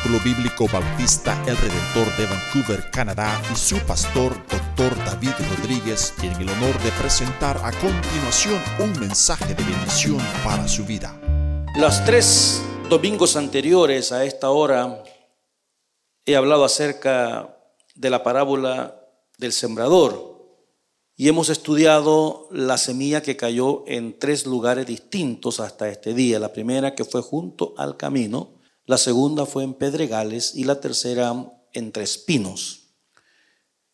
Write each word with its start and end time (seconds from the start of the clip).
Tabernáculo 0.00 0.20
Bíblico 0.24 0.66
Bautista 0.72 1.42
El 1.46 1.56
Redentor 1.56 2.16
de 2.16 2.26
Vancouver, 2.26 2.90
Canadá, 2.90 3.40
y 3.52 3.56
su 3.56 3.78
pastor, 3.80 4.34
Dr. 4.48 4.96
David 5.04 5.32
Rodríguez, 5.56 6.14
tienen 6.18 6.40
el 6.40 6.48
honor 6.48 6.78
de 6.82 6.90
presentar 6.92 7.58
a 7.58 7.70
continuación 7.72 8.58
un 8.78 8.98
mensaje 8.98 9.54
de 9.54 9.62
bendición 9.62 10.18
para 10.42 10.66
su 10.68 10.84
vida. 10.84 11.18
Los 11.76 12.02
tres 12.04 12.62
domingos 12.88 13.36
anteriores 13.36 14.12
a 14.12 14.24
esta 14.24 14.50
hora 14.50 15.02
he 16.24 16.34
hablado 16.34 16.64
acerca 16.64 17.56
de 17.94 18.10
la 18.10 18.22
parábola 18.22 18.98
del 19.38 19.52
sembrador 19.52 20.64
y 21.16 21.28
hemos 21.28 21.50
estudiado 21.50 22.48
la 22.50 22.78
semilla 22.78 23.22
que 23.22 23.36
cayó 23.36 23.84
en 23.86 24.18
tres 24.18 24.46
lugares 24.46 24.86
distintos 24.86 25.60
hasta 25.60 25.88
este 25.88 26.14
día. 26.14 26.38
La 26.38 26.52
primera 26.52 26.94
que 26.94 27.04
fue 27.04 27.20
junto 27.20 27.74
al 27.76 27.96
camino, 27.98 28.59
la 28.90 28.98
segunda 28.98 29.46
fue 29.46 29.62
en 29.62 29.74
Pedregales 29.74 30.56
y 30.56 30.64
la 30.64 30.80
tercera 30.80 31.32
entre 31.72 32.02
espinos. 32.02 32.88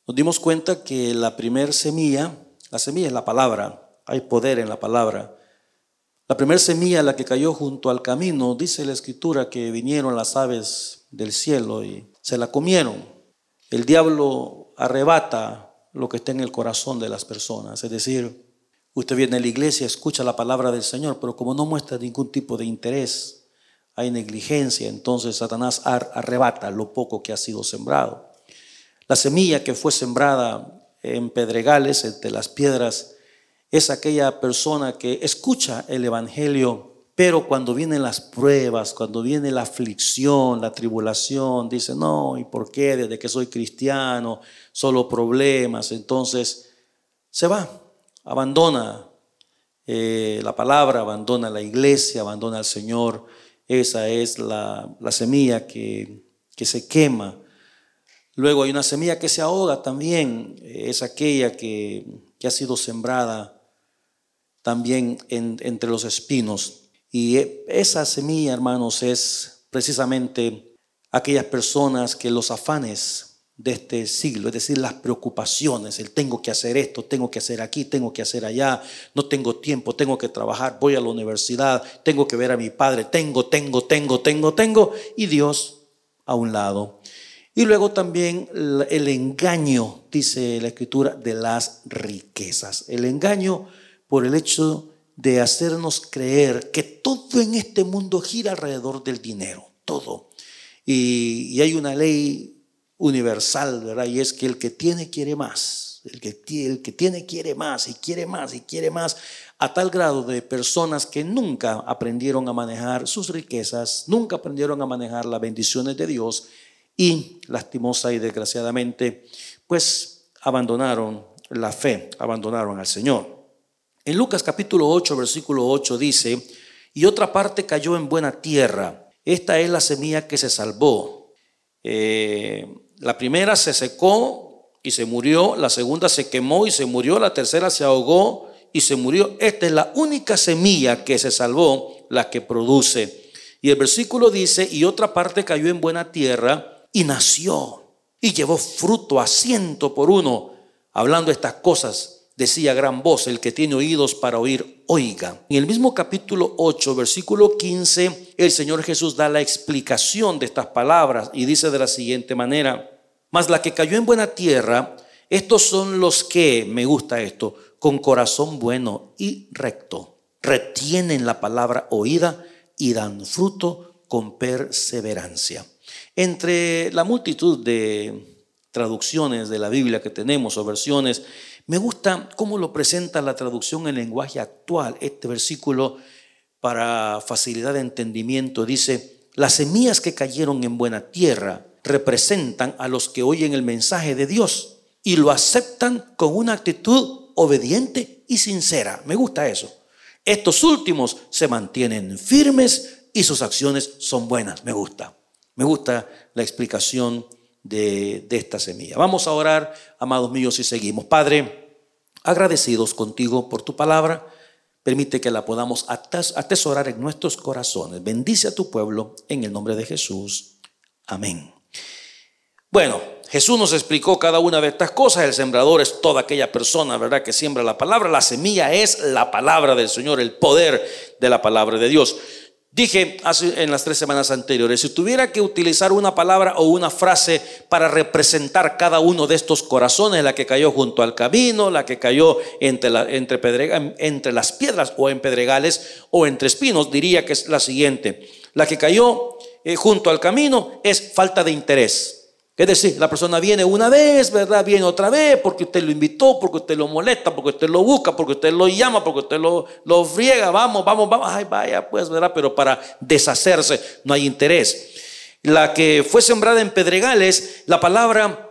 Nos 0.06 0.16
dimos 0.16 0.40
cuenta 0.40 0.84
que 0.84 1.12
la 1.12 1.36
primera 1.36 1.70
semilla, 1.72 2.34
la 2.70 2.78
semilla 2.78 3.08
es 3.08 3.12
la 3.12 3.26
palabra, 3.26 4.00
hay 4.06 4.22
poder 4.22 4.58
en 4.58 4.70
la 4.70 4.80
palabra. 4.80 5.36
La 6.28 6.38
primera 6.38 6.58
semilla, 6.58 7.02
la 7.02 7.14
que 7.14 7.26
cayó 7.26 7.52
junto 7.52 7.90
al 7.90 8.00
camino, 8.00 8.54
dice 8.54 8.86
la 8.86 8.94
escritura 8.94 9.50
que 9.50 9.70
vinieron 9.70 10.16
las 10.16 10.34
aves 10.34 11.08
del 11.10 11.32
cielo 11.32 11.84
y 11.84 12.10
se 12.22 12.38
la 12.38 12.50
comieron. 12.50 13.06
El 13.68 13.84
diablo 13.84 14.72
arrebata 14.78 15.74
lo 15.92 16.08
que 16.08 16.16
está 16.16 16.32
en 16.32 16.40
el 16.40 16.52
corazón 16.52 16.98
de 17.00 17.10
las 17.10 17.26
personas. 17.26 17.84
Es 17.84 17.90
decir, 17.90 18.50
usted 18.94 19.14
viene 19.14 19.36
a 19.36 19.40
la 19.40 19.46
iglesia, 19.46 19.86
escucha 19.86 20.24
la 20.24 20.36
palabra 20.36 20.72
del 20.72 20.82
Señor, 20.82 21.20
pero 21.20 21.36
como 21.36 21.52
no 21.52 21.66
muestra 21.66 21.98
ningún 21.98 22.32
tipo 22.32 22.56
de 22.56 22.64
interés, 22.64 23.45
hay 23.96 24.10
negligencia, 24.10 24.88
entonces 24.88 25.36
Satanás 25.36 25.82
arrebata 25.84 26.70
lo 26.70 26.92
poco 26.92 27.22
que 27.22 27.32
ha 27.32 27.36
sido 27.38 27.64
sembrado. 27.64 28.30
La 29.08 29.16
semilla 29.16 29.64
que 29.64 29.74
fue 29.74 29.90
sembrada 29.90 30.86
en 31.02 31.30
pedregales, 31.30 32.04
entre 32.04 32.30
las 32.30 32.48
piedras, 32.48 33.14
es 33.70 33.88
aquella 33.88 34.38
persona 34.38 34.98
que 34.98 35.20
escucha 35.22 35.84
el 35.88 36.04
Evangelio, 36.04 37.06
pero 37.14 37.48
cuando 37.48 37.72
vienen 37.72 38.02
las 38.02 38.20
pruebas, 38.20 38.92
cuando 38.92 39.22
viene 39.22 39.50
la 39.50 39.62
aflicción, 39.62 40.60
la 40.60 40.72
tribulación, 40.72 41.70
dice, 41.70 41.94
no, 41.94 42.36
¿y 42.36 42.44
por 42.44 42.70
qué? 42.70 42.96
Desde 42.98 43.18
que 43.18 43.30
soy 43.30 43.46
cristiano, 43.46 44.40
solo 44.72 45.08
problemas. 45.08 45.92
Entonces 45.92 46.70
se 47.30 47.46
va, 47.46 47.66
abandona 48.24 49.06
eh, 49.86 50.40
la 50.42 50.54
palabra, 50.54 51.00
abandona 51.00 51.48
la 51.48 51.62
iglesia, 51.62 52.20
abandona 52.20 52.58
al 52.58 52.66
Señor 52.66 53.24
esa 53.68 54.08
es 54.08 54.38
la, 54.38 54.96
semilla 55.10 55.66
que, 55.66 56.24
se 56.56 56.86
quema. 56.86 57.40
Luego 58.34 58.62
hay 58.62 58.70
una 58.70 58.82
semilla 58.82 59.18
que 59.18 59.28
se 59.28 59.42
ahoga 59.42 59.82
también, 59.82 60.56
es 60.62 61.02
aquella 61.02 61.52
que, 61.56 62.06
ha 62.44 62.50
sido 62.50 62.76
sembrada 62.76 63.60
también 64.62 65.18
entre 65.28 65.90
los 65.90 66.04
espinos. 66.04 66.90
Y 67.10 67.38
esa 67.66 68.04
semilla, 68.04 68.52
hermanos, 68.52 69.02
es 69.02 69.66
precisamente 69.70 70.74
aquellas 71.10 71.46
personas 71.46 72.14
que 72.14 72.30
los 72.30 72.50
afanes 72.50 73.35
de 73.58 73.72
este 73.72 74.06
siglo, 74.06 74.48
es 74.48 74.54
decir, 74.54 74.76
las 74.76 74.94
preocupaciones, 74.94 75.98
el 75.98 76.10
tengo 76.10 76.42
que 76.42 76.50
hacer 76.50 76.76
esto, 76.76 77.04
tengo 77.04 77.30
que 77.30 77.38
hacer 77.38 77.62
aquí, 77.62 77.86
tengo 77.86 78.12
que 78.12 78.20
hacer 78.20 78.44
allá, 78.44 78.82
no 79.14 79.26
tengo 79.26 79.56
tiempo, 79.56 79.96
tengo 79.96 80.18
que 80.18 80.28
trabajar, 80.28 80.76
voy 80.78 80.94
a 80.94 81.00
la 81.00 81.08
universidad, 81.08 81.82
tengo 82.02 82.28
que 82.28 82.36
ver 82.36 82.52
a 82.52 82.58
mi 82.58 82.68
padre, 82.68 83.04
tengo, 83.04 83.46
tengo, 83.46 83.84
tengo, 83.84 84.20
tengo, 84.20 84.52
tengo, 84.52 84.92
y 85.16 85.26
Dios 85.26 85.78
a 86.26 86.34
un 86.34 86.52
lado. 86.52 87.00
Y 87.54 87.64
luego 87.64 87.92
también 87.92 88.50
el 88.90 89.08
engaño, 89.08 90.02
dice 90.12 90.60
la 90.60 90.68
escritura, 90.68 91.14
de 91.14 91.32
las 91.32 91.80
riquezas. 91.86 92.84
El 92.88 93.06
engaño 93.06 93.68
por 94.08 94.26
el 94.26 94.34
hecho 94.34 94.90
de 95.16 95.40
hacernos 95.40 96.02
creer 96.02 96.70
que 96.70 96.82
todo 96.82 97.40
en 97.40 97.54
este 97.54 97.84
mundo 97.84 98.20
gira 98.20 98.52
alrededor 98.52 99.02
del 99.02 99.22
dinero, 99.22 99.70
todo. 99.86 100.28
Y, 100.84 101.48
y 101.52 101.62
hay 101.62 101.72
una 101.72 101.94
ley 101.94 102.55
universal, 102.98 103.84
¿verdad? 103.84 104.06
Y 104.06 104.20
es 104.20 104.32
que 104.32 104.46
el 104.46 104.58
que 104.58 104.70
tiene 104.70 105.10
quiere 105.10 105.36
más, 105.36 106.00
el 106.04 106.20
que, 106.20 106.66
el 106.66 106.82
que 106.82 106.92
tiene 106.92 107.26
quiere 107.26 107.54
más 107.54 107.88
y 107.88 107.94
quiere 107.94 108.26
más 108.26 108.54
y 108.54 108.60
quiere 108.60 108.90
más, 108.90 109.16
a 109.58 109.72
tal 109.72 109.90
grado 109.90 110.22
de 110.22 110.42
personas 110.42 111.06
que 111.06 111.24
nunca 111.24 111.84
aprendieron 111.86 112.48
a 112.48 112.52
manejar 112.52 113.06
sus 113.06 113.30
riquezas, 113.30 114.04
nunca 114.06 114.36
aprendieron 114.36 114.80
a 114.82 114.86
manejar 114.86 115.24
las 115.24 115.40
bendiciones 115.40 115.96
de 115.96 116.06
Dios 116.06 116.48
y 116.96 117.40
lastimosa 117.46 118.12
y 118.12 118.18
desgraciadamente, 118.18 119.26
pues 119.66 120.28
abandonaron 120.42 121.24
la 121.50 121.72
fe, 121.72 122.10
abandonaron 122.18 122.78
al 122.78 122.86
Señor. 122.86 123.36
En 124.04 124.16
Lucas 124.16 124.42
capítulo 124.42 124.88
8, 124.88 125.16
versículo 125.16 125.66
8 125.68 125.98
dice, 125.98 126.46
y 126.94 127.04
otra 127.04 127.32
parte 127.32 127.66
cayó 127.66 127.96
en 127.96 128.08
buena 128.08 128.32
tierra. 128.40 129.10
Esta 129.24 129.58
es 129.58 129.68
la 129.68 129.80
semilla 129.80 130.26
que 130.26 130.38
se 130.38 130.48
salvó. 130.48 131.34
Eh, 131.82 132.66
la 132.98 133.18
primera 133.18 133.56
se 133.56 133.74
secó 133.74 134.70
y 134.82 134.90
se 134.90 135.04
murió, 135.04 135.56
la 135.56 135.68
segunda 135.68 136.08
se 136.08 136.28
quemó 136.28 136.66
y 136.66 136.70
se 136.70 136.86
murió, 136.86 137.18
la 137.18 137.34
tercera 137.34 137.70
se 137.70 137.84
ahogó 137.84 138.50
y 138.72 138.80
se 138.80 138.96
murió. 138.96 139.36
Esta 139.40 139.66
es 139.66 139.72
la 139.72 139.92
única 139.94 140.36
semilla 140.36 141.04
que 141.04 141.18
se 141.18 141.30
salvó, 141.30 142.06
la 142.08 142.30
que 142.30 142.40
produce. 142.40 143.30
Y 143.60 143.70
el 143.70 143.76
versículo 143.76 144.30
dice, 144.30 144.68
y 144.70 144.84
otra 144.84 145.12
parte 145.12 145.44
cayó 145.44 145.68
en 145.68 145.80
buena 145.80 146.12
tierra 146.12 146.86
y 146.92 147.04
nació 147.04 147.82
y 148.20 148.32
llevó 148.32 148.56
fruto 148.56 149.20
a 149.20 149.26
ciento 149.26 149.94
por 149.94 150.10
uno. 150.10 150.52
Hablando 150.92 151.30
estas 151.30 151.54
cosas, 151.54 152.15
decía 152.36 152.74
gran 152.74 153.02
voz, 153.02 153.26
el 153.26 153.40
que 153.40 153.50
tiene 153.50 153.74
oídos 153.74 154.14
para 154.14 154.38
oír, 154.38 154.84
oiga. 154.86 155.46
En 155.48 155.56
el 155.56 155.66
mismo 155.66 155.94
capítulo 155.94 156.54
8, 156.58 156.94
versículo 156.94 157.56
15, 157.56 158.34
el 158.36 158.50
Señor 158.50 158.82
Jesús 158.82 159.16
da 159.16 159.28
la 159.30 159.40
explicación 159.40 160.38
de 160.38 160.46
estas 160.46 160.66
palabras 160.66 161.30
y 161.32 161.46
dice 161.46 161.70
de 161.70 161.78
la 161.78 161.86
siguiente 161.86 162.34
manera, 162.34 162.90
mas 163.30 163.48
la 163.48 163.62
que 163.62 163.72
cayó 163.72 163.96
en 163.96 164.04
buena 164.04 164.28
tierra, 164.28 164.96
estos 165.30 165.62
son 165.62 165.98
los 165.98 166.24
que, 166.24 166.66
me 166.68 166.84
gusta 166.84 167.22
esto, 167.22 167.56
con 167.78 167.98
corazón 167.98 168.58
bueno 168.58 169.14
y 169.18 169.48
recto, 169.52 170.18
retienen 170.42 171.24
la 171.24 171.40
palabra 171.40 171.88
oída 171.90 172.44
y 172.78 172.92
dan 172.92 173.24
fruto 173.24 174.02
con 174.08 174.38
perseverancia. 174.38 175.64
Entre 176.14 176.92
la 176.92 177.04
multitud 177.04 177.64
de 177.64 178.36
traducciones 178.70 179.48
de 179.48 179.58
la 179.58 179.70
Biblia 179.70 180.02
que 180.02 180.10
tenemos 180.10 180.58
o 180.58 180.64
versiones, 180.64 181.22
me 181.66 181.78
gusta 181.78 182.28
cómo 182.36 182.58
lo 182.58 182.72
presenta 182.72 183.20
la 183.20 183.34
traducción 183.34 183.88
en 183.88 183.96
lenguaje 183.96 184.38
actual. 184.38 184.96
Este 185.00 185.26
versículo, 185.26 185.98
para 186.60 187.20
facilidad 187.20 187.74
de 187.74 187.80
entendimiento, 187.80 188.64
dice, 188.64 189.28
las 189.34 189.54
semillas 189.54 190.00
que 190.00 190.14
cayeron 190.14 190.62
en 190.62 190.78
buena 190.78 191.10
tierra 191.10 191.66
representan 191.82 192.74
a 192.78 192.88
los 192.88 193.08
que 193.08 193.22
oyen 193.22 193.52
el 193.52 193.62
mensaje 193.62 194.14
de 194.14 194.26
Dios 194.26 194.78
y 195.02 195.16
lo 195.16 195.30
aceptan 195.30 196.14
con 196.16 196.36
una 196.36 196.52
actitud 196.52 197.30
obediente 197.34 198.24
y 198.28 198.38
sincera. 198.38 199.02
Me 199.04 199.14
gusta 199.14 199.48
eso. 199.48 199.72
Estos 200.24 200.64
últimos 200.64 201.16
se 201.30 201.48
mantienen 201.48 202.18
firmes 202.18 203.08
y 203.12 203.24
sus 203.24 203.42
acciones 203.42 203.94
son 203.98 204.28
buenas. 204.28 204.64
Me 204.64 204.72
gusta. 204.72 205.16
Me 205.56 205.64
gusta 205.64 206.08
la 206.34 206.42
explicación 206.42 207.26
de, 207.68 208.26
esta 208.30 208.58
semilla. 208.58 208.96
Vamos 208.96 209.26
a 209.26 209.32
orar, 209.32 209.74
amados 209.98 210.30
míos, 210.30 210.58
y 210.58 210.64
seguimos. 210.64 211.04
Padre, 211.06 211.84
agradecidos 212.22 212.94
contigo 212.94 213.48
por 213.48 213.62
tu 213.62 213.76
palabra. 213.76 214.26
Permite 214.82 215.20
que 215.20 215.30
la 215.30 215.44
podamos 215.44 215.86
atesorar 215.88 216.88
en 216.88 217.00
nuestros 217.00 217.36
corazones. 217.36 218.02
Bendice 218.02 218.48
a 218.48 218.54
tu 218.54 218.70
pueblo 218.70 219.16
en 219.28 219.44
el 219.44 219.52
nombre 219.52 219.74
de 219.74 219.84
Jesús. 219.84 220.58
Amén. 221.06 221.52
Bueno, 222.70 223.00
Jesús 223.28 223.58
nos 223.58 223.72
explicó 223.72 224.18
cada 224.18 224.38
una 224.38 224.60
de 224.60 224.68
estas 224.68 224.92
cosas. 224.92 225.24
El 225.24 225.34
sembrador 225.34 225.80
es 225.80 226.00
toda 226.00 226.20
aquella 226.20 226.52
persona, 226.52 226.96
¿verdad?, 226.98 227.22
que 227.22 227.32
siembra 227.32 227.62
la 227.62 227.76
palabra. 227.78 228.08
La 228.08 228.20
semilla 228.20 228.72
es 228.72 229.00
la 229.00 229.30
palabra 229.30 229.74
del 229.74 229.88
Señor, 229.88 230.20
el 230.20 230.32
poder 230.34 231.16
de 231.18 231.30
la 231.30 231.42
palabra 231.42 231.78
de 231.78 231.88
Dios. 231.88 232.16
Dije 232.76 233.16
en 233.56 233.70
las 233.70 233.84
tres 233.84 233.96
semanas 233.96 234.30
anteriores, 234.30 234.82
si 234.82 234.90
tuviera 234.90 235.32
que 235.32 235.40
utilizar 235.40 235.92
una 235.92 236.14
palabra 236.14 236.56
o 236.58 236.64
una 236.64 236.90
frase 236.90 237.40
para 237.70 237.88
representar 237.88 238.76
cada 238.76 239.00
uno 239.00 239.26
de 239.26 239.34
estos 239.34 239.62
corazones, 239.62 240.22
la 240.22 240.34
que 240.34 240.44
cayó 240.44 240.70
junto 240.72 241.02
al 241.02 241.14
camino, 241.14 241.70
la 241.70 241.86
que 241.86 241.98
cayó 241.98 242.36
entre, 242.60 243.16
entre, 243.16 243.94
entre 243.96 244.32
las 244.34 244.52
piedras 244.52 244.92
o 244.98 245.08
en 245.08 245.20
pedregales 245.20 246.02
o 246.10 246.26
entre 246.26 246.48
espinos, 246.48 246.90
diría 246.90 247.24
que 247.24 247.32
es 247.32 247.48
la 247.48 247.60
siguiente. 247.60 248.28
La 248.52 248.66
que 248.66 248.76
cayó 248.76 249.38
eh, 249.64 249.74
junto 249.74 250.10
al 250.10 250.20
camino 250.20 250.82
es 250.84 251.14
falta 251.14 251.42
de 251.42 251.52
interés. 251.52 252.25
Es 252.56 252.66
decir, 252.66 252.96
la 252.98 253.10
persona 253.10 253.38
viene 253.38 253.64
una 253.64 253.90
vez, 253.90 254.30
¿verdad? 254.30 254.64
Viene 254.64 254.84
otra 254.84 255.10
vez 255.10 255.38
porque 255.42 255.64
usted 255.64 255.82
lo 255.82 255.90
invitó, 255.90 256.40
porque 256.40 256.56
usted 256.56 256.76
lo 256.76 256.88
molesta, 256.88 257.34
porque 257.34 257.50
usted 257.50 257.68
lo 257.68 257.82
busca, 257.82 258.16
porque 258.16 258.32
usted 258.32 258.50
lo 258.50 258.66
llama, 258.66 259.04
porque 259.04 259.20
usted 259.20 259.38
lo, 259.38 259.66
lo 259.84 260.04
friega. 260.06 260.50
Vamos, 260.50 260.82
vamos, 260.82 261.06
vamos. 261.06 261.28
Ay, 261.30 261.44
vaya, 261.44 261.86
pues, 261.86 262.08
¿verdad? 262.08 262.32
Pero 262.34 262.54
para 262.54 262.80
deshacerse 262.98 264.00
no 264.04 264.14
hay 264.14 264.24
interés. 264.24 264.88
La 265.42 265.74
que 265.74 266.06
fue 266.08 266.22
sembrada 266.22 266.62
en 266.62 266.70
pedregales, 266.70 267.64
la 267.66 267.78
palabra 267.78 268.50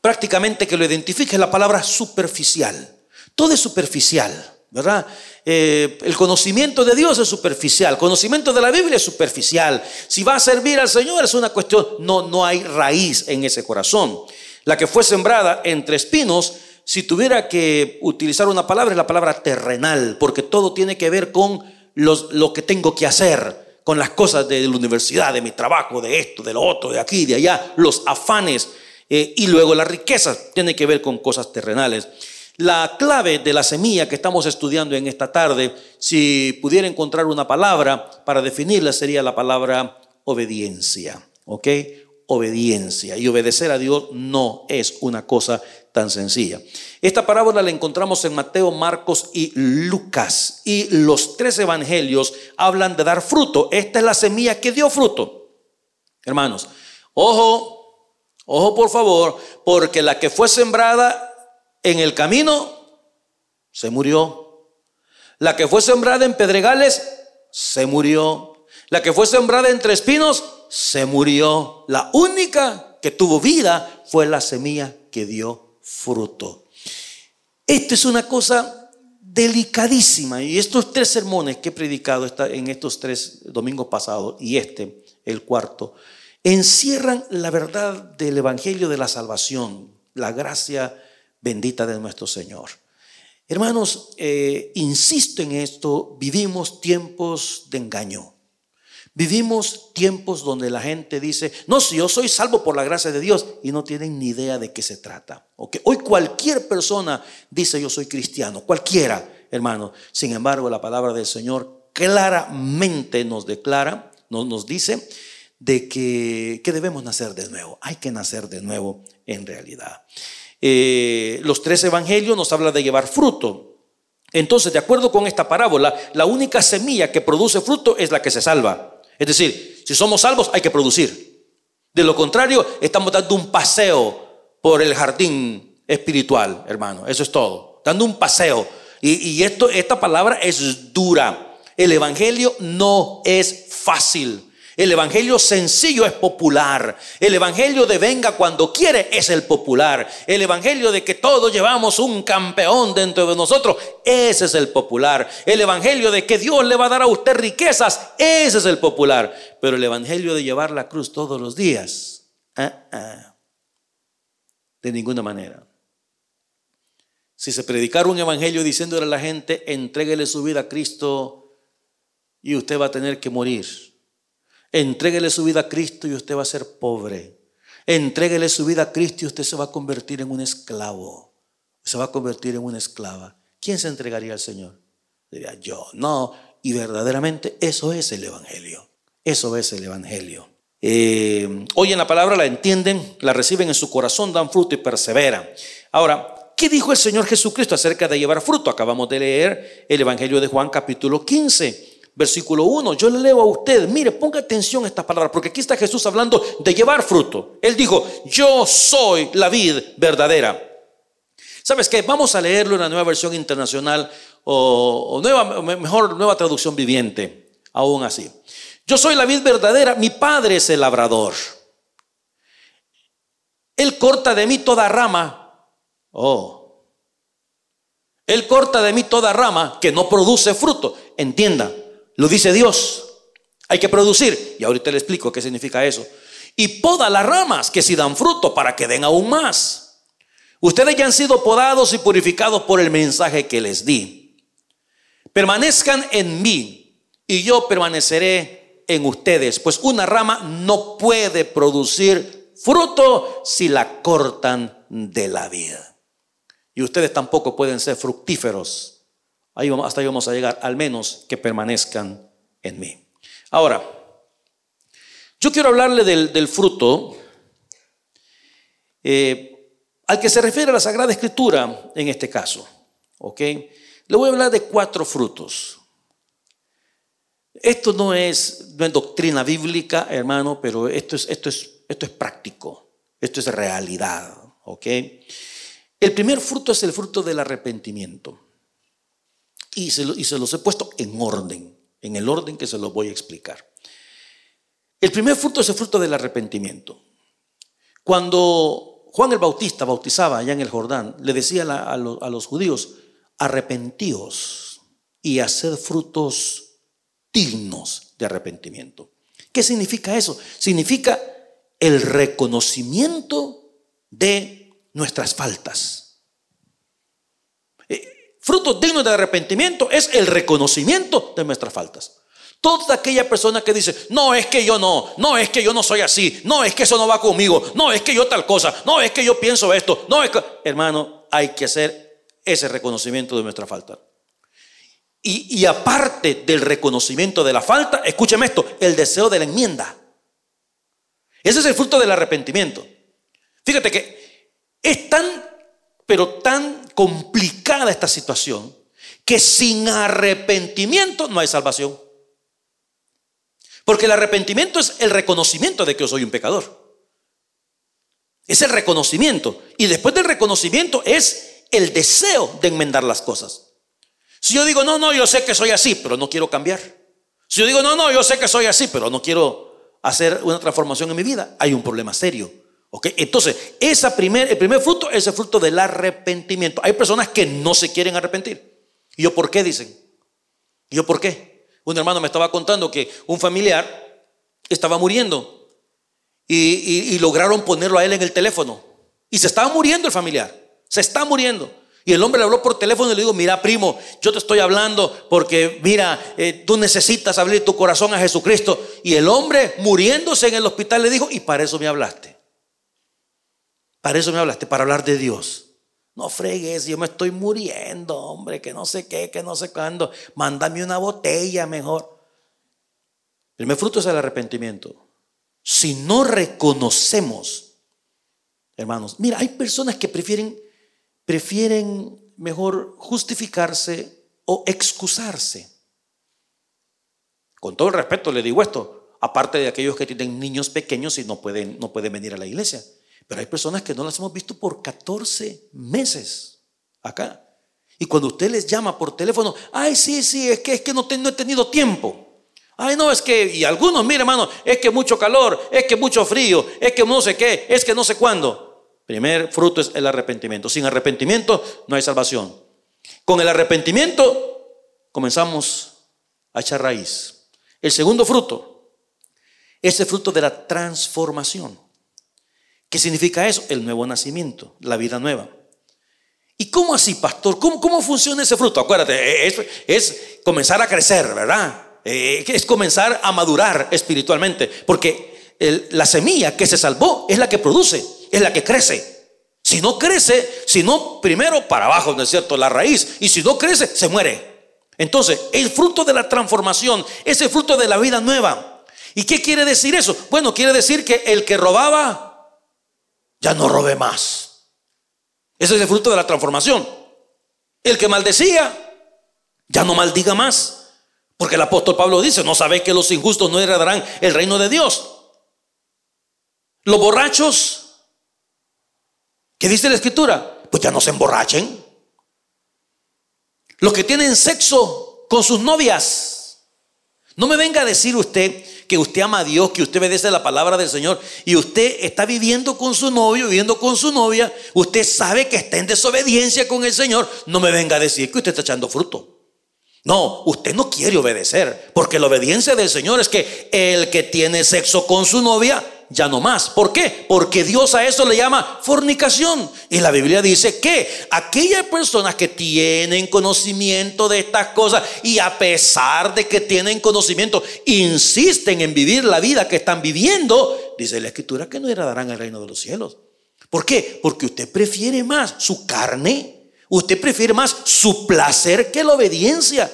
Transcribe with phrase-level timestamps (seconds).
[0.00, 2.96] prácticamente que lo identifica es la palabra superficial.
[3.34, 5.06] Todo es superficial, ¿verdad?
[5.44, 9.82] Eh, el conocimiento de Dios es superficial, el conocimiento de la Biblia es superficial.
[10.08, 13.64] Si va a servir al Señor es una cuestión, no, no hay raíz en ese
[13.64, 14.18] corazón.
[14.64, 16.54] La que fue sembrada entre espinos,
[16.84, 21.32] si tuviera que utilizar una palabra, es la palabra terrenal, porque todo tiene que ver
[21.32, 21.60] con
[21.94, 26.18] lo que tengo que hacer, con las cosas de la universidad, de mi trabajo, de
[26.18, 28.70] esto, de lo otro, de aquí, de allá, los afanes.
[29.10, 32.08] Eh, y luego la riqueza tiene que ver con cosas terrenales.
[32.56, 37.46] La clave de la semilla que estamos estudiando en esta tarde, si pudiera encontrar una
[37.46, 41.26] palabra para definirla, sería la palabra obediencia.
[41.46, 41.68] ¿Ok?
[42.26, 43.16] Obediencia.
[43.16, 45.62] Y obedecer a Dios no es una cosa
[45.92, 46.60] tan sencilla.
[47.00, 50.60] Esta parábola la encontramos en Mateo, Marcos y Lucas.
[50.64, 53.68] Y los tres evangelios hablan de dar fruto.
[53.72, 55.48] Esta es la semilla que dio fruto.
[56.24, 56.68] Hermanos,
[57.14, 58.14] ojo,
[58.46, 61.31] ojo por favor, porque la que fue sembrada
[61.82, 62.70] en el camino
[63.70, 64.68] se murió.
[65.38, 67.02] La que fue sembrada en pedregales
[67.50, 68.66] se murió.
[68.88, 71.84] La que fue sembrada entre espinos se murió.
[71.88, 76.68] La única que tuvo vida fue la semilla que dio fruto.
[77.66, 78.90] Esto es una cosa
[79.20, 80.42] delicadísima.
[80.42, 85.42] Y estos tres sermones que he predicado en estos tres domingos pasados y este, el
[85.42, 85.94] cuarto,
[86.44, 91.02] encierran la verdad del Evangelio de la salvación, la gracia
[91.42, 92.70] bendita de nuestro Señor.
[93.48, 98.32] Hermanos, eh, insisto en esto, vivimos tiempos de engaño.
[99.14, 103.20] Vivimos tiempos donde la gente dice, no, si yo soy salvo por la gracia de
[103.20, 105.46] Dios y no tienen ni idea de qué se trata.
[105.56, 109.92] Hoy cualquier persona dice yo soy cristiano, cualquiera, hermano.
[110.12, 115.06] Sin embargo, la palabra del Señor claramente nos declara, nos, nos dice
[115.58, 117.78] de que, que debemos nacer de nuevo.
[117.82, 120.04] Hay que nacer de nuevo en realidad.
[120.64, 123.80] Eh, los tres evangelios nos habla de llevar fruto.
[124.32, 128.30] Entonces, de acuerdo con esta parábola, la única semilla que produce fruto es la que
[128.30, 129.02] se salva.
[129.18, 131.32] Es decir, si somos salvos hay que producir.
[131.92, 137.06] De lo contrario, estamos dando un paseo por el jardín espiritual, hermano.
[137.08, 137.82] Eso es todo.
[137.84, 138.66] Dando un paseo.
[139.00, 141.58] Y, y esto, esta palabra es dura.
[141.76, 144.51] El evangelio no es fácil.
[144.76, 146.96] El evangelio sencillo es popular.
[147.20, 150.08] El evangelio de venga cuando quiere es el popular.
[150.26, 155.28] El evangelio de que todos llevamos un campeón dentro de nosotros, ese es el popular.
[155.44, 158.78] El evangelio de que Dios le va a dar a usted riquezas, ese es el
[158.78, 159.34] popular.
[159.60, 163.36] Pero el evangelio de llevar la cruz todos los días, ah, ah,
[164.80, 165.66] de ninguna manera.
[167.36, 171.58] Si se predicara un evangelio diciéndole a la gente, entréguele su vida a Cristo
[172.40, 173.91] y usted va a tener que morir
[174.72, 177.38] Entréguele su vida a Cristo y usted va a ser pobre.
[177.86, 181.34] Entréguele su vida a Cristo y usted se va a convertir en un esclavo.
[181.84, 183.36] Se va a convertir en una esclava.
[183.60, 184.80] ¿Quién se entregaría al Señor?
[185.30, 186.32] Diría yo, no.
[186.62, 188.88] Y verdaderamente eso es el Evangelio.
[189.24, 190.48] Eso es el Evangelio.
[190.80, 195.48] Eh, oyen la palabra, la entienden, la reciben en su corazón, dan fruto y perseveran.
[195.92, 198.70] Ahora, ¿qué dijo el Señor Jesucristo acerca de llevar fruto?
[198.70, 202.94] Acabamos de leer el Evangelio de Juan capítulo 15 versículo 1.
[202.94, 206.04] Yo le leo a usted, mire, ponga atención a estas palabras, porque aquí está Jesús
[206.06, 207.58] hablando de llevar fruto.
[207.62, 210.70] Él dijo, yo soy la vid verdadera.
[211.62, 212.02] ¿Sabes qué?
[212.02, 214.10] Vamos a leerlo en la nueva versión internacional
[214.44, 215.22] o,
[215.78, 218.30] mejor nueva traducción viviente, aún así.
[218.86, 221.34] Yo soy la vid verdadera, mi padre es el labrador.
[223.76, 225.68] Él corta de mí toda rama.
[226.10, 226.84] Oh.
[228.26, 230.96] Él corta de mí toda rama que no produce fruto.
[231.16, 231.72] Entienda,
[232.22, 233.04] lo dice Dios.
[233.68, 234.56] Hay que producir.
[234.58, 236.06] Y ahorita le explico qué significa eso.
[236.54, 240.04] Y poda las ramas que si dan fruto para que den aún más.
[240.60, 244.36] Ustedes ya han sido podados y purificados por el mensaje que les di.
[245.32, 249.58] Permanezcan en mí y yo permaneceré en ustedes.
[249.58, 255.96] Pues una rama no puede producir fruto si la cortan de la vida.
[256.72, 258.91] Y ustedes tampoco pueden ser fructíferos
[259.54, 262.30] Ahí hasta ahí vamos a llegar, al menos que permanezcan
[262.62, 263.06] en mí.
[263.50, 263.82] Ahora,
[265.40, 267.16] yo quiero hablarle del, fruto
[269.02, 269.52] eh,
[270.06, 272.66] al que se refiere la Sagrada Escritura en este caso.
[273.18, 273.40] ¿Ok?
[273.40, 275.78] Le voy a hablar de cuatro frutos.
[277.54, 282.90] Esto no es, doctrina bíblica, hermano, pero esto es, esto, es, esto es práctico.
[283.20, 284.34] Esto es realidad.
[284.64, 284.86] ¿Ok?
[286.00, 288.41] El primer fruto es el fruto del arrepentimiento.
[289.74, 293.12] Y se, los he puesto en orden, en el orden que se los voy a
[293.12, 293.66] explicar.
[295.00, 297.02] El primer fruto es el fruto del arrepentimiento.
[298.04, 302.94] Cuando Juan el Bautista bautizaba allá en el Jordán, le decía a, los, judíos,
[303.38, 304.80] arrepentíos
[305.20, 306.78] y haced frutos
[307.32, 309.10] dignos de arrepentimiento.
[309.52, 310.38] ¿Qué significa eso?
[310.58, 311.20] Significa
[311.78, 313.74] el reconocimiento
[314.10, 316.11] de nuestras faltas.
[318.44, 322.18] Frutos dignos de arrepentimiento es el reconocimiento de nuestras faltas.
[322.60, 325.82] Toda aquella persona que dice, no es que yo no, no es que yo no
[325.82, 328.74] soy así, no es que eso no va conmigo, no es que yo tal cosa,
[328.84, 333.36] no es que yo pienso esto, no es que, hermano, hay que hacer ese reconocimiento
[333.36, 333.98] de nuestra falta.
[335.22, 339.96] Y, y aparte del reconocimiento de la falta, escúcheme esto, el deseo de la enmienda.
[341.44, 342.84] Ese es el fruto del arrepentimiento.
[343.64, 344.50] Fíjate que
[344.82, 345.24] es tan,
[346.06, 348.76] pero tan complicada esta situación
[349.24, 351.98] que sin arrepentimiento no hay salvación.
[353.84, 356.82] Porque el arrepentimiento es el reconocimiento de que yo soy un pecador.
[358.46, 359.62] Es el reconocimiento.
[359.76, 363.72] Y después del reconocimiento es el deseo de enmendar las cosas.
[364.40, 366.80] Si yo digo, no, no, yo sé que soy así, pero no quiero cambiar.
[367.48, 370.58] Si yo digo, no, no, yo sé que soy así, pero no quiero hacer una
[370.58, 372.50] transformación en mi vida, hay un problema serio.
[372.94, 373.08] ¿Ok?
[373.16, 376.82] Entonces, esa primer, el primer fruto es el fruto del arrepentimiento.
[376.84, 378.86] Hay personas que no se quieren arrepentir.
[379.16, 379.96] ¿Y yo por qué dicen?
[380.90, 381.68] ¿Y yo por qué?
[381.84, 384.28] Un hermano me estaba contando que un familiar
[384.68, 385.68] estaba muriendo
[386.46, 388.84] y, lograron ponerlo a él en el teléfono.
[389.30, 390.54] Y se estaba muriendo el familiar.
[390.86, 391.72] Se está muriendo.
[392.04, 394.58] Y el hombre le habló por teléfono y le dijo, mira primo, yo te estoy
[394.58, 398.78] hablando porque mira, eh, tú necesitas abrir tu corazón a Jesucristo.
[399.02, 402.31] Y el hombre muriéndose en el hospital le dijo, y para eso me hablaste.
[404.02, 405.70] Para eso me hablaste, para hablar de Dios.
[406.14, 410.10] No fregues, yo me estoy muriendo, hombre, que no sé qué, que no sé cuándo.
[410.34, 412.18] Mándame una botella mejor.
[413.52, 415.08] El primer fruto es el arrepentimiento.
[415.62, 417.78] Si no reconocemos,
[418.76, 420.60] hermanos, mira, hay personas que prefieren,
[421.24, 425.70] prefieren mejor justificarse o excusarse.
[427.60, 431.24] Con todo el respeto le digo esto, aparte de aquellos que tienen niños pequeños y
[431.24, 432.82] no pueden, no pueden venir a la iglesia.
[433.26, 436.60] Pero hay personas que no las hemos visto por 14 meses
[437.02, 437.44] acá.
[437.98, 441.06] Y cuando usted les llama por teléfono, ay, sí, sí, es que, es que no,
[441.18, 442.46] no he tenido tiempo.
[442.76, 446.24] Ay, no, es que, y algunos, mire hermano, es que mucho calor, es que mucho
[446.24, 448.72] frío, es que no sé qué, es que no sé cuándo.
[449.06, 450.68] Primer fruto es el arrepentimiento.
[450.68, 452.54] Sin arrepentimiento no hay salvación.
[453.24, 454.78] Con el arrepentimiento
[455.12, 456.08] comenzamos
[456.52, 457.50] a echar raíz.
[457.80, 458.94] El segundo fruto
[459.80, 461.78] es el fruto de la transformación.
[462.92, 463.64] ¿Qué significa eso?
[463.70, 465.48] El nuevo nacimiento, la vida nueva.
[466.58, 467.58] ¿Y cómo así, pastor?
[467.58, 468.80] ¿Cómo, cómo funciona ese fruto?
[468.80, 469.46] Acuérdate,
[469.86, 471.86] es, comenzar a crecer, ¿verdad?
[472.04, 475.56] Eh, es comenzar a madurar espiritualmente, porque
[475.92, 479.30] la semilla que se salvó es la que produce, es la que crece.
[479.64, 482.58] Si no crece, si no, primero para abajo, ¿no es cierto?
[482.58, 483.16] La raíz.
[483.20, 484.74] Y si no crece, se muere.
[484.98, 488.84] Entonces, el fruto de la transformación es el fruto de la vida nueva.
[489.14, 490.14] ¿Y qué quiere decir eso?
[490.28, 492.31] Bueno, quiere decir que el que robaba,
[493.42, 494.68] ya no robe más.
[495.58, 496.88] Ese es el fruto de la transformación.
[497.82, 498.72] El que maldecía,
[499.68, 500.90] ya no maldiga más.
[501.36, 504.68] Porque el apóstol Pablo dice, no sabéis que los injustos no heredarán el reino de
[504.68, 505.08] Dios.
[506.84, 507.96] Los borrachos,
[509.58, 510.62] ¿qué dice la escritura?
[510.70, 511.84] Pues ya no se emborrachen.
[513.78, 516.68] Los que tienen sexo con sus novias.
[517.34, 520.42] No me venga a decir usted que usted ama a Dios, que usted obedece la
[520.42, 525.02] palabra del Señor y usted está viviendo con su novio, viviendo con su novia, usted
[525.02, 528.50] sabe que está en desobediencia con el Señor, no me venga a decir que usted
[528.50, 529.38] está echando fruto.
[530.04, 534.62] No, usted no quiere obedecer, porque la obediencia del Señor es que el que tiene
[534.62, 536.70] sexo con su novia ya no más.
[536.70, 537.24] ¿Por qué?
[537.28, 539.70] Porque Dios a eso le llama fornicación.
[539.88, 545.58] Y la Biblia dice que aquellas personas que tienen conocimiento de estas cosas y a
[545.58, 551.28] pesar de que tienen conocimiento, insisten en vivir la vida que están viviendo, dice la
[551.28, 553.16] Escritura que no heredarán el reino de los cielos.
[553.70, 554.20] ¿Por qué?
[554.22, 559.90] Porque usted prefiere más su carne, usted prefiere más su placer que la obediencia.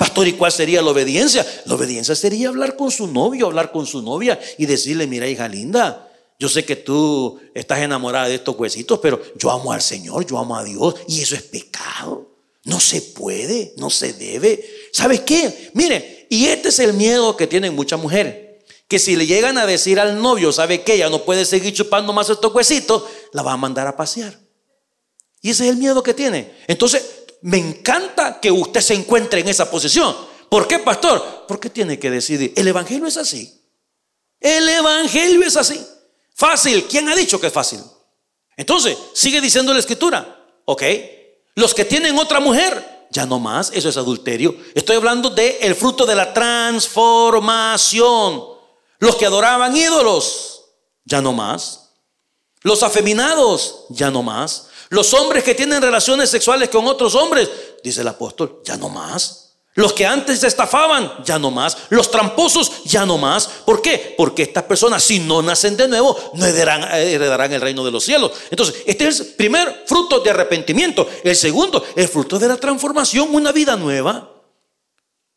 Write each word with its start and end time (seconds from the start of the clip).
Pastor, 0.00 0.26
¿y 0.28 0.32
cuál 0.32 0.50
sería 0.50 0.80
la 0.80 0.92
obediencia? 0.92 1.46
La 1.66 1.74
obediencia 1.74 2.14
sería 2.14 2.48
hablar 2.48 2.74
con 2.74 2.90
su 2.90 3.06
novio, 3.06 3.44
hablar 3.44 3.70
con 3.70 3.84
su 3.84 4.00
novia 4.00 4.40
y 4.56 4.64
decirle, 4.64 5.06
mira 5.06 5.28
hija 5.28 5.46
linda, 5.46 6.10
yo 6.38 6.48
sé 6.48 6.64
que 6.64 6.74
tú 6.74 7.38
estás 7.54 7.80
enamorada 7.80 8.26
de 8.26 8.36
estos 8.36 8.56
huesitos, 8.58 8.98
pero 9.00 9.20
yo 9.36 9.50
amo 9.50 9.74
al 9.74 9.82
Señor, 9.82 10.24
yo 10.24 10.38
amo 10.38 10.56
a 10.56 10.64
Dios 10.64 10.94
y 11.06 11.20
eso 11.20 11.34
es 11.34 11.42
pecado. 11.42 12.34
No 12.64 12.80
se 12.80 13.02
puede, 13.02 13.74
no 13.76 13.90
se 13.90 14.14
debe. 14.14 14.64
¿Sabes 14.90 15.20
qué? 15.20 15.70
Mire, 15.74 16.26
y 16.30 16.46
este 16.46 16.70
es 16.70 16.78
el 16.78 16.94
miedo 16.94 17.36
que 17.36 17.46
tienen 17.46 17.74
muchas 17.74 18.00
mujeres. 18.00 18.62
Que 18.88 18.98
si 18.98 19.16
le 19.16 19.26
llegan 19.26 19.58
a 19.58 19.66
decir 19.66 20.00
al 20.00 20.18
novio, 20.18 20.50
¿sabe 20.50 20.80
qué? 20.80 20.94
Ella 20.94 21.10
no 21.10 21.26
puede 21.26 21.44
seguir 21.44 21.74
chupando 21.74 22.14
más 22.14 22.30
estos 22.30 22.54
huesitos, 22.54 23.04
la 23.34 23.42
va 23.42 23.52
a 23.52 23.58
mandar 23.58 23.86
a 23.86 23.98
pasear. 23.98 24.40
Y 25.42 25.50
ese 25.50 25.64
es 25.64 25.70
el 25.70 25.76
miedo 25.76 26.02
que 26.02 26.12
tiene. 26.12 26.50
Entonces, 26.66 27.19
me 27.42 27.58
encanta 27.58 28.40
que 28.40 28.50
usted 28.50 28.80
se 28.80 28.94
encuentre 28.94 29.40
en 29.40 29.48
esa 29.48 29.70
posición. 29.70 30.16
¿Por 30.48 30.66
qué, 30.66 30.80
pastor? 30.80 31.44
Porque 31.46 31.70
tiene 31.70 31.98
que 31.98 32.10
decidir. 32.10 32.52
El 32.56 32.68
Evangelio 32.68 33.06
es 33.06 33.16
así. 33.16 33.60
El 34.40 34.68
Evangelio 34.68 35.46
es 35.46 35.56
así. 35.56 35.80
Fácil. 36.34 36.84
¿Quién 36.84 37.08
ha 37.08 37.14
dicho 37.14 37.40
que 37.40 37.46
es 37.46 37.52
fácil? 37.52 37.80
Entonces, 38.56 38.98
sigue 39.14 39.40
diciendo 39.40 39.72
la 39.72 39.78
escritura. 39.78 40.44
Ok. 40.64 40.82
Los 41.54 41.74
que 41.74 41.84
tienen 41.84 42.18
otra 42.18 42.40
mujer, 42.40 43.06
ya 43.10 43.26
no 43.26 43.38
más. 43.38 43.70
Eso 43.74 43.88
es 43.88 43.96
adulterio. 43.96 44.56
Estoy 44.74 44.96
hablando 44.96 45.30
del 45.30 45.56
el 45.60 45.74
fruto 45.74 46.06
de 46.06 46.14
la 46.14 46.34
transformación. 46.34 48.44
Los 48.98 49.16
que 49.16 49.26
adoraban 49.26 49.76
ídolos, 49.76 50.62
ya 51.04 51.20
no 51.20 51.32
más. 51.32 51.90
Los 52.62 52.82
afeminados, 52.82 53.84
ya 53.90 54.10
no 54.10 54.22
más. 54.22 54.69
Los 54.90 55.14
hombres 55.14 55.44
que 55.44 55.54
tienen 55.54 55.80
relaciones 55.80 56.30
sexuales 56.30 56.68
con 56.68 56.86
otros 56.86 57.14
hombres, 57.14 57.48
dice 57.82 58.00
el 58.00 58.08
apóstol, 58.08 58.60
ya 58.64 58.76
no 58.76 58.88
más. 58.88 59.50
Los 59.74 59.92
que 59.92 60.04
antes 60.04 60.42
estafaban, 60.42 61.22
ya 61.24 61.38
no 61.38 61.52
más. 61.52 61.76
Los 61.90 62.10
tramposos, 62.10 62.82
ya 62.84 63.06
no 63.06 63.16
más. 63.16 63.46
¿Por 63.64 63.80
qué? 63.80 64.14
Porque 64.16 64.42
estas 64.42 64.64
personas, 64.64 65.04
si 65.04 65.20
no 65.20 65.42
nacen 65.42 65.76
de 65.76 65.86
nuevo, 65.86 66.32
no 66.34 66.44
heredarán, 66.44 66.82
heredarán, 66.92 67.52
el 67.52 67.60
reino 67.60 67.84
de 67.84 67.92
los 67.92 68.02
cielos. 68.02 68.32
Entonces, 68.50 68.82
este 68.84 69.06
es 69.06 69.20
el 69.20 69.26
primer 69.28 69.84
fruto 69.86 70.18
de 70.18 70.30
arrepentimiento. 70.30 71.08
El 71.22 71.36
segundo, 71.36 71.84
el 71.94 72.08
fruto 72.08 72.36
de 72.40 72.48
la 72.48 72.56
transformación, 72.56 73.32
una 73.32 73.52
vida 73.52 73.76
nueva. 73.76 74.28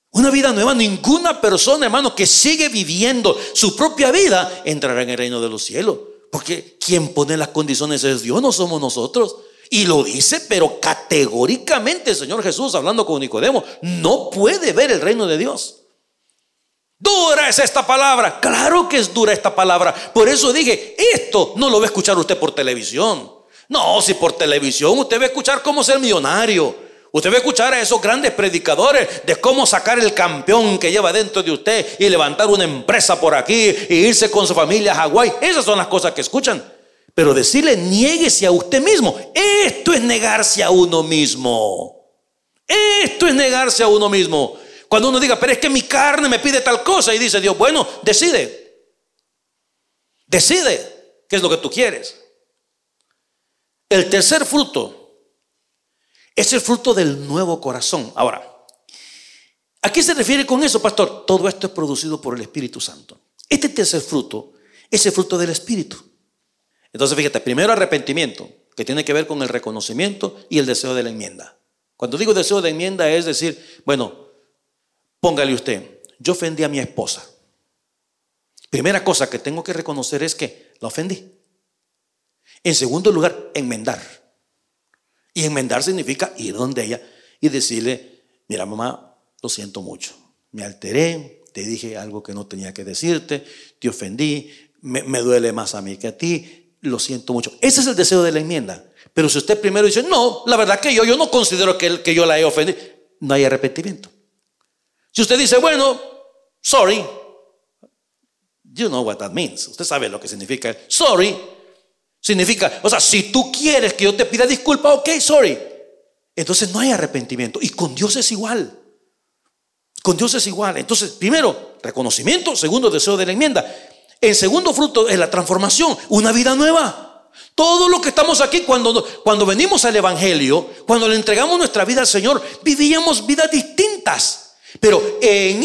Una 0.10 0.32
vida 0.32 0.52
nueva. 0.52 0.74
Ninguna 0.74 1.40
persona, 1.40 1.86
hermano, 1.86 2.16
que 2.16 2.26
sigue 2.26 2.70
viviendo 2.70 3.40
su 3.54 3.76
propia 3.76 4.12
vida, 4.12 4.64
entrará 4.66 5.04
en 5.04 5.12
el 5.12 5.18
reino 5.18 5.40
de 5.40 5.50
los 5.50 5.64
cielos. 5.64 5.98
Porque 6.34 6.80
quien 6.84 7.14
pone 7.14 7.38
las 7.38 7.50
condiciones 7.50 8.04
es 8.04 8.24
Dios, 8.24 8.42
no 8.42 8.52
somos 8.52 8.82
nosotros. 8.82 9.36
Y 9.70 9.86
lo 9.86 10.04
dice, 10.04 10.40
pero 10.50 10.80
categóricamente 10.80 12.10
el 12.10 12.16
Señor 12.16 12.42
Jesús, 12.42 12.74
hablando 12.74 13.06
con 13.06 13.20
Nicodemo, 13.20 13.64
no 13.84 14.32
puede 14.32 14.74
ver 14.74 14.92
el 14.92 15.00
reino 15.00 15.28
de 15.28 15.38
Dios. 15.38 15.82
Dura 16.98 17.50
es 17.50 17.60
esta 17.60 17.86
palabra. 17.86 18.40
Claro 18.40 18.90
que 18.90 18.98
es 18.98 19.14
dura 19.14 19.32
esta 19.32 19.54
palabra. 19.54 19.94
Por 20.12 20.28
eso 20.28 20.52
dije, 20.52 20.96
esto 21.14 21.54
no 21.56 21.70
lo 21.70 21.78
va 21.78 21.84
a 21.84 21.86
escuchar 21.86 22.18
usted 22.18 22.40
por 22.40 22.52
televisión. 22.52 23.32
No, 23.70 24.02
si 24.02 24.16
por 24.16 24.34
televisión 24.34 24.98
usted 24.98 25.20
va 25.20 25.26
a 25.26 25.28
escuchar 25.28 25.62
cómo 25.62 25.84
ser 25.84 26.00
millonario. 26.00 26.76
Usted 27.16 27.30
va 27.30 27.36
a 27.36 27.38
escuchar 27.38 27.72
a 27.76 27.80
esos 27.80 28.02
grandes 28.02 28.32
predicadores 28.32 29.24
de 29.24 29.36
cómo 29.36 29.68
sacar 29.68 30.00
el 30.00 30.16
campeón 30.16 30.80
que 30.80 30.92
lleva 30.92 31.14
dentro 31.14 31.44
de 31.44 31.52
usted 31.52 31.96
y 32.00 32.10
levantar 32.10 32.48
una 32.48 32.64
empresa 32.64 33.22
por 33.22 33.36
aquí 33.36 33.68
e 33.68 33.94
irse 33.94 34.32
con 34.32 34.48
su 34.48 34.56
familia 34.56 34.94
a 34.94 34.96
Hawái. 34.96 35.32
Esas 35.40 35.64
son 35.64 35.78
las 35.78 35.86
cosas 35.86 36.12
que 36.14 36.22
escuchan. 36.22 36.74
Pero 37.14 37.36
decirle, 37.36 37.78
niéguese 37.78 38.48
a 38.48 38.52
usted 38.52 38.82
mismo. 38.82 39.16
Esto 39.36 39.94
es 39.94 40.02
negarse 40.02 40.64
a 40.64 40.72
uno 40.72 41.04
mismo. 41.04 42.04
Esto 42.68 43.28
es 43.28 43.36
negarse 43.36 43.84
a 43.84 43.88
uno 43.88 44.10
mismo. 44.10 44.58
Cuando 44.88 45.10
uno 45.10 45.20
diga, 45.20 45.40
pero 45.40 45.52
es 45.54 45.60
que 45.60 45.70
mi 45.70 45.84
carne 45.84 46.28
me 46.28 46.40
pide 46.40 46.62
tal 46.62 46.82
cosa 46.82 47.14
y 47.14 47.20
dice 47.20 47.40
Dios, 47.40 47.56
bueno, 47.56 47.88
decide. 48.02 48.88
Decide 50.26 51.26
qué 51.30 51.36
es 51.36 51.44
lo 51.44 51.50
que 51.52 51.58
tú 51.58 51.70
quieres. 51.70 52.20
El 53.88 54.10
tercer 54.10 54.48
fruto 54.48 55.03
es 56.36 56.54
el 56.54 56.62
fruto 56.62 56.94
del 56.94 57.28
nuevo 57.28 57.60
corazón. 57.62 58.12
Ahora, 58.16 58.66
¿a 59.82 59.92
qué 59.92 60.02
se 60.02 60.14
refiere 60.14 60.46
con 60.46 60.64
eso, 60.64 60.82
pastor? 60.82 61.26
Todo 61.26 61.48
esto 61.48 61.68
es 61.68 61.74
producido 61.74 62.20
por 62.20 62.36
el 62.36 62.42
Espíritu 62.42 62.80
Santo. 62.80 63.20
Este 63.50 63.70
tercer 63.70 64.02
fruto 64.02 64.54
es 64.90 65.06
el 65.06 65.12
fruto 65.12 65.38
del 65.38 65.52
Espíritu. 65.52 65.98
Entonces, 66.92 67.18
fíjate, 67.18 67.40
primero 67.40 67.74
arrepentimiento, 67.74 68.50
que 68.76 68.86
tiene 68.86 69.06
que 69.06 69.14
ver 69.14 69.28
con 69.28 69.42
el 69.42 69.50
reconocimiento 69.50 70.40
y 70.50 70.60
el 70.60 70.66
deseo 70.66 70.94
de 70.94 71.04
la 71.04 71.10
enmienda. 71.10 71.58
Cuando 71.98 72.18
digo 72.18 72.34
deseo 72.34 72.62
de 72.62 72.70
enmienda 72.70 73.10
es 73.10 73.26
decir, 73.26 73.82
bueno, 73.86 74.28
póngale 75.20 75.54
usted, 75.54 76.02
yo 76.20 76.34
ofendí 76.34 76.64
a 76.64 76.70
mi 76.70 76.80
esposa. 76.80 77.28
Primera 78.70 79.04
cosa 79.04 79.30
que 79.30 79.40
tengo 79.40 79.64
que 79.64 79.74
reconocer 79.74 80.24
es 80.24 80.34
que 80.34 80.74
la 80.80 80.88
ofendí. 80.88 81.32
En 82.64 82.76
segundo 82.76 83.12
lugar, 83.12 83.52
enmendar. 83.54 84.23
Y 85.34 85.46
enmendar 85.46 85.84
significa 85.84 86.34
ir 86.38 86.56
donde 86.56 86.84
ella 86.84 87.02
y 87.42 87.50
decirle, 87.50 88.24
mira 88.48 88.66
mamá, 88.66 89.18
lo 89.42 89.50
siento 89.50 89.82
mucho, 89.82 90.14
me 90.52 90.64
alteré, 90.64 91.44
te 91.52 91.62
dije 91.64 91.98
algo 91.98 92.22
que 92.22 92.34
no 92.34 92.46
tenía 92.46 92.74
que 92.74 92.84
decirte, 92.84 93.44
te 93.80 93.90
ofendí, 93.90 94.50
me, 94.82 95.20
duele 95.20 95.52
más 95.52 95.76
a 95.76 95.82
mí 95.82 95.98
que 95.98 96.08
a 96.08 96.18
ti, 96.18 96.76
lo 96.82 97.00
siento 97.00 97.34
mucho. 97.34 97.54
Ese 97.62 97.82
es 97.82 97.88
el 97.88 97.96
deseo 97.96 98.22
de 98.24 98.32
la 98.32 98.40
enmienda. 98.40 98.86
Pero 99.14 99.30
si 99.30 99.38
usted 99.38 99.60
primero 99.60 99.86
dice, 99.86 100.04
no, 100.04 100.44
la 100.46 100.58
verdad 100.58 100.80
que 100.80 100.94
yo, 100.94 101.04
yo 101.04 101.18
no 101.18 101.30
considero 101.32 101.78
que, 101.78 102.02
que 102.02 102.14
yo 102.14 102.26
la 102.26 102.40
he 102.40 102.44
ofendido, 102.44 102.78
no 103.20 103.34
hay 103.34 103.46
arrepentimiento. 103.46 104.10
Si 105.12 105.22
usted 105.22 105.38
dice, 105.38 105.58
bueno, 105.58 106.00
sorry, 106.62 107.04
you 108.64 108.88
know 108.88 109.02
what 109.04 109.18
that 109.18 109.32
means. 109.32 109.68
Usted 109.68 109.86
sabe 109.86 110.10
lo 110.10 110.20
que 110.20 110.28
significa. 110.28 110.76
Sorry 110.88 111.36
significa, 112.24 112.80
o 112.82 112.90
sea, 112.90 113.02
si 113.02 113.24
tú 113.24 113.52
quieres 113.52 113.94
que 113.94 114.06
yo 114.06 114.16
te 114.16 114.26
pida 114.26 114.46
disculpa, 114.46 114.94
ok, 114.94 115.10
sorry. 115.20 115.60
Entonces 116.36 116.72
no 116.72 116.80
hay 116.80 116.92
arrepentimiento. 116.92 117.60
Y 117.62 117.70
con 117.70 117.94
Dios 117.94 118.16
es 118.16 118.32
igual. 118.32 118.80
Con 120.02 120.18
Dios 120.18 120.34
es 120.34 120.48
igual. 120.48 120.78
Entonces, 120.78 121.12
primero, 121.12 121.76
reconocimiento. 121.84 122.56
Segundo, 122.56 122.90
deseo 122.90 123.18
de 123.18 123.26
la 123.26 123.34
enmienda. 123.34 123.64
El 124.20 124.36
segundo 124.36 124.74
fruto 124.74 125.10
es 125.10 125.20
la 125.20 125.30
transformación, 125.30 125.98
una 126.10 126.32
vida 126.32 126.56
nueva. 126.56 127.30
Todo 127.56 127.90
lo 127.90 128.00
que 128.02 128.10
estamos 128.10 128.42
aquí, 128.42 128.62
cuando, 128.62 129.06
cuando 129.24 129.46
venimos 129.46 129.84
al 129.86 129.96
Evangelio, 129.96 130.70
cuando 130.88 131.08
le 131.08 131.16
entregamos 131.16 131.58
nuestra 131.58 131.84
vida 131.84 132.02
al 132.02 132.08
Señor, 132.08 132.42
vivíamos 132.64 133.26
vidas 133.26 133.52
distintas. 133.52 134.56
Pero 134.80 135.20
en 135.22 135.62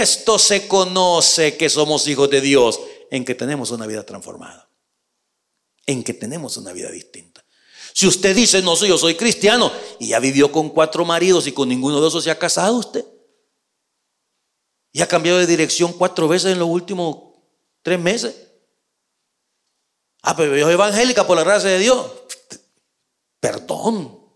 esto 0.00 0.38
se 0.38 0.68
conoce 0.68 1.56
que 1.56 1.68
somos 1.68 2.06
hijos 2.06 2.30
de 2.30 2.40
Dios, 2.40 2.80
en 3.10 3.24
que 3.24 3.34
tenemos 3.34 3.70
una 3.70 3.86
vida 3.86 4.04
transformada, 4.04 4.65
en 5.86 6.02
que 6.02 6.14
tenemos 6.14 6.56
una 6.56 6.72
vida 6.72 6.90
distinta. 6.90 7.44
Si 7.92 8.06
usted 8.06 8.34
dice, 8.34 8.60
no, 8.60 8.76
soy 8.76 8.90
yo 8.90 8.98
soy 8.98 9.14
cristiano, 9.14 9.72
y 9.98 10.08
ya 10.08 10.18
vivió 10.18 10.52
con 10.52 10.68
cuatro 10.70 11.04
maridos 11.04 11.46
y 11.46 11.52
con 11.52 11.68
ninguno 11.68 12.00
de 12.00 12.08
esos 12.08 12.24
se 12.24 12.30
ha 12.30 12.38
casado 12.38 12.76
usted, 12.76 13.04
y 14.92 15.00
ha 15.00 15.08
cambiado 15.08 15.38
de 15.38 15.46
dirección 15.46 15.92
cuatro 15.92 16.28
veces 16.28 16.52
en 16.52 16.58
los 16.58 16.68
últimos 16.68 17.26
Tres 17.86 18.00
meses. 18.00 18.34
Ah, 20.22 20.34
pero 20.34 20.56
yo 20.56 20.64
soy 20.64 20.74
evangélica 20.74 21.24
por 21.24 21.36
la 21.36 21.44
gracia 21.44 21.70
de 21.70 21.78
Dios. 21.78 22.04
Perdón. 23.38 24.26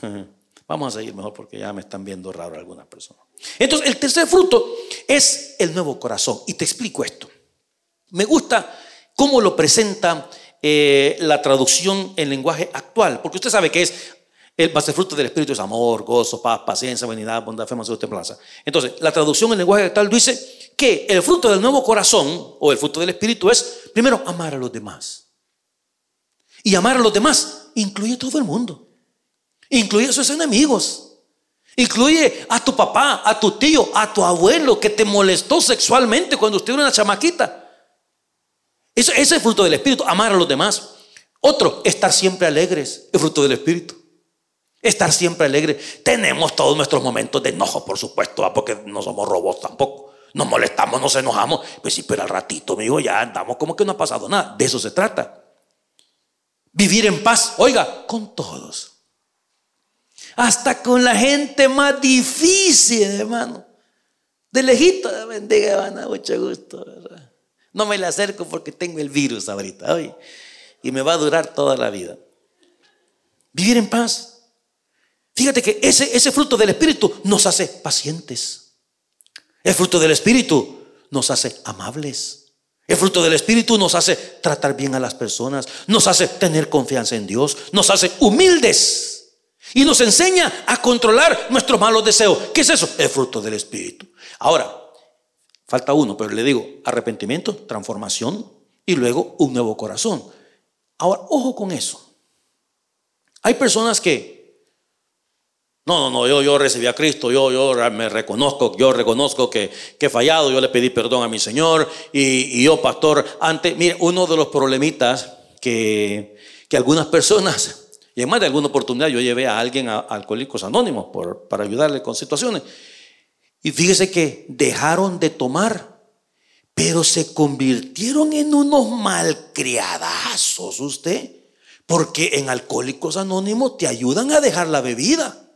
Vamos 0.66 0.94
a 0.94 0.98
seguir 0.98 1.14
mejor 1.14 1.34
porque 1.34 1.58
ya 1.58 1.70
me 1.74 1.82
están 1.82 2.02
viendo 2.02 2.32
raro 2.32 2.56
algunas 2.56 2.86
personas. 2.86 3.22
Entonces, 3.58 3.88
el 3.88 3.98
tercer 3.98 4.26
fruto 4.26 4.74
es 5.06 5.56
el 5.58 5.74
nuevo 5.74 6.00
corazón. 6.00 6.40
Y 6.46 6.54
te 6.54 6.64
explico 6.64 7.04
esto. 7.04 7.28
Me 8.12 8.24
gusta 8.24 8.80
cómo 9.18 9.40
lo 9.40 9.56
presenta 9.56 10.30
eh, 10.62 11.16
la 11.18 11.42
traducción 11.42 12.12
en 12.14 12.30
lenguaje 12.30 12.70
actual, 12.72 13.20
porque 13.20 13.38
usted 13.38 13.50
sabe 13.50 13.68
que 13.68 13.82
es 13.82 14.14
el 14.56 14.68
base 14.68 14.92
fruto 14.92 15.16
del 15.16 15.26
Espíritu 15.26 15.52
es 15.52 15.58
amor, 15.58 16.04
gozo, 16.04 16.40
paz, 16.40 16.60
paciencia, 16.64 17.04
benignidad, 17.06 17.44
bondad, 17.44 17.66
fe, 17.66 17.74
mansedumbre, 17.74 18.00
templanza. 18.00 18.38
Entonces, 18.64 18.92
la 19.00 19.10
traducción 19.10 19.50
en 19.52 19.58
lenguaje 19.58 19.86
actual 19.86 20.08
dice 20.08 20.72
que 20.76 21.06
el 21.08 21.20
fruto 21.22 21.50
del 21.50 21.60
nuevo 21.60 21.82
corazón 21.82 22.54
o 22.60 22.70
el 22.70 22.78
fruto 22.78 23.00
del 23.00 23.08
Espíritu 23.10 23.50
es, 23.50 23.90
primero, 23.92 24.22
amar 24.24 24.54
a 24.54 24.58
los 24.58 24.72
demás. 24.72 25.26
Y 26.62 26.76
amar 26.76 26.96
a 26.96 27.00
los 27.00 27.12
demás 27.12 27.68
incluye 27.74 28.14
a 28.14 28.18
todo 28.18 28.38
el 28.38 28.44
mundo. 28.44 28.88
Incluye 29.68 30.08
a 30.08 30.12
sus 30.12 30.30
enemigos. 30.30 31.12
Incluye 31.76 32.46
a 32.48 32.64
tu 32.64 32.74
papá, 32.74 33.22
a 33.24 33.38
tu 33.38 33.52
tío, 33.52 33.88
a 33.94 34.12
tu 34.12 34.24
abuelo 34.24 34.78
que 34.78 34.90
te 34.90 35.04
molestó 35.04 35.60
sexualmente 35.60 36.36
cuando 36.36 36.58
usted 36.58 36.72
era 36.72 36.82
una 36.82 36.92
chamaquita. 36.92 37.67
Ese, 38.98 39.12
ese 39.12 39.22
es 39.22 39.32
el 39.32 39.40
fruto 39.40 39.62
del 39.62 39.74
Espíritu, 39.74 40.02
amar 40.02 40.32
a 40.32 40.34
los 40.34 40.48
demás. 40.48 40.88
Otro, 41.38 41.82
estar 41.84 42.12
siempre 42.12 42.48
alegres, 42.48 43.08
el 43.12 43.20
fruto 43.20 43.44
del 43.44 43.52
Espíritu. 43.52 43.94
Estar 44.82 45.12
siempre 45.12 45.46
alegre. 45.46 45.74
Tenemos 46.02 46.56
todos 46.56 46.76
nuestros 46.76 47.00
momentos 47.00 47.40
de 47.40 47.50
enojo, 47.50 47.84
por 47.84 47.96
supuesto, 47.96 48.52
porque 48.52 48.76
no 48.86 49.00
somos 49.00 49.28
robots 49.28 49.60
tampoco. 49.60 50.14
Nos 50.34 50.48
molestamos, 50.48 51.00
nos 51.00 51.14
enojamos. 51.14 51.64
Pues 51.80 51.94
sí, 51.94 52.02
pero 52.02 52.22
al 52.22 52.28
ratito, 52.28 52.72
amigo, 52.72 52.98
ya 52.98 53.20
andamos 53.20 53.56
como 53.56 53.76
que 53.76 53.84
no 53.84 53.92
ha 53.92 53.96
pasado 53.96 54.28
nada. 54.28 54.56
De 54.58 54.64
eso 54.64 54.80
se 54.80 54.90
trata. 54.90 55.44
Vivir 56.72 57.06
en 57.06 57.22
paz, 57.22 57.54
oiga, 57.58 58.04
con 58.04 58.34
todos. 58.34 58.94
Hasta 60.34 60.82
con 60.82 61.04
la 61.04 61.14
gente 61.14 61.68
más 61.68 62.00
difícil, 62.00 63.20
hermano. 63.20 63.64
De 64.50 64.64
lejito, 64.64 65.08
bendiga, 65.28 65.86
hermano, 65.86 66.08
mucho 66.08 66.36
gusto. 66.40 66.84
No 67.78 67.86
me 67.86 67.96
le 67.96 68.06
acerco 68.06 68.44
porque 68.44 68.72
tengo 68.72 68.98
el 68.98 69.08
virus 69.08 69.48
ahorita, 69.48 69.94
hoy. 69.94 70.12
Y 70.82 70.90
me 70.90 71.00
va 71.00 71.12
a 71.12 71.16
durar 71.16 71.54
toda 71.54 71.76
la 71.76 71.90
vida. 71.90 72.18
Vivir 73.52 73.76
en 73.76 73.88
paz. 73.88 74.40
Fíjate 75.36 75.62
que 75.62 75.78
ese, 75.80 76.10
ese 76.16 76.32
fruto 76.32 76.56
del 76.56 76.70
Espíritu 76.70 77.20
nos 77.22 77.46
hace 77.46 77.68
pacientes. 77.68 78.72
El 79.62 79.74
fruto 79.74 80.00
del 80.00 80.10
Espíritu 80.10 80.86
nos 81.12 81.30
hace 81.30 81.60
amables. 81.66 82.46
El 82.84 82.96
fruto 82.96 83.22
del 83.22 83.34
Espíritu 83.34 83.78
nos 83.78 83.94
hace 83.94 84.16
tratar 84.16 84.76
bien 84.76 84.96
a 84.96 85.00
las 85.00 85.14
personas, 85.14 85.68
nos 85.86 86.08
hace 86.08 86.26
tener 86.26 86.68
confianza 86.68 87.14
en 87.14 87.28
Dios, 87.28 87.56
nos 87.70 87.90
hace 87.90 88.10
humildes 88.18 89.34
y 89.72 89.84
nos 89.84 90.00
enseña 90.00 90.64
a 90.66 90.82
controlar 90.82 91.46
nuestros 91.50 91.78
malos 91.78 92.04
deseos. 92.04 92.38
¿Qué 92.52 92.62
es 92.62 92.70
eso? 92.70 92.88
El 92.98 93.08
fruto 93.08 93.40
del 93.40 93.54
Espíritu. 93.54 94.04
Ahora, 94.40 94.77
Falta 95.68 95.92
uno, 95.92 96.16
pero 96.16 96.30
le 96.30 96.42
digo, 96.42 96.66
arrepentimiento, 96.84 97.54
transformación 97.54 98.44
y 98.86 98.96
luego 98.96 99.36
un 99.38 99.52
nuevo 99.52 99.76
corazón. 99.76 100.24
Ahora, 100.96 101.20
ojo 101.28 101.54
con 101.54 101.70
eso. 101.70 102.14
Hay 103.42 103.54
personas 103.54 104.00
que 104.00 104.38
no, 105.88 106.00
no, 106.00 106.10
no, 106.10 106.28
yo, 106.28 106.42
yo 106.42 106.58
recibí 106.58 106.86
a 106.86 106.92
Cristo, 106.92 107.32
yo, 107.32 107.50
yo 107.50 107.90
me 107.90 108.10
reconozco, 108.10 108.76
yo 108.76 108.92
reconozco 108.92 109.48
que, 109.48 109.70
he 109.98 110.08
fallado, 110.10 110.50
yo 110.50 110.60
le 110.60 110.68
pedí 110.68 110.90
perdón 110.90 111.22
a 111.22 111.28
mi 111.28 111.38
Señor 111.38 111.88
y, 112.12 112.62
yo, 112.62 112.82
pastor, 112.82 113.24
antes, 113.40 113.74
mire, 113.74 113.96
uno 114.00 114.26
de 114.26 114.36
los 114.36 114.48
problemitas 114.48 115.32
que, 115.62 116.36
que 116.68 116.76
algunas 116.76 117.06
personas, 117.06 117.88
y 118.14 118.20
en 118.20 118.28
más 118.28 118.40
de 118.40 118.46
alguna 118.46 118.66
oportunidad 118.66 119.08
yo 119.08 119.18
llevé 119.18 119.46
a 119.46 119.58
alguien 119.58 119.88
a, 119.88 120.00
Alcohólicos 120.00 120.62
Anónimos 120.62 121.06
por, 121.10 121.48
para 121.48 121.64
ayudarle 121.64 122.02
con 122.02 122.14
situaciones, 122.14 122.62
y 123.62 123.72
fíjese 123.72 124.10
que 124.10 124.46
dejaron 124.48 125.18
de 125.18 125.30
tomar, 125.30 126.00
pero 126.74 127.02
se 127.02 127.34
convirtieron 127.34 128.32
en 128.32 128.54
unos 128.54 128.90
malcriadazos 128.90 130.80
usted, 130.80 131.32
porque 131.86 132.30
en 132.34 132.50
Alcohólicos 132.50 133.16
Anónimos 133.16 133.76
te 133.76 133.86
ayudan 133.86 134.30
a 134.30 134.40
dejar 134.40 134.68
la 134.68 134.80
bebida. 134.80 135.50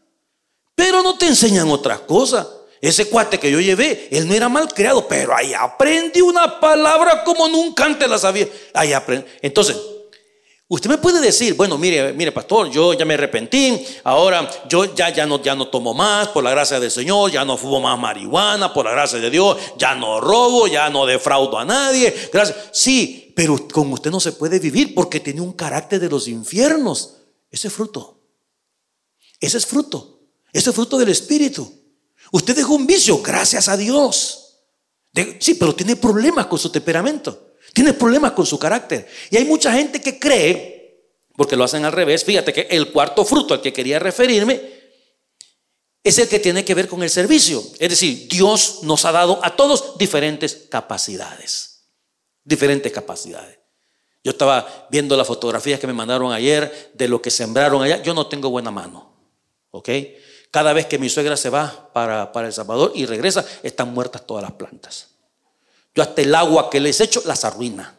Pero 0.75 1.03
no 1.03 1.17
te 1.17 1.27
enseñan 1.27 1.71
otras 1.71 2.01
cosas. 2.01 2.47
Ese 2.81 3.09
cuate 3.09 3.39
que 3.39 3.51
yo 3.51 3.61
llevé, 3.61 4.09
él 4.11 4.27
no 4.27 4.35
era 4.35 4.49
mal 4.49 4.67
creado, 4.73 5.07
pero 5.07 5.37
ahí 5.37 5.55
aprendí 5.55 6.21
una 6.21 6.59
palabra 6.59 7.23
como 7.23 7.47
nunca 7.47 7.85
antes 7.85 8.09
la 8.09 8.19
sabía. 8.19 8.49
Ahí 8.75 8.93
aprendí. 8.93 9.27
Entonces, 9.43 9.77
usted 10.75 10.89
me 10.89 10.97
puede 10.97 11.21
decir, 11.21 11.53
bueno, 11.53 11.77
mire, 11.77 12.15
mire, 12.15 12.33
pastor, 12.33 12.71
yo 12.71 12.95
ya 12.95 13.05
me 13.05 13.13
arrepentí, 13.13 13.85
ahora 14.05 14.49
yo 14.67 14.95
ya, 14.95 15.11
ya, 15.11 15.27
no, 15.27 15.43
ya 15.43 15.55
no 15.55 15.69
tomo 15.69 15.93
más 15.93 16.29
por 16.29 16.43
la 16.43 16.51
gracia 16.51 16.81
del 16.81 16.91
Señor, 16.91 17.31
ya 17.31 17.45
no 17.45 17.59
fumo 17.59 17.79
más 17.79 17.99
marihuana 17.99 18.73
por 18.73 18.87
la 18.87 18.93
gracia 18.93 19.19
de 19.19 19.29
Dios, 19.29 19.59
ya 19.77 19.95
no 19.95 20.19
robo, 20.19 20.67
ya 20.67 20.89
no 20.89 21.05
defraudo 21.05 21.59
a 21.59 21.67
nadie. 21.67 22.15
Gracias. 22.33 22.71
Sí, 22.73 23.35
pero 23.37 23.69
con 23.69 23.93
usted 23.93 24.11
no 24.11 24.19
se 24.19 24.33
puede 24.33 24.59
vivir 24.59 24.95
porque 24.95 25.21
tiene 25.21 25.43
un 25.43 25.53
carácter 25.53 26.01
de 26.01 26.09
los 26.09 26.27
infiernos. 26.27 27.17
Ese 27.51 27.69
es 27.69 27.75
fruto. 27.75 28.23
Ese 29.39 29.59
es 29.59 29.67
fruto. 29.67 30.21
Eso 30.55 30.71
es 30.71 30.77
fruto 30.77 30.97
del 30.97 31.11
Espíritu. 31.11 31.71
Usted 32.31 32.57
dejó 32.57 32.77
un 32.77 32.87
vicio, 32.87 33.21
gracias 33.21 33.69
a 33.69 33.77
Dios. 33.77 34.57
sí, 35.39 35.53
pero 35.53 35.75
tiene 35.75 35.97
problemas 35.97 36.47
con 36.47 36.59
su 36.59 36.71
temperamento. 36.71 37.52
Tiene 37.73 37.95
problemas 37.95 38.33
con 38.33 38.47
su 38.47 38.59
carácter. 38.59 39.09
Y 39.31 39.37
hay 39.37 39.45
mucha 39.45 39.73
gente 39.73 40.01
que 40.01 40.19
cree, 40.19 41.09
porque 41.37 41.57
lo 41.57 41.65
hacen 41.65 41.85
al 41.85 41.93
revés, 41.93 42.25
fíjate 42.25 42.53
que 42.53 42.69
el 42.71 42.93
cuarto 42.93 43.25
fruto 43.25 43.55
al 43.55 43.61
que 43.61 43.73
quería 43.73 43.99
referirme 43.99 44.61
es 46.05 46.19
el 46.19 46.29
que 46.29 46.39
tiene 46.39 46.65
que 46.65 46.75
ver 46.75 46.89
con 46.89 47.03
el 47.03 47.11
servicio. 47.11 47.63
Es 47.79 47.91
decir, 47.91 48.29
Dios 48.29 48.81
nos 48.83 49.05
ha 49.05 49.13
dado 49.13 49.41
a 49.45 49.55
todos 49.57 49.97
diferentes 49.99 50.67
capacidades. 50.69 51.85
Diferentes 52.45 52.93
capacidades. 52.93 53.59
Yo 54.25 54.33
estaba 54.33 54.87
viendo 54.91 55.17
las 55.17 55.27
fotografías 55.27 55.81
que 55.81 55.87
me 55.87 55.93
mandaron 55.93 56.33
ayer 56.33 56.93
de 56.95 57.09
lo 57.09 57.21
que 57.23 57.31
sembraron 57.31 57.83
allá. 57.83 58.03
Yo 58.03 58.15
no 58.15 58.27
tengo 58.27 58.51
buena 58.51 58.71
mano. 58.71 59.13
¿Ok? 59.71 59.89
Cada 60.51 60.73
vez 60.73 60.87
que 60.87 60.99
mi 60.99 61.09
suegra 61.09 61.37
se 61.37 61.51
va 61.51 61.91
para, 61.93 62.31
El 62.47 62.53
Salvador 62.53 62.93
y 62.95 63.07
regresa, 63.07 63.45
están 63.63 63.95
muertas 63.95 64.27
todas 64.27 64.43
las 64.43 64.53
plantas. 64.53 65.09
Yo 65.95 66.03
hasta 66.03 66.23
el 66.23 66.35
agua 66.35 66.71
que 66.71 66.81
les 66.81 67.01
echo 67.01 67.23
las 67.27 67.45
arruina. 67.45 67.99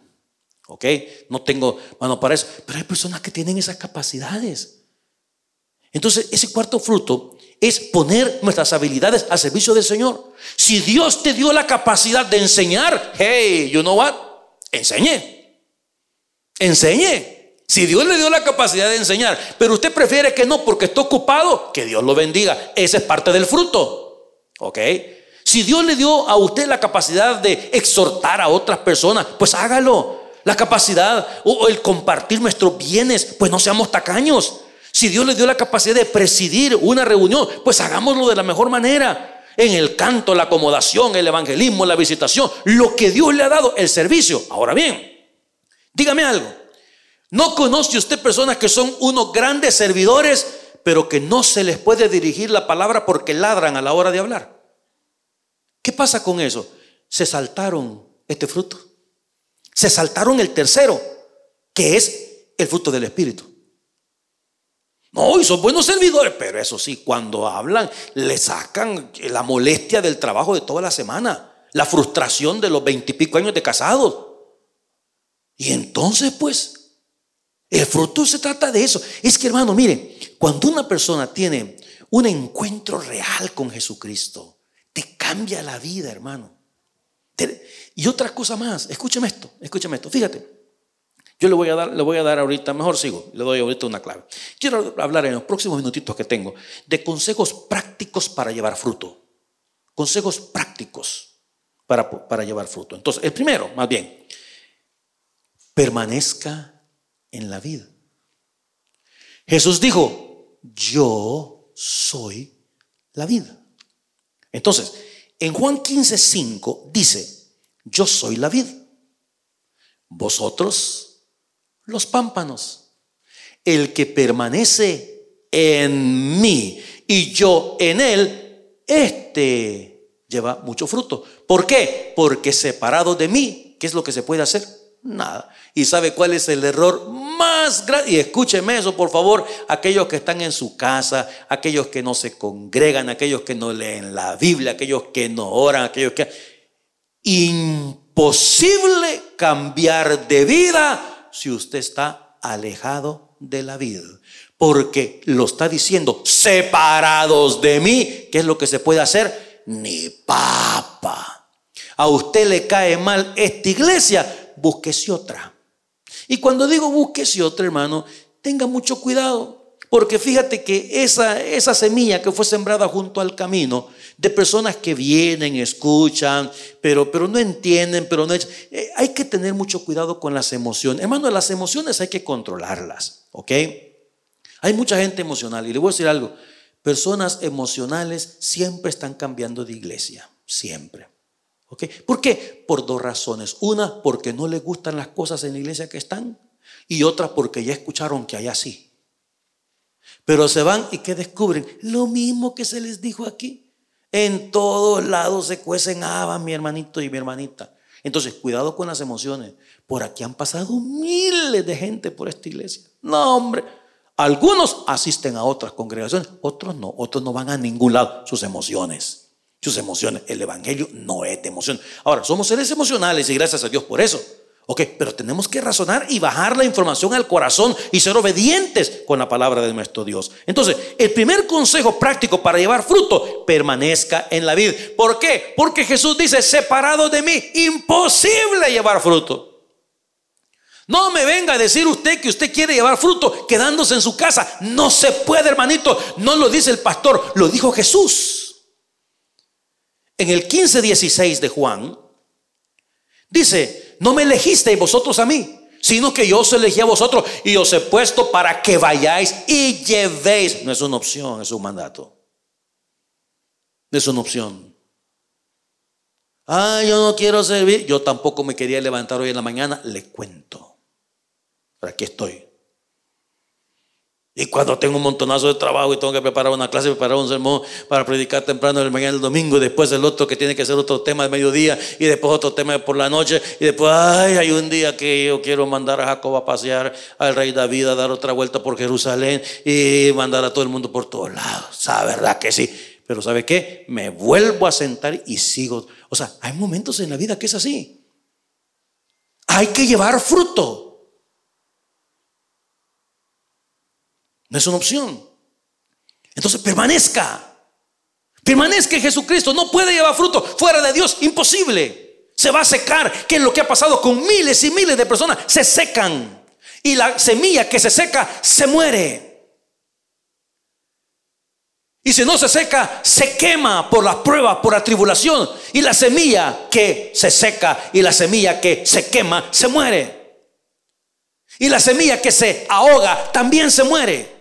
¿Ok? 0.67 0.85
No 1.29 1.41
tengo 1.41 1.77
mano 1.99 2.19
para 2.19 2.35
eso. 2.35 2.47
Pero 2.65 2.77
hay 2.77 2.83
personas 2.85 3.21
que 3.21 3.31
tienen 3.31 3.57
esas 3.57 3.75
capacidades. 3.77 4.79
Entonces, 5.91 6.29
ese 6.31 6.51
cuarto 6.51 6.79
fruto 6.79 7.37
es 7.61 7.79
poner 7.79 8.39
nuestras 8.41 8.73
habilidades 8.73 9.25
al 9.29 9.37
servicio 9.37 9.73
del 9.73 9.83
Señor. 9.83 10.33
Si 10.55 10.79
Dios 10.79 11.21
te 11.21 11.33
dio 11.33 11.53
la 11.53 11.67
capacidad 11.67 12.25
de 12.25 12.37
enseñar, 12.37 13.13
hey, 13.17 13.69
you 13.71 13.81
know 13.81 13.95
what? 13.95 14.13
Enseñe. 14.71 15.61
Enseñe. 16.59 17.33
Si 17.67 17.85
Dios 17.85 18.05
le 18.05 18.17
dio 18.17 18.29
la 18.29 18.43
capacidad 18.43 18.89
de 18.89 18.97
enseñar, 18.97 19.39
pero 19.57 19.73
usted 19.73 19.93
prefiere 19.93 20.33
que 20.33 20.45
no 20.45 20.65
porque 20.65 20.85
está 20.85 21.01
ocupado, 21.01 21.71
que 21.71 21.85
Dios 21.85 22.03
lo 22.03 22.13
bendiga. 22.15 22.73
Esa 22.75 22.97
es 22.97 23.03
parte 23.03 23.31
del 23.31 23.45
fruto. 23.45 24.49
¿Ok? 24.59 24.79
Si 25.53 25.61
Dios 25.61 25.85
le 25.85 25.95
dio 25.95 26.27
a 26.27 26.35
usted 26.35 26.65
la 26.65 26.79
capacidad 26.79 27.35
de 27.35 27.69
exhortar 27.73 28.41
a 28.41 28.47
otras 28.47 28.79
personas, 28.79 29.27
pues 29.37 29.53
hágalo. 29.53 30.23
La 30.45 30.55
capacidad 30.55 31.27
o 31.43 31.67
el 31.67 31.79
compartir 31.79 32.41
nuestros 32.41 32.75
bienes, 32.75 33.35
pues 33.37 33.51
no 33.51 33.59
seamos 33.59 33.91
tacaños. 33.91 34.61
Si 34.91 35.09
Dios 35.09 35.23
le 35.27 35.35
dio 35.35 35.45
la 35.45 35.53
capacidad 35.53 35.93
de 35.93 36.05
presidir 36.05 36.75
una 36.81 37.05
reunión, 37.05 37.47
pues 37.63 37.79
hagámoslo 37.81 38.27
de 38.27 38.35
la 38.35 38.41
mejor 38.41 38.71
manera. 38.71 39.45
En 39.55 39.73
el 39.73 39.95
canto, 39.95 40.33
la 40.33 40.45
acomodación, 40.45 41.15
el 41.15 41.27
evangelismo, 41.27 41.85
la 41.85 41.95
visitación, 41.95 42.49
lo 42.63 42.95
que 42.95 43.11
Dios 43.11 43.31
le 43.35 43.43
ha 43.43 43.49
dado, 43.49 43.75
el 43.77 43.89
servicio. 43.89 44.41
Ahora 44.49 44.73
bien, 44.73 45.23
dígame 45.93 46.23
algo. 46.23 46.51
¿No 47.29 47.53
conoce 47.53 47.99
usted 47.99 48.19
personas 48.19 48.57
que 48.57 48.69
son 48.69 48.91
unos 49.01 49.31
grandes 49.31 49.75
servidores, 49.75 50.47
pero 50.81 51.07
que 51.07 51.19
no 51.19 51.43
se 51.43 51.63
les 51.63 51.77
puede 51.77 52.09
dirigir 52.09 52.49
la 52.49 52.65
palabra 52.65 53.05
porque 53.05 53.35
ladran 53.35 53.77
a 53.77 53.83
la 53.83 53.93
hora 53.93 54.09
de 54.09 54.17
hablar? 54.17 54.52
¿Qué 55.83 55.91
pasa 55.91 56.23
con 56.23 56.39
eso? 56.39 56.67
Se 57.07 57.27
saltaron 57.27 58.07
este 58.27 58.47
fruto. 58.47 58.79
Se 59.75 59.89
saltaron 59.89 60.39
el 60.39 60.53
tercero, 60.53 60.99
que 61.73 61.97
es 61.97 62.47
el 62.57 62.67
fruto 62.67 62.89
del 62.89 63.03
Espíritu. 63.03 63.43
No, 65.11 65.39
y 65.39 65.43
son 65.43 65.61
buenos 65.61 65.85
servidores, 65.85 66.33
pero 66.39 66.59
eso 66.59 66.79
sí, 66.79 66.97
cuando 66.97 67.47
hablan, 67.47 67.89
le 68.15 68.37
sacan 68.37 69.11
la 69.29 69.43
molestia 69.43 70.01
del 70.01 70.17
trabajo 70.17 70.55
de 70.55 70.61
toda 70.61 70.81
la 70.81 70.89
semana, 70.89 71.67
la 71.73 71.85
frustración 71.85 72.59
de 72.61 72.69
los 72.69 72.83
veintipico 72.83 73.37
años 73.37 73.53
de 73.53 73.61
casados. 73.61 74.27
Y 75.55 75.71
entonces, 75.71 76.31
pues, 76.39 77.01
el 77.69 77.85
fruto 77.85 78.25
se 78.25 78.39
trata 78.39 78.71
de 78.71 78.83
eso. 78.83 79.01
Es 79.21 79.37
que 79.37 79.47
hermano, 79.47 79.75
mire, 79.75 80.17
cuando 80.39 80.69
una 80.69 80.87
persona 80.87 81.31
tiene 81.31 81.77
un 82.09 82.25
encuentro 82.25 82.99
real 82.99 83.53
con 83.53 83.69
Jesucristo, 83.69 84.62
te 84.93 85.17
cambia 85.17 85.61
la 85.61 85.79
vida, 85.79 86.11
hermano. 86.11 86.57
Y 87.95 88.07
otra 88.07 88.33
cosa 88.33 88.55
más, 88.55 88.89
escúcheme 88.89 89.27
esto, 89.27 89.51
escúcheme 89.59 89.97
esto, 89.97 90.09
fíjate. 90.09 90.63
Yo 91.39 91.49
le 91.49 91.55
voy 91.55 91.69
a 91.69 91.75
dar, 91.75 91.93
le 91.93 92.03
voy 92.03 92.17
a 92.17 92.23
dar 92.23 92.39
ahorita, 92.39 92.73
mejor 92.73 92.95
sigo, 92.95 93.31
le 93.33 93.43
doy 93.43 93.59
ahorita 93.59 93.85
una 93.85 94.01
clave. 94.01 94.23
Quiero 94.59 94.95
hablar 94.99 95.25
en 95.25 95.33
los 95.33 95.43
próximos 95.43 95.77
minutitos 95.77 96.15
que 96.15 96.23
tengo 96.23 96.53
de 96.85 97.03
consejos 97.03 97.53
prácticos 97.69 98.29
para 98.29 98.51
llevar 98.51 98.77
fruto. 98.77 99.25
Consejos 99.93 100.39
prácticos 100.39 101.41
para, 101.85 102.09
para 102.27 102.43
llevar 102.43 102.67
fruto. 102.67 102.95
Entonces, 102.95 103.23
el 103.23 103.33
primero, 103.33 103.69
más 103.75 103.89
bien, 103.89 104.25
permanezca 105.73 106.81
en 107.31 107.49
la 107.49 107.59
vida. 107.59 107.87
Jesús 109.47 109.81
dijo, 109.81 110.59
yo 110.61 111.71
soy 111.75 112.57
la 113.13 113.25
vida. 113.25 113.62
Entonces, 114.53 114.93
en 115.39 115.51
Juan 115.51 115.83
15, 115.83 116.17
5 116.17 116.91
dice, 116.93 117.27
yo 117.83 118.07
soy 118.07 118.37
la 118.37 118.47
vida. 118.47 118.71
Vosotros 120.07 121.27
los 121.85 122.05
pámpanos. 122.05 122.79
El 123.65 123.93
que 123.93 124.05
permanece 124.05 125.47
en 125.51 126.39
mí 126.41 126.81
y 127.07 127.33
yo 127.33 127.77
en 127.79 128.01
él, 128.01 128.79
este 128.87 130.23
lleva 130.27 130.61
mucho 130.63 130.87
fruto. 130.87 131.23
¿Por 131.47 131.65
qué? 131.65 132.13
Porque 132.15 132.51
separado 132.51 133.15
de 133.15 133.27
mí, 133.27 133.77
¿qué 133.79 133.87
es 133.87 133.93
lo 133.93 134.03
que 134.03 134.11
se 134.11 134.23
puede 134.23 134.41
hacer? 134.41 134.67
Nada. 135.03 135.49
¿Y 135.73 135.83
sabe 135.83 136.13
cuál 136.13 136.33
es 136.33 136.47
el 136.47 136.63
error 136.63 137.09
más 137.09 137.85
grande? 137.85 138.11
Y 138.11 138.19
escúcheme 138.19 138.77
eso, 138.77 138.95
por 138.95 139.09
favor, 139.09 139.45
aquellos 139.67 140.07
que 140.07 140.15
están 140.15 140.39
en 140.39 140.53
su 140.53 140.77
casa, 140.77 141.29
aquellos 141.49 141.87
que 141.87 142.01
no 142.01 142.13
se 142.13 142.37
congregan, 142.37 143.09
aquellos 143.09 143.41
que 143.41 143.53
no 143.53 143.73
leen 143.73 144.15
la 144.15 144.37
Biblia, 144.37 144.71
aquellos 144.71 145.03
que 145.13 145.27
no 145.27 145.49
oran, 145.49 145.83
aquellos 145.83 146.13
que... 146.13 146.29
Imposible 147.25 149.21
cambiar 149.37 150.27
de 150.27 150.45
vida 150.45 151.29
si 151.31 151.49
usted 151.49 151.79
está 151.79 152.37
alejado 152.41 153.35
de 153.39 153.63
la 153.63 153.77
vida. 153.77 154.03
Porque 154.57 155.21
lo 155.25 155.45
está 155.45 155.67
diciendo, 155.67 156.21
separados 156.25 157.61
de 157.61 157.79
mí, 157.81 158.29
¿qué 158.31 158.39
es 158.39 158.45
lo 158.45 158.57
que 158.57 158.67
se 158.67 158.79
puede 158.79 159.01
hacer? 159.01 159.63
Ni 159.65 160.09
papa. 160.09 161.49
A 161.97 162.07
usted 162.07 162.47
le 162.47 162.67
cae 162.67 162.97
mal 162.97 163.33
esta 163.35 163.69
iglesia, 163.69 164.42
búsquese 164.55 165.11
otra. 165.11 165.53
Y 166.27 166.37
cuando 166.37 166.67
digo 166.67 166.89
búsquese 166.89 167.41
otra, 167.41 167.65
hermano, 167.65 168.05
tenga 168.41 168.67
mucho 168.67 168.99
cuidado. 169.01 169.63
Porque 169.89 170.17
fíjate 170.17 170.63
que 170.63 171.03
esa, 171.03 171.39
esa 171.39 171.75
semilla 171.75 172.19
que 172.19 172.31
fue 172.31 172.45
sembrada 172.45 172.87
junto 172.87 173.21
al 173.21 173.35
camino, 173.35 173.89
de 174.17 174.31
personas 174.31 174.75
que 174.75 174.95
vienen, 174.95 175.55
escuchan, 175.55 176.51
pero, 176.81 177.11
pero 177.11 177.27
no 177.27 177.37
entienden, 177.37 178.07
pero 178.09 178.25
no... 178.25 178.33
Eh, 178.33 178.89
hay 178.95 179.09
que 179.09 179.23
tener 179.23 179.53
mucho 179.53 179.85
cuidado 179.85 180.19
con 180.19 180.33
las 180.33 180.51
emociones. 180.51 181.03
Hermano, 181.03 181.29
las 181.29 181.51
emociones 181.51 182.01
hay 182.01 182.07
que 182.07 182.23
controlarlas, 182.23 183.25
¿ok? 183.33 183.51
Hay 184.61 184.73
mucha 184.73 184.97
gente 184.97 185.21
emocional. 185.21 185.67
Y 185.67 185.73
le 185.73 185.77
voy 185.77 185.89
a 185.89 185.91
decir 185.91 186.07
algo. 186.07 186.33
Personas 186.81 187.39
emocionales 187.41 188.37
siempre 188.39 188.89
están 188.89 189.13
cambiando 189.13 189.63
de 189.63 189.73
iglesia, 189.73 190.27
siempre. 190.47 191.12
¿Por 192.05 192.21
qué? 192.21 192.65
Por 192.67 192.85
dos 192.85 193.01
razones. 193.01 193.57
Una, 193.61 194.01
porque 194.01 194.33
no 194.33 194.47
les 194.47 194.63
gustan 194.63 194.97
las 194.97 195.09
cosas 195.09 195.43
en 195.43 195.53
la 195.53 195.59
iglesia 195.59 195.89
que 195.89 195.97
están. 195.97 196.39
Y 196.87 197.03
otra, 197.03 197.33
porque 197.33 197.63
ya 197.63 197.73
escucharon 197.73 198.25
que 198.25 198.37
hay 198.37 198.47
así. 198.47 198.93
Pero 200.25 200.47
se 200.47 200.63
van 200.63 200.87
y 200.91 200.99
que 200.99 201.15
descubren 201.15 201.65
lo 201.81 202.07
mismo 202.07 202.55
que 202.55 202.65
se 202.65 202.81
les 202.81 203.01
dijo 203.01 203.25
aquí. 203.25 203.71
En 204.11 204.51
todos 204.51 205.03
lados 205.05 205.47
se 205.47 205.59
cuecen 205.59 206.03
habas, 206.03 206.39
mi 206.41 206.53
hermanito 206.53 207.01
y 207.01 207.09
mi 207.09 207.17
hermanita. 207.17 207.75
Entonces, 208.03 208.33
cuidado 208.33 208.75
con 208.75 208.87
las 208.87 209.01
emociones. 209.01 209.53
Por 209.87 210.03
aquí 210.03 210.23
han 210.23 210.35
pasado 210.35 210.79
miles 210.79 211.65
de 211.65 211.75
gente 211.75 212.11
por 212.11 212.29
esta 212.29 212.49
iglesia. 212.49 212.83
No, 213.01 213.37
hombre. 213.37 213.63
Algunos 214.15 214.83
asisten 214.87 215.35
a 215.35 215.43
otras 215.43 215.71
congregaciones, 215.71 216.29
otros 216.41 216.75
no. 216.75 216.93
Otros 216.97 217.23
no 217.23 217.33
van 217.33 217.49
a 217.49 217.57
ningún 217.57 217.93
lado. 217.93 218.27
Sus 218.27 218.43
emociones. 218.43 219.22
Sus 219.63 219.77
emociones. 219.77 220.23
El 220.27 220.41
evangelio 220.41 220.89
no 220.91 221.23
es 221.23 221.41
de 221.41 221.47
emoción. 221.47 221.79
Ahora, 222.03 222.23
somos 222.25 222.47
seres 222.47 222.69
emocionales 222.69 223.29
y 223.29 223.35
gracias 223.35 223.63
a 223.63 223.69
Dios 223.69 223.83
por 223.83 224.01
eso. 224.01 224.21
Ok, 224.65 224.81
pero 224.97 225.15
tenemos 225.15 225.47
que 225.47 225.61
razonar 225.61 226.05
y 226.09 226.19
bajar 226.19 226.57
la 226.57 226.65
información 226.65 227.13
al 227.13 227.27
corazón 227.27 227.73
y 227.91 228.01
ser 228.01 228.17
obedientes 228.17 229.03
con 229.07 229.19
la 229.19 229.29
palabra 229.29 229.61
de 229.61 229.73
nuestro 229.73 230.03
Dios. 230.03 230.31
Entonces, 230.45 230.75
el 230.97 231.11
primer 231.11 231.47
consejo 231.47 231.97
práctico 231.97 232.41
para 232.41 232.57
llevar 232.57 232.83
fruto, 232.83 233.45
permanezca 233.45 234.27
en 234.29 234.45
la 234.45 234.53
vida. 234.53 234.73
¿Por 234.97 235.17
qué? 235.17 235.53
Porque 235.55 235.85
Jesús 235.85 236.17
dice, 236.17 236.41
separado 236.41 237.09
de 237.09 237.21
mí, 237.21 237.43
imposible 237.55 238.69
llevar 238.69 239.01
fruto. 239.01 239.49
No 240.87 241.11
me 241.11 241.23
venga 241.23 241.53
a 241.53 241.57
decir 241.57 241.87
usted 241.87 242.19
que 242.19 242.27
usted 242.27 242.51
quiere 242.51 242.73
llevar 242.73 242.97
fruto 242.97 243.47
quedándose 243.47 243.93
en 243.93 244.01
su 244.01 244.17
casa. 244.17 244.57
No 244.59 244.89
se 244.89 245.11
puede, 245.11 245.47
hermanito. 245.47 245.97
No 246.17 246.35
lo 246.35 246.49
dice 246.49 246.71
el 246.71 246.79
pastor, 246.79 247.31
lo 247.35 247.47
dijo 247.47 247.71
Jesús. 247.71 248.42
En 250.17 250.29
el 250.29 250.47
15:16 250.47 251.39
de 251.39 251.49
Juan, 251.49 251.97
dice, 253.29 253.97
no 253.99 254.13
me 254.13 254.23
elegisteis 254.23 254.77
vosotros 254.77 255.17
a 255.19 255.25
mí, 255.25 255.59
sino 255.81 256.13
que 256.13 256.27
yo 256.27 256.39
os 256.39 256.53
elegí 256.53 256.79
a 256.81 256.85
vosotros 256.85 257.25
y 257.43 257.55
os 257.55 257.71
he 257.73 257.79
puesto 257.79 258.31
para 258.31 258.61
que 258.61 258.77
vayáis 258.77 259.43
y 259.47 259.83
llevéis. 259.83 260.63
No 260.63 260.71
es 260.71 260.81
una 260.81 260.97
opción, 260.97 261.41
es 261.41 261.51
un 261.51 261.61
mandato. 261.61 262.15
No 263.91 263.97
es 263.97 264.07
una 264.07 264.21
opción. 264.21 264.75
Ah, 266.45 266.81
yo 266.87 266.97
no 266.97 267.15
quiero 267.15 267.43
servir. 267.43 267.85
Yo 267.85 268.01
tampoco 268.01 268.43
me 268.43 268.55
quería 268.55 268.81
levantar 268.81 269.21
hoy 269.21 269.29
en 269.29 269.35
la 269.35 269.41
mañana. 269.41 269.81
Le 269.83 270.05
cuento. 270.05 270.77
Pero 271.79 271.93
aquí 271.93 272.03
estoy. 272.03 272.52
Y 274.35 274.47
cuando 274.47 274.79
tengo 274.79 274.97
un 274.97 275.03
montonazo 275.03 275.47
de 275.47 275.59
trabajo 275.59 275.93
y 275.93 275.97
tengo 275.97 276.11
que 276.11 276.21
preparar 276.21 276.51
una 276.51 276.67
clase, 276.67 276.89
preparar 276.89 277.17
un 277.17 277.29
sermón 277.29 277.61
para 277.87 278.03
predicar 278.03 278.41
temprano 278.41 278.81
el 278.81 278.89
mañana 278.89 279.13
el 279.13 279.21
domingo, 279.21 279.57
y 279.57 279.59
después 279.59 279.91
el 279.91 280.03
otro 280.03 280.25
que 280.25 280.35
tiene 280.35 280.55
que 280.55 280.65
ser 280.65 280.75
otro 280.75 281.01
tema 281.01 281.23
de 281.23 281.29
mediodía, 281.29 281.77
y 281.99 282.05
después 282.05 282.33
otro 282.33 282.51
tema 282.51 282.79
por 282.79 282.97
la 282.97 283.11
noche, 283.11 283.39
y 283.59 283.65
después, 283.65 283.91
ay, 283.93 284.37
hay 284.37 284.49
un 284.49 284.71
día 284.71 284.97
que 284.97 285.25
yo 285.27 285.39
quiero 285.39 285.67
mandar 285.67 286.01
a 286.01 286.05
Jacob 286.05 286.35
a 286.35 286.45
pasear 286.45 286.95
al 287.19 287.35
rey 287.35 287.51
David 287.51 287.89
a 287.89 287.95
dar 287.95 288.09
otra 288.09 288.33
vuelta 288.33 288.63
por 288.63 288.75
Jerusalén 288.75 289.39
y 289.65 290.11
mandar 290.15 290.43
a 290.43 290.51
todo 290.51 290.63
el 290.63 290.69
mundo 290.69 290.91
por 290.91 291.07
todos 291.07 291.31
lados. 291.31 291.67
¿Sabe 291.77 292.15
verdad 292.15 292.39
que 292.39 292.51
sí? 292.51 292.67
Pero 293.05 293.21
¿sabe 293.21 293.45
qué? 293.45 293.85
Me 293.87 294.09
vuelvo 294.09 294.65
a 294.65 294.71
sentar 294.71 295.21
y 295.27 295.37
sigo. 295.37 295.85
O 296.09 296.15
sea, 296.15 296.31
hay 296.41 296.53
momentos 296.53 296.99
en 297.01 297.11
la 297.11 297.17
vida 297.17 297.37
que 297.37 297.45
es 297.45 297.53
así. 297.53 298.03
Hay 299.45 299.67
que 299.67 299.85
llevar 299.85 300.19
fruto. 300.19 300.92
No 304.53 304.59
es 304.59 304.67
una 304.67 304.77
opción. 304.77 305.19
Entonces 306.35 306.61
permanezca. 306.61 307.43
Permanezca 308.43 308.95
en 308.95 309.01
Jesucristo. 309.01 309.51
No 309.51 309.71
puede 309.71 309.91
llevar 309.91 310.13
fruto 310.13 310.43
fuera 310.43 310.79
de 310.79 310.93
Dios. 310.93 311.17
Imposible. 311.21 312.29
Se 312.35 312.51
va 312.51 312.61
a 312.61 312.65
secar. 312.65 313.11
¿Qué 313.25 313.37
es 313.37 313.41
lo 313.41 313.51
que 313.51 313.61
ha 313.61 313.67
pasado 313.67 313.99
con 313.99 314.21
miles 314.21 314.63
y 314.63 314.69
miles 314.69 314.95
de 314.95 315.07
personas? 315.07 315.39
Se 315.47 315.63
secan. 315.63 316.45
Y 316.83 316.93
la 316.93 317.17
semilla 317.17 317.67
que 317.67 317.79
se 317.79 317.89
seca 317.89 318.29
se 318.43 318.67
muere. 318.67 319.57
Y 322.03 322.13
si 322.13 322.23
no 322.23 322.37
se 322.37 322.47
seca, 322.47 322.99
se 323.01 323.35
quema 323.35 323.89
por 323.89 324.03
las 324.03 324.17
pruebas, 324.17 324.57
por 324.57 324.73
la 324.73 324.83
tribulación. 324.83 325.49
Y 325.71 325.81
la 325.81 325.95
semilla 325.95 326.67
que 326.69 327.11
se 327.15 327.31
seca 327.31 327.89
y 327.91 328.03
la 328.03 328.11
semilla 328.11 328.61
que 328.61 328.85
se 328.85 329.09
quema 329.09 329.47
se 329.49 329.67
muere. 329.67 330.45
Y 331.57 331.69
la 331.69 331.79
semilla 331.79 332.21
que 332.21 332.31
se 332.31 332.67
ahoga 332.69 333.31
también 333.31 333.71
se 333.71 333.83
muere. 333.83 334.32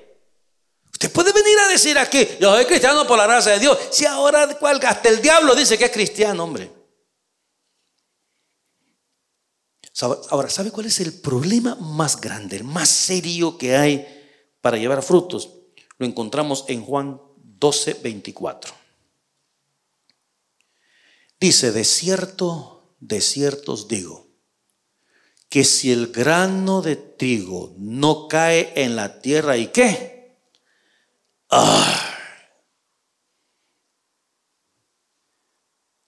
Venir 1.52 1.66
a 1.66 1.68
decir 1.68 1.98
aquí, 1.98 2.26
yo 2.40 2.54
soy 2.54 2.64
cristiano 2.64 3.06
por 3.06 3.18
la 3.18 3.26
gracia 3.26 3.52
de 3.52 3.58
Dios. 3.58 3.78
Si 3.90 4.06
ahora 4.06 4.58
hasta 4.86 5.08
el 5.10 5.20
diablo 5.20 5.54
dice 5.54 5.76
que 5.76 5.84
es 5.84 5.90
cristiano, 5.90 6.44
hombre. 6.44 6.72
Ahora, 10.30 10.48
¿sabe 10.48 10.70
cuál 10.70 10.86
es 10.86 11.00
el 11.00 11.12
problema 11.20 11.74
más 11.74 12.18
grande, 12.18 12.56
el 12.56 12.64
más 12.64 12.88
serio 12.88 13.58
que 13.58 13.76
hay 13.76 14.06
para 14.62 14.78
llevar 14.78 15.02
frutos? 15.02 15.50
Lo 15.98 16.06
encontramos 16.06 16.64
en 16.68 16.82
Juan 16.84 17.20
12, 17.36 17.94
24. 18.02 18.72
Dice, 21.38 21.70
de 21.70 21.84
cierto, 21.84 22.94
de 22.98 23.20
cierto 23.20 23.74
os 23.74 23.88
digo, 23.88 24.26
que 25.50 25.64
si 25.64 25.92
el 25.92 26.06
grano 26.12 26.80
de 26.80 26.96
trigo 26.96 27.74
no 27.76 28.26
cae 28.26 28.72
en 28.74 28.96
la 28.96 29.20
tierra 29.20 29.58
y 29.58 29.66
qué, 29.66 30.21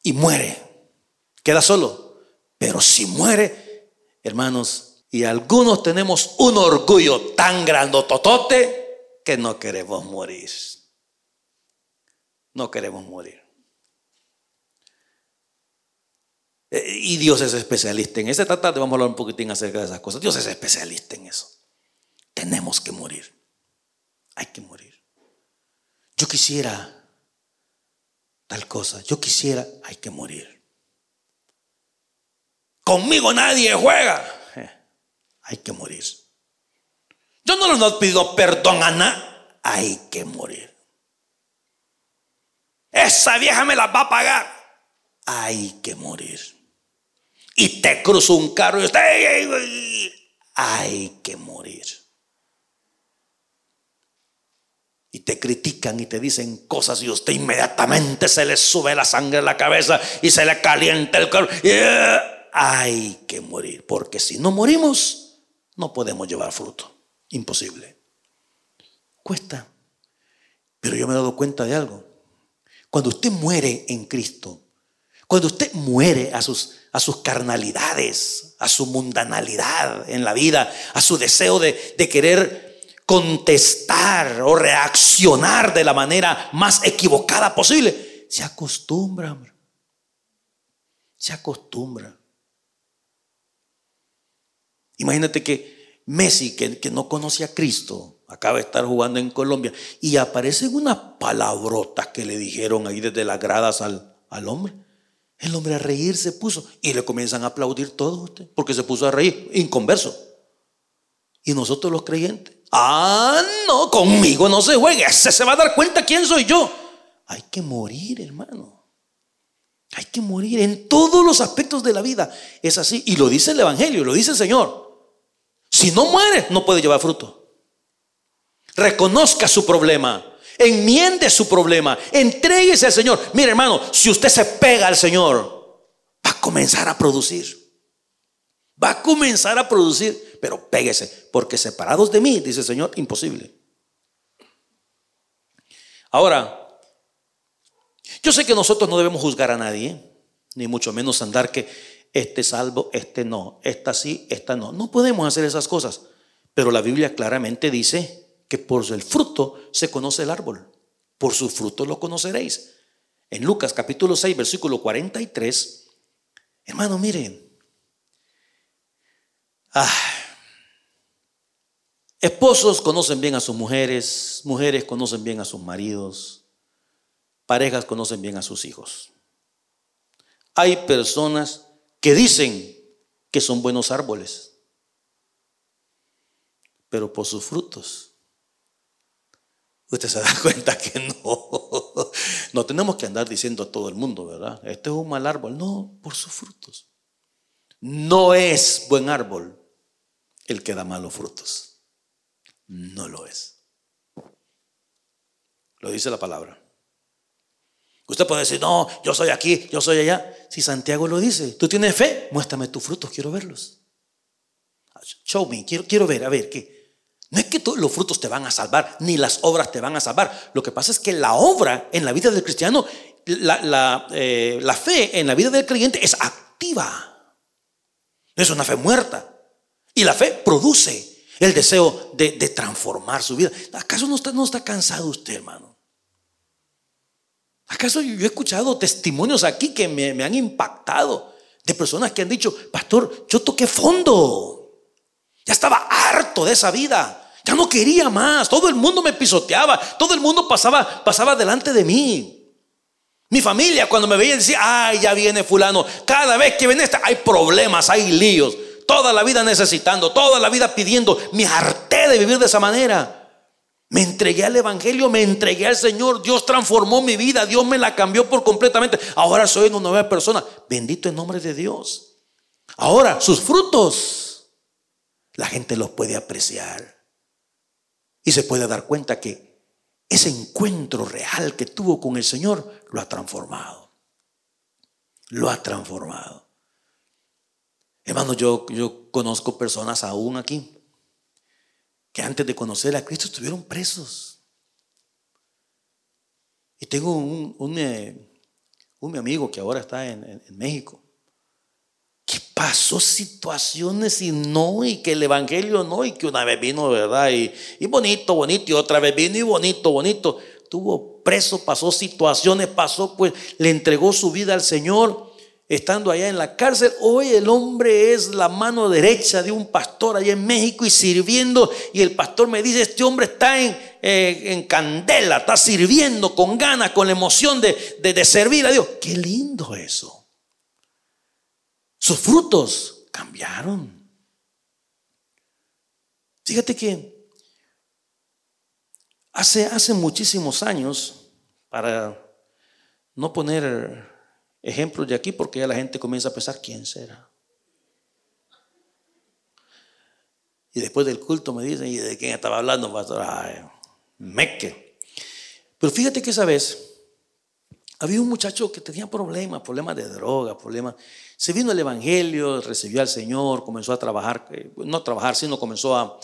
y 0.02 0.12
muere. 0.12 0.62
Queda 1.42 1.60
solo. 1.60 2.20
Pero 2.58 2.80
si 2.80 3.06
muere, 3.06 3.92
hermanos, 4.22 5.04
y 5.10 5.24
algunos 5.24 5.82
tenemos 5.82 6.36
un 6.38 6.56
orgullo 6.56 7.34
tan 7.34 7.64
grandototote 7.64 9.20
que 9.24 9.36
no 9.36 9.58
queremos 9.58 10.04
morir. 10.04 10.50
No 12.52 12.70
queremos 12.70 13.04
morir. 13.04 13.42
Eh, 16.70 16.96
y 16.98 17.16
Dios 17.16 17.40
es 17.40 17.54
especialista 17.54 18.20
en 18.20 18.28
ese 18.28 18.46
tratado. 18.46 18.80
Vamos 18.80 18.92
a 18.92 18.96
hablar 18.96 19.08
un 19.08 19.16
poquitín 19.16 19.50
acerca 19.50 19.80
de 19.80 19.86
esas 19.86 20.00
cosas. 20.00 20.20
Dios 20.20 20.36
es 20.36 20.46
especialista 20.46 21.16
en 21.16 21.26
eso. 21.26 21.48
Tenemos 22.32 22.80
que 22.80 22.92
morir. 22.92 23.32
Hay 24.36 24.46
que 24.46 24.60
morir. 24.60 24.93
Yo 26.16 26.28
quisiera 26.28 26.94
tal 28.46 28.68
cosa, 28.68 29.02
yo 29.02 29.20
quisiera, 29.20 29.66
hay 29.84 29.96
que 29.96 30.10
morir. 30.10 30.62
Conmigo 32.84 33.32
nadie 33.32 33.74
juega, 33.74 34.24
hay 35.42 35.56
que 35.58 35.72
morir. 35.72 36.04
Yo 37.44 37.56
no 37.56 37.72
le 37.74 37.96
pido 37.98 38.36
perdón 38.36 38.82
a 38.82 38.90
nada, 38.90 39.58
hay 39.62 40.08
que 40.10 40.24
morir. 40.24 40.72
Esa 42.92 43.38
vieja 43.38 43.64
me 43.64 43.74
la 43.74 43.88
va 43.88 44.02
a 44.02 44.08
pagar, 44.08 44.46
hay 45.26 45.80
que 45.82 45.94
morir. 45.94 46.40
Y 47.56 47.80
te 47.80 48.02
cruzo 48.02 48.34
un 48.34 48.54
carro 48.54 48.80
y 48.80 48.84
usted, 48.84 50.12
hay 50.54 51.20
que 51.22 51.36
morir. 51.36 52.03
Y 55.14 55.20
te 55.20 55.38
critican 55.38 56.00
y 56.00 56.06
te 56.06 56.18
dicen 56.18 56.66
cosas 56.66 57.00
y 57.04 57.08
usted 57.08 57.34
inmediatamente 57.34 58.28
se 58.28 58.44
le 58.44 58.56
sube 58.56 58.96
la 58.96 59.04
sangre 59.04 59.38
a 59.38 59.42
la 59.42 59.56
cabeza 59.56 60.00
y 60.22 60.28
se 60.32 60.44
le 60.44 60.60
calienta 60.60 61.18
el 61.18 61.30
cuerpo. 61.30 61.54
Eh, 61.62 62.18
hay 62.52 63.20
que 63.28 63.40
morir, 63.40 63.86
porque 63.86 64.18
si 64.18 64.38
no 64.38 64.50
morimos, 64.50 65.36
no 65.76 65.92
podemos 65.92 66.26
llevar 66.26 66.50
fruto. 66.50 66.92
Imposible. 67.28 67.96
Cuesta. 69.22 69.68
Pero 70.80 70.96
yo 70.96 71.06
me 71.06 71.12
he 71.12 71.16
dado 71.16 71.36
cuenta 71.36 71.64
de 71.64 71.76
algo. 71.76 72.04
Cuando 72.90 73.10
usted 73.10 73.30
muere 73.30 73.84
en 73.86 74.06
Cristo, 74.06 74.62
cuando 75.28 75.46
usted 75.46 75.72
muere 75.74 76.32
a 76.34 76.42
sus, 76.42 76.72
a 76.90 76.98
sus 76.98 77.18
carnalidades, 77.18 78.56
a 78.58 78.68
su 78.68 78.86
mundanalidad 78.86 80.10
en 80.10 80.24
la 80.24 80.32
vida, 80.32 80.74
a 80.92 81.00
su 81.00 81.18
deseo 81.18 81.60
de, 81.60 81.94
de 81.96 82.08
querer 82.08 82.63
contestar 83.06 84.40
o 84.42 84.54
reaccionar 84.54 85.74
de 85.74 85.84
la 85.84 85.94
manera 85.94 86.50
más 86.52 86.84
equivocada 86.84 87.54
posible. 87.54 88.26
Se 88.28 88.42
acostumbra. 88.42 89.36
Se 91.16 91.32
acostumbra. 91.32 92.18
Imagínate 94.98 95.42
que 95.42 96.02
Messi, 96.06 96.54
que, 96.54 96.78
que, 96.78 96.90
no 96.90 97.08
conoce 97.08 97.44
a 97.44 97.54
Cristo, 97.54 98.22
acaba 98.28 98.58
de 98.58 98.64
estar 98.64 98.84
jugando 98.84 99.18
en 99.18 99.30
Colombia 99.30 99.72
y 100.00 100.16
aparecen 100.16 100.74
unas 100.74 100.98
palabrotas 101.18 102.08
que 102.08 102.26
le 102.26 102.36
dijeron 102.36 102.86
ahí 102.86 103.00
desde 103.00 103.24
las 103.24 103.40
gradas 103.40 103.80
al, 103.80 104.14
al 104.28 104.48
hombre. 104.48 104.74
El 105.38 105.54
hombre 105.54 105.74
a 105.74 105.78
reír 105.78 106.16
se 106.16 106.32
puso 106.32 106.66
y 106.80 106.92
le 106.92 107.04
comienzan 107.04 107.42
a 107.42 107.48
aplaudir 107.48 107.90
todos 107.90 108.30
porque 108.54 108.74
se 108.74 108.82
puso 108.82 109.06
a 109.06 109.10
reír, 109.10 109.50
inconverso. 109.52 110.16
Y 111.42 111.54
nosotros 111.54 111.92
los 111.92 112.04
creyentes, 112.04 112.53
Ah, 112.76 113.40
no, 113.68 113.88
conmigo 113.88 114.48
no 114.48 114.60
se 114.60 114.74
juegue. 114.74 115.08
Se, 115.12 115.30
se 115.30 115.44
va 115.44 115.52
a 115.52 115.56
dar 115.56 115.76
cuenta 115.76 116.04
quién 116.04 116.26
soy 116.26 116.44
yo. 116.44 116.68
Hay 117.26 117.42
que 117.48 117.62
morir, 117.62 118.20
hermano. 118.20 118.84
Hay 119.92 120.06
que 120.06 120.20
morir 120.20 120.58
en 120.58 120.88
todos 120.88 121.24
los 121.24 121.40
aspectos 121.40 121.84
de 121.84 121.92
la 121.92 122.02
vida. 122.02 122.36
Es 122.62 122.76
así. 122.76 123.04
Y 123.06 123.14
lo 123.14 123.28
dice 123.28 123.52
el 123.52 123.60
Evangelio, 123.60 124.02
lo 124.02 124.12
dice 124.12 124.32
el 124.32 124.36
Señor. 124.36 124.84
Si 125.70 125.92
no 125.92 126.06
muere, 126.06 126.48
no 126.50 126.66
puede 126.66 126.82
llevar 126.82 126.98
fruto. 126.98 127.48
Reconozca 128.74 129.46
su 129.46 129.64
problema. 129.64 130.24
Enmiende 130.58 131.30
su 131.30 131.48
problema. 131.48 131.96
Entréguese 132.10 132.86
al 132.86 132.92
Señor. 132.92 133.20
Mire, 133.34 133.50
hermano, 133.50 133.80
si 133.92 134.10
usted 134.10 134.28
se 134.28 134.44
pega 134.44 134.88
al 134.88 134.96
Señor, 134.96 135.80
va 136.26 136.30
a 136.32 136.40
comenzar 136.40 136.88
a 136.88 136.98
producir. 136.98 137.63
Va 138.84 138.90
a 138.90 139.02
comenzar 139.02 139.58
a 139.58 139.66
producir. 139.66 140.38
Pero 140.42 140.68
péguese, 140.68 141.28
porque 141.32 141.56
separados 141.56 142.12
de 142.12 142.20
mí, 142.20 142.40
dice 142.40 142.60
el 142.60 142.66
Señor, 142.66 142.90
imposible. 142.96 143.54
Ahora, 146.10 146.68
yo 148.22 148.30
sé 148.30 148.44
que 148.44 148.54
nosotros 148.54 148.90
no 148.90 148.98
debemos 148.98 149.22
juzgar 149.22 149.50
a 149.50 149.56
nadie, 149.56 149.98
ni 150.54 150.68
mucho 150.68 150.92
menos 150.92 151.22
andar 151.22 151.50
que 151.50 151.66
este 152.12 152.44
salvo, 152.44 152.90
este 152.92 153.24
no, 153.24 153.58
esta 153.64 153.94
sí, 153.94 154.26
esta 154.28 154.54
no. 154.54 154.70
No 154.70 154.90
podemos 154.90 155.26
hacer 155.26 155.44
esas 155.44 155.66
cosas. 155.66 156.02
Pero 156.52 156.70
la 156.70 156.82
Biblia 156.82 157.14
claramente 157.14 157.70
dice 157.70 158.36
que 158.48 158.58
por 158.58 158.84
el 158.92 159.02
fruto 159.02 159.58
se 159.72 159.90
conoce 159.90 160.24
el 160.24 160.30
árbol. 160.30 160.70
Por 161.16 161.32
su 161.32 161.48
fruto 161.48 161.86
lo 161.86 161.98
conoceréis. 161.98 162.74
En 163.30 163.44
Lucas 163.44 163.72
capítulo 163.72 164.14
6, 164.14 164.36
versículo 164.36 164.82
43, 164.82 165.86
hermano, 166.66 166.98
miren. 166.98 167.43
Ah, 169.76 169.92
esposos 172.20 172.80
conocen 172.80 173.20
bien 173.20 173.34
a 173.34 173.40
sus 173.40 173.56
mujeres, 173.56 174.42
mujeres 174.44 174.84
conocen 174.84 175.24
bien 175.24 175.40
a 175.40 175.44
sus 175.44 175.60
maridos, 175.60 176.44
parejas 177.44 177.84
conocen 177.84 178.22
bien 178.22 178.36
a 178.36 178.42
sus 178.42 178.64
hijos. 178.66 179.12
Hay 180.54 180.86
personas 180.86 181.66
que 182.00 182.14
dicen 182.14 182.72
que 183.32 183.40
son 183.40 183.62
buenos 183.62 183.90
árboles, 183.90 184.60
pero 186.88 187.12
por 187.12 187.26
sus 187.26 187.44
frutos. 187.44 188.12
Usted 189.90 190.08
se 190.08 190.20
da 190.22 190.40
cuenta 190.40 190.78
que 190.78 191.00
no. 191.00 192.12
No 192.52 192.64
tenemos 192.64 192.94
que 192.94 193.06
andar 193.06 193.28
diciendo 193.28 193.64
a 193.64 193.72
todo 193.72 193.88
el 193.88 193.96
mundo, 193.96 194.24
¿verdad? 194.24 194.60
Este 194.64 194.88
es 194.90 194.94
un 194.94 195.08
mal 195.08 195.26
árbol. 195.26 195.58
No, 195.58 195.98
por 196.00 196.14
sus 196.14 196.32
frutos. 196.32 196.86
No 197.80 198.34
es 198.34 198.86
buen 198.88 199.08
árbol 199.08 199.63
el 200.46 200.62
que 200.62 200.74
da 200.74 200.84
malos 200.84 201.14
frutos. 201.14 201.82
No 202.66 203.08
lo 203.08 203.26
es. 203.26 203.64
Lo 205.80 205.90
dice 205.90 206.10
la 206.10 206.18
palabra. 206.18 206.60
Usted 208.06 208.26
puede 208.26 208.40
decir, 208.40 208.60
no, 208.60 208.88
yo 209.02 209.14
soy 209.14 209.30
aquí, 209.30 209.68
yo 209.70 209.80
soy 209.80 209.98
allá. 209.98 210.34
Si 210.50 210.60
Santiago 210.60 211.08
lo 211.08 211.20
dice, 211.20 211.52
tú 211.52 211.68
tienes 211.68 211.94
fe, 211.94 212.28
muéstrame 212.32 212.68
tus 212.68 212.82
frutos, 212.82 213.10
quiero 213.10 213.30
verlos. 213.30 213.80
Show 215.24 215.46
me, 215.46 215.64
quiero, 215.64 215.84
quiero 215.86 216.06
ver, 216.06 216.24
a 216.24 216.28
ver, 216.28 216.48
¿qué? 216.50 216.94
No 217.30 217.40
es 217.40 217.46
que 217.46 217.60
todos 217.60 217.78
los 217.78 217.90
frutos 217.90 218.20
te 218.20 218.28
van 218.28 218.46
a 218.46 218.50
salvar, 218.50 218.96
ni 219.00 219.16
las 219.16 219.40
obras 219.42 219.72
te 219.72 219.80
van 219.80 219.96
a 219.96 220.00
salvar. 220.00 220.52
Lo 220.54 220.62
que 220.62 220.70
pasa 220.70 220.92
es 220.92 221.00
que 221.00 221.12
la 221.12 221.34
obra 221.34 221.88
en 221.92 222.04
la 222.04 222.12
vida 222.12 222.30
del 222.30 222.44
cristiano, 222.44 222.86
la, 223.26 224.06
eh, 224.12 224.62
fe 224.82 225.18
en 225.18 225.26
la 225.26 225.34
vida 225.34 225.50
del 225.50 225.66
creyente 225.66 226.04
es 226.04 226.14
activa. 226.14 227.32
es 228.36 228.50
una 228.50 228.64
fe 228.64 228.76
muerta. 228.76 229.33
Y 229.94 230.04
la 230.04 230.12
fe 230.12 230.32
produce 230.44 231.14
el 231.38 231.54
deseo 231.54 232.12
de, 232.14 232.32
transformar 232.50 233.22
su 233.22 233.36
vida. 233.36 233.50
¿Acaso 233.72 234.06
no 234.06 234.44
está, 234.44 234.64
cansado 234.64 235.06
usted, 235.06 235.34
hermano? 235.34 235.76
¿Acaso 237.68 238.00
yo 238.00 238.20
he 238.20 238.26
escuchado 238.26 238.76
testimonios 238.76 239.44
aquí 239.44 239.72
que 239.72 239.88
me, 239.88 240.22
han 240.22 240.34
impactado 240.34 241.32
de 241.64 241.74
personas 241.74 242.12
que 242.12 242.22
han 242.22 242.28
dicho, 242.28 242.54
pastor, 242.70 243.26
yo 243.28 243.40
toqué 243.40 243.66
fondo, 243.66 244.82
ya 245.46 245.52
estaba 245.52 245.88
harto 245.88 246.44
de 246.44 246.52
esa 246.52 246.70
vida. 246.70 247.20
Ya 247.44 247.54
no 247.54 247.68
quería 247.68 248.08
más. 248.08 248.48
Todo 248.48 248.68
el 248.68 248.74
mundo 248.74 249.02
me 249.02 249.12
pisoteaba. 249.12 249.78
Todo 249.98 250.14
el 250.14 250.20
mundo 250.20 250.48
pasaba, 250.48 251.04
pasaba 251.04 251.36
delante 251.36 251.72
de 251.72 251.84
mí. 251.84 252.44
Mi 253.28 253.40
familia 253.42 253.88
cuando 253.88 254.08
me 254.08 254.16
veía 254.16 254.36
decía, 254.36 254.58
ay, 254.60 255.00
ya 255.00 255.12
viene 255.12 255.44
fulano. 255.44 255.84
Cada 256.06 256.36
vez 256.38 256.54
que 256.56 256.66
viene 256.66 256.84
esta, 256.84 257.00
hay 257.04 257.16
problemas, 257.16 257.90
hay 257.90 258.12
líos. 258.12 258.56
Toda 258.86 259.12
la 259.12 259.22
vida 259.22 259.42
necesitando, 259.42 260.12
toda 260.12 260.38
la 260.38 260.50
vida 260.50 260.74
pidiendo. 260.74 261.18
Me 261.32 261.46
harté 261.46 262.08
de 262.08 262.18
vivir 262.18 262.38
de 262.38 262.46
esa 262.46 262.60
manera. 262.60 263.20
Me 263.90 264.02
entregué 264.02 264.44
al 264.44 264.56
Evangelio, 264.56 265.08
me 265.08 265.22
entregué 265.22 265.66
al 265.66 265.76
Señor. 265.76 266.22
Dios 266.22 266.44
transformó 266.46 267.00
mi 267.00 267.16
vida, 267.16 267.46
Dios 267.46 267.64
me 267.64 267.78
la 267.78 267.94
cambió 267.94 268.28
por 268.28 268.42
completamente. 268.42 268.98
Ahora 269.14 269.46
soy 269.46 269.68
una 269.68 269.80
nueva 269.80 270.08
persona. 270.08 270.44
Bendito 270.68 271.08
en 271.08 271.14
nombre 271.14 271.40
de 271.40 271.54
Dios. 271.54 272.16
Ahora, 272.76 273.20
sus 273.20 273.40
frutos, 273.40 274.50
la 275.34 275.46
gente 275.46 275.76
los 275.76 275.90
puede 275.90 276.16
apreciar. 276.16 277.04
Y 278.24 278.32
se 278.32 278.42
puede 278.44 278.66
dar 278.66 278.84
cuenta 278.86 279.20
que 279.20 279.62
ese 280.08 280.28
encuentro 280.28 281.04
real 281.04 281.54
que 281.56 281.66
tuvo 281.66 282.00
con 282.00 282.16
el 282.16 282.24
Señor 282.24 282.82
lo 282.90 283.00
ha 283.00 283.08
transformado. 283.08 283.92
Lo 285.28 285.50
ha 285.50 285.62
transformado. 285.62 286.43
Hermano, 288.04 288.34
yo, 288.34 288.66
yo 288.68 289.10
conozco 289.10 289.56
personas 289.56 290.04
aún 290.04 290.36
aquí 290.36 290.70
que 292.12 292.22
antes 292.22 292.46
de 292.46 292.54
conocer 292.54 292.94
a 292.94 293.04
Cristo 293.04 293.26
estuvieron 293.26 293.62
presos. 293.64 294.40
Y 296.78 296.86
tengo 296.86 297.16
un, 297.16 297.56
un, 297.58 297.78
eh, 297.78 298.40
mi 299.00 299.18
amigo 299.18 299.50
que 299.50 299.60
ahora 299.60 299.80
está 299.80 300.06
en, 300.06 300.42
México, 300.50 301.02
que 302.26 302.38
pasó 302.54 303.00
situaciones 303.00 304.20
y 304.22 304.32
no, 304.32 304.84
y 304.84 304.98
que 304.98 305.12
el 305.12 305.22
Evangelio 305.22 305.82
no, 305.82 306.04
y 306.04 306.12
que 306.12 306.26
una 306.26 306.44
vez 306.44 306.60
vino, 306.60 306.88
¿verdad? 306.90 307.30
Y, 307.30 307.52
y 307.80 307.86
bonito, 307.86 308.34
bonito, 308.34 308.64
y 308.68 308.72
otra 308.74 309.00
vez 309.00 309.14
vino 309.16 309.38
y 309.38 309.42
bonito, 309.42 309.90
bonito. 309.90 310.38
Tuvo 310.70 311.22
preso, 311.22 311.64
pasó 311.64 311.90
situaciones, 311.90 312.68
pasó, 312.68 313.16
pues 313.16 313.32
le 313.58 313.70
entregó 313.70 314.12
su 314.12 314.30
vida 314.30 314.54
al 314.54 314.62
Señor 314.62 315.23
estando 315.68 316.10
allá 316.10 316.28
en 316.28 316.38
la 316.38 316.56
cárcel. 316.56 316.92
Hoy 317.00 317.28
el 317.28 317.48
hombre 317.48 318.12
es 318.12 318.34
la 318.34 318.48
mano 318.48 318.88
derecha 318.88 319.42
de 319.42 319.50
un 319.50 319.66
pastor 319.70 320.16
allá 320.16 320.32
en 320.32 320.46
México 320.46 320.84
y 320.84 320.90
sirviendo. 320.90 321.70
Y 321.92 322.02
el 322.02 322.14
pastor 322.14 322.48
me 322.48 322.62
dice, 322.62 322.82
este 322.82 323.04
hombre 323.04 323.26
está 323.26 323.60
en, 323.60 323.76
eh, 324.02 324.42
en 324.52 324.64
candela, 324.64 325.38
está 325.38 325.56
sirviendo 325.56 326.34
con 326.34 326.58
ganas, 326.58 326.90
con 326.90 327.06
la 327.06 327.12
emoción 327.12 327.60
de, 327.60 327.98
de 328.02 328.24
servir 328.24 328.66
a 328.66 328.72
Dios. 328.72 328.86
Qué 329.00 329.16
lindo 329.16 329.74
eso. 329.74 330.28
Sus 331.98 332.18
frutos 332.18 333.06
cambiaron. 333.10 334.04
Fíjate 336.44 336.76
que 336.76 337.26
hace, 339.32 339.64
hace 339.64 339.94
muchísimos 339.94 340.62
años, 340.62 341.30
para 341.70 342.20
no 343.14 343.32
poner 343.32 344.13
ejemplos 344.64 345.06
de 345.06 345.14
aquí 345.14 345.30
porque 345.30 345.60
ya 345.60 345.66
la 345.66 345.74
gente 345.74 345.98
comienza 345.98 346.30
a 346.30 346.32
pensar 346.32 346.60
quién 346.60 346.86
será. 346.86 347.28
Y 350.72 350.80
después 350.80 351.06
del 351.06 351.20
culto 351.20 351.52
me 351.52 351.62
dicen, 351.62 351.86
¿y 351.86 351.98
de 351.98 352.16
quién 352.16 352.32
estaba 352.32 352.58
hablando, 352.58 352.92
pastor? 352.92 353.22
Ay, 353.24 353.60
meque. 354.18 354.98
Pero 355.78 355.92
fíjate 355.92 356.20
que 356.20 356.30
esa 356.30 356.44
vez 356.44 356.94
había 358.00 358.20
un 358.20 358.28
muchacho 358.28 358.72
que 358.72 358.80
tenía 358.80 359.06
problemas, 359.08 359.60
problemas 359.60 359.94
de 359.94 360.08
droga, 360.08 360.58
problemas. 360.58 360.94
Se 361.36 361.52
vino 361.52 361.70
el 361.70 361.78
Evangelio, 361.78 362.60
recibió 362.60 363.02
al 363.02 363.08
Señor, 363.08 363.64
comenzó 363.64 363.92
a 363.92 363.98
trabajar, 363.98 364.48
eh, 364.50 364.72
no 364.76 364.96
a 364.96 365.04
trabajar, 365.04 365.36
sino 365.36 365.60
comenzó 365.60 365.96
a, 365.96 366.18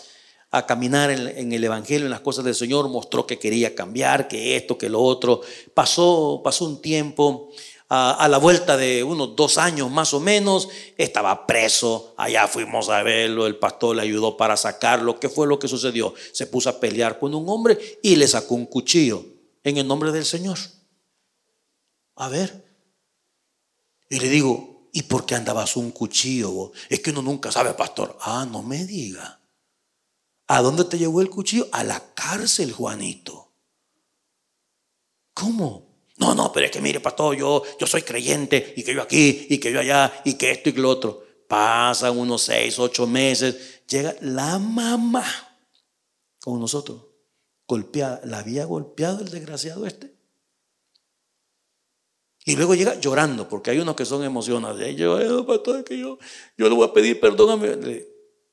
caminar 0.67 1.13
en, 1.13 1.29
en, 1.29 1.53
el 1.53 1.63
Evangelio, 1.63 2.07
en 2.07 2.11
las 2.11 2.23
cosas 2.23 2.45
del 2.45 2.57
Señor, 2.57 2.89
mostró 2.89 3.25
que 3.25 3.39
quería 3.39 3.73
cambiar, 3.73 4.27
que 4.27 4.57
esto, 4.57 4.77
que 4.77 4.89
lo 4.89 5.01
otro. 5.01 5.43
Pasó, 5.75 6.41
pasó 6.43 6.65
un 6.65 6.83
tiempo 6.83 7.51
a, 7.93 8.29
la 8.29 8.39
vuelta 8.39 8.77
de 8.77 9.03
unos 9.03 9.35
dos 9.35 9.59
años 9.59 9.91
más 9.91 10.15
o 10.15 10.21
menos, 10.21 10.69
estaba 10.97 11.45
preso, 11.45 12.15
allá 12.17 12.47
fuimos 12.47 12.89
a 12.89 13.03
verlo, 13.03 13.49
el 13.49 13.57
pastor 13.57 13.97
le 13.97 14.03
ayudó 14.03 14.37
para 14.37 14.57
sacarlo. 14.57 15.19
¿Qué 15.19 15.29
fue 15.29 15.49
lo 15.49 15.59
que 15.59 15.67
sucedió? 15.67 16.15
Se 16.33 16.47
puso 16.47 16.71
a 16.71 16.79
pelear 16.79 17.19
con 17.19 17.35
un 17.35 17.49
hombre 17.49 17.99
y 18.01 18.15
le 18.15 18.29
sacó 18.29 18.55
un 18.55 18.67
cuchillo 18.67 19.25
en 19.65 19.79
el 19.79 19.89
nombre 19.89 20.13
del 20.13 20.25
Señor. 20.25 20.57
A 22.15 22.29
ver. 22.29 22.65
Y 24.09 24.21
le 24.21 24.29
digo, 24.29 24.89
¿y 24.93 25.03
por 25.03 25.27
qué 25.27 25.35
andabas 25.35 25.77
un 25.77 25.91
cuchillo? 25.91 26.71
Es 26.89 27.01
que 27.01 27.11
uno 27.11 27.23
nunca 27.23 27.51
sabe, 27.51 27.75
pastor. 27.75 28.17
Ah, 28.21 28.47
no 28.49 28.63
me 28.63 28.85
diga. 28.85 29.41
¿A 30.47 30.63
dónde 30.63 30.85
te 30.85 30.97
llevó 30.97 31.23
el 31.23 31.31
cuchillo? 31.31 31.69
A 31.73 31.83
la 31.83 32.15
cárcel, 32.15 32.71
Juanito. 32.73 33.51
¿Cómo? 35.35 35.90
No, 36.21 36.35
no, 36.35 36.53
pero 36.53 36.67
es 36.67 36.73
que 36.73 36.83
mire, 36.83 37.01
pastor, 37.01 37.35
yo, 37.35 37.63
yo 37.79 37.87
soy 37.87 38.03
creyente 38.03 38.75
y 38.77 38.83
que 38.85 38.95
yo 38.95 39.01
aquí 39.01 39.47
y 39.49 39.59
que 39.59 39.73
yo 39.73 39.81
allá 39.81 40.13
y 40.23 40.35
que 40.35 40.51
esto 40.51 40.69
y 40.69 40.75
que 40.75 40.81
lo 40.81 40.91
otro. 40.91 41.25
Pasan 41.49 42.17
unos 42.17 42.43
seis, 42.43 42.79
ocho 42.79 43.07
meses, 43.07 43.83
llega 43.89 44.15
la 44.21 44.59
mamá 44.59 45.25
con 46.39 46.61
nosotros, 46.61 47.07
golpeada. 47.67 48.21
¿La 48.25 48.41
había 48.41 48.67
golpeado 48.67 49.21
el 49.21 49.31
desgraciado 49.31 49.87
este? 49.87 50.15
Y 52.45 52.55
luego 52.55 52.75
llega 52.75 53.01
llorando, 53.01 53.49
porque 53.49 53.71
hay 53.71 53.79
unos 53.79 53.97
que 53.97 54.05
son 54.05 54.23
emocionados. 54.23 54.79
Yo, 54.95 55.47
pastor, 55.47 55.85
que 55.85 55.99
yo, 55.99 56.19
yo 56.57 56.69
le 56.69 56.75
voy 56.75 56.87
a 56.87 56.93
pedir 56.93 57.19
perdón 57.19 57.51
a 57.51 57.57
mi... 57.57 57.69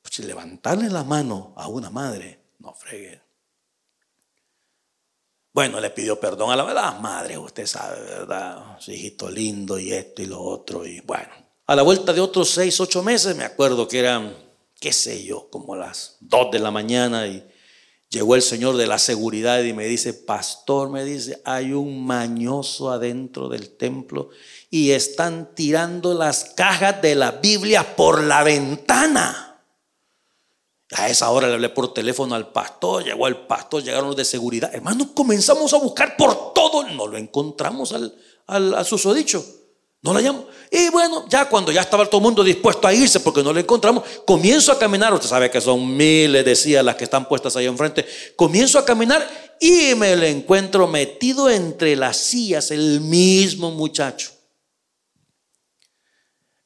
Pues, 0.02 0.18
levantarle 0.20 0.88
la 0.88 1.04
mano 1.04 1.52
a 1.56 1.68
una 1.68 1.90
madre, 1.90 2.40
no 2.58 2.72
fregue. 2.72 3.20
Bueno, 5.58 5.80
le 5.80 5.90
pidió 5.90 6.20
perdón 6.20 6.52
a 6.52 6.56
la 6.56 6.62
verdad, 6.62 7.00
madre, 7.00 7.36
usted 7.36 7.66
sabe, 7.66 8.00
¿verdad? 8.02 8.76
Su 8.78 8.92
hijito 8.92 9.28
lindo 9.28 9.76
y 9.76 9.92
esto 9.92 10.22
y 10.22 10.26
lo 10.26 10.40
otro. 10.40 10.86
Y 10.86 11.00
bueno, 11.00 11.30
a 11.66 11.74
la 11.74 11.82
vuelta 11.82 12.12
de 12.12 12.20
otros 12.20 12.50
seis, 12.50 12.78
ocho 12.78 13.02
meses, 13.02 13.34
me 13.34 13.42
acuerdo 13.42 13.88
que 13.88 13.98
eran, 13.98 14.36
qué 14.78 14.92
sé 14.92 15.24
yo, 15.24 15.50
como 15.50 15.74
las 15.74 16.16
dos 16.20 16.52
de 16.52 16.60
la 16.60 16.70
mañana 16.70 17.26
y 17.26 17.44
llegó 18.08 18.36
el 18.36 18.42
señor 18.42 18.76
de 18.76 18.86
la 18.86 19.00
seguridad 19.00 19.60
y 19.64 19.72
me 19.72 19.86
dice, 19.86 20.14
pastor, 20.14 20.90
me 20.90 21.02
dice, 21.02 21.42
hay 21.44 21.72
un 21.72 22.06
mañoso 22.06 22.92
adentro 22.92 23.48
del 23.48 23.76
templo 23.76 24.30
y 24.70 24.92
están 24.92 25.56
tirando 25.56 26.14
las 26.14 26.52
cajas 26.54 27.02
de 27.02 27.16
la 27.16 27.32
Biblia 27.32 27.96
por 27.96 28.22
la 28.22 28.44
ventana. 28.44 29.47
A 30.92 31.08
esa 31.08 31.28
hora 31.30 31.48
le 31.48 31.54
hablé 31.54 31.68
por 31.68 31.92
teléfono 31.92 32.34
al 32.34 32.50
pastor, 32.50 33.04
llegó 33.04 33.26
el 33.26 33.36
pastor, 33.36 33.82
llegaron 33.82 34.08
los 34.08 34.16
de 34.16 34.24
seguridad. 34.24 34.74
Hermano, 34.74 35.12
comenzamos 35.14 35.74
a 35.74 35.78
buscar 35.78 36.16
por 36.16 36.54
todo, 36.54 36.82
no 36.84 37.06
lo 37.06 37.18
encontramos 37.18 37.92
al, 37.92 38.14
al, 38.46 38.86
susodicho. 38.86 39.44
No 40.00 40.14
la 40.14 40.20
llamo. 40.20 40.46
Y 40.70 40.88
bueno, 40.90 41.26
ya 41.28 41.48
cuando 41.48 41.72
ya 41.72 41.80
estaba 41.80 42.06
todo 42.06 42.18
el 42.18 42.22
mundo 42.22 42.44
dispuesto 42.44 42.86
a 42.86 42.94
irse 42.94 43.20
porque 43.20 43.42
no 43.42 43.52
lo 43.52 43.58
encontramos, 43.58 44.04
comienzo 44.24 44.72
a 44.72 44.78
caminar. 44.78 45.12
Usted 45.12 45.28
sabe 45.28 45.50
que 45.50 45.60
son 45.60 45.94
miles, 45.94 46.44
decía 46.44 46.82
las 46.82 46.94
que 46.94 47.04
están 47.04 47.28
puestas 47.28 47.56
ahí 47.56 47.66
enfrente. 47.66 48.06
Comienzo 48.36 48.78
a 48.78 48.84
caminar 48.84 49.28
y 49.60 49.94
me 49.96 50.16
lo 50.16 50.24
encuentro 50.24 50.86
metido 50.86 51.50
entre 51.50 51.96
las 51.96 52.16
sillas, 52.16 52.70
el 52.70 53.00
mismo 53.00 53.72
muchacho. 53.72 54.30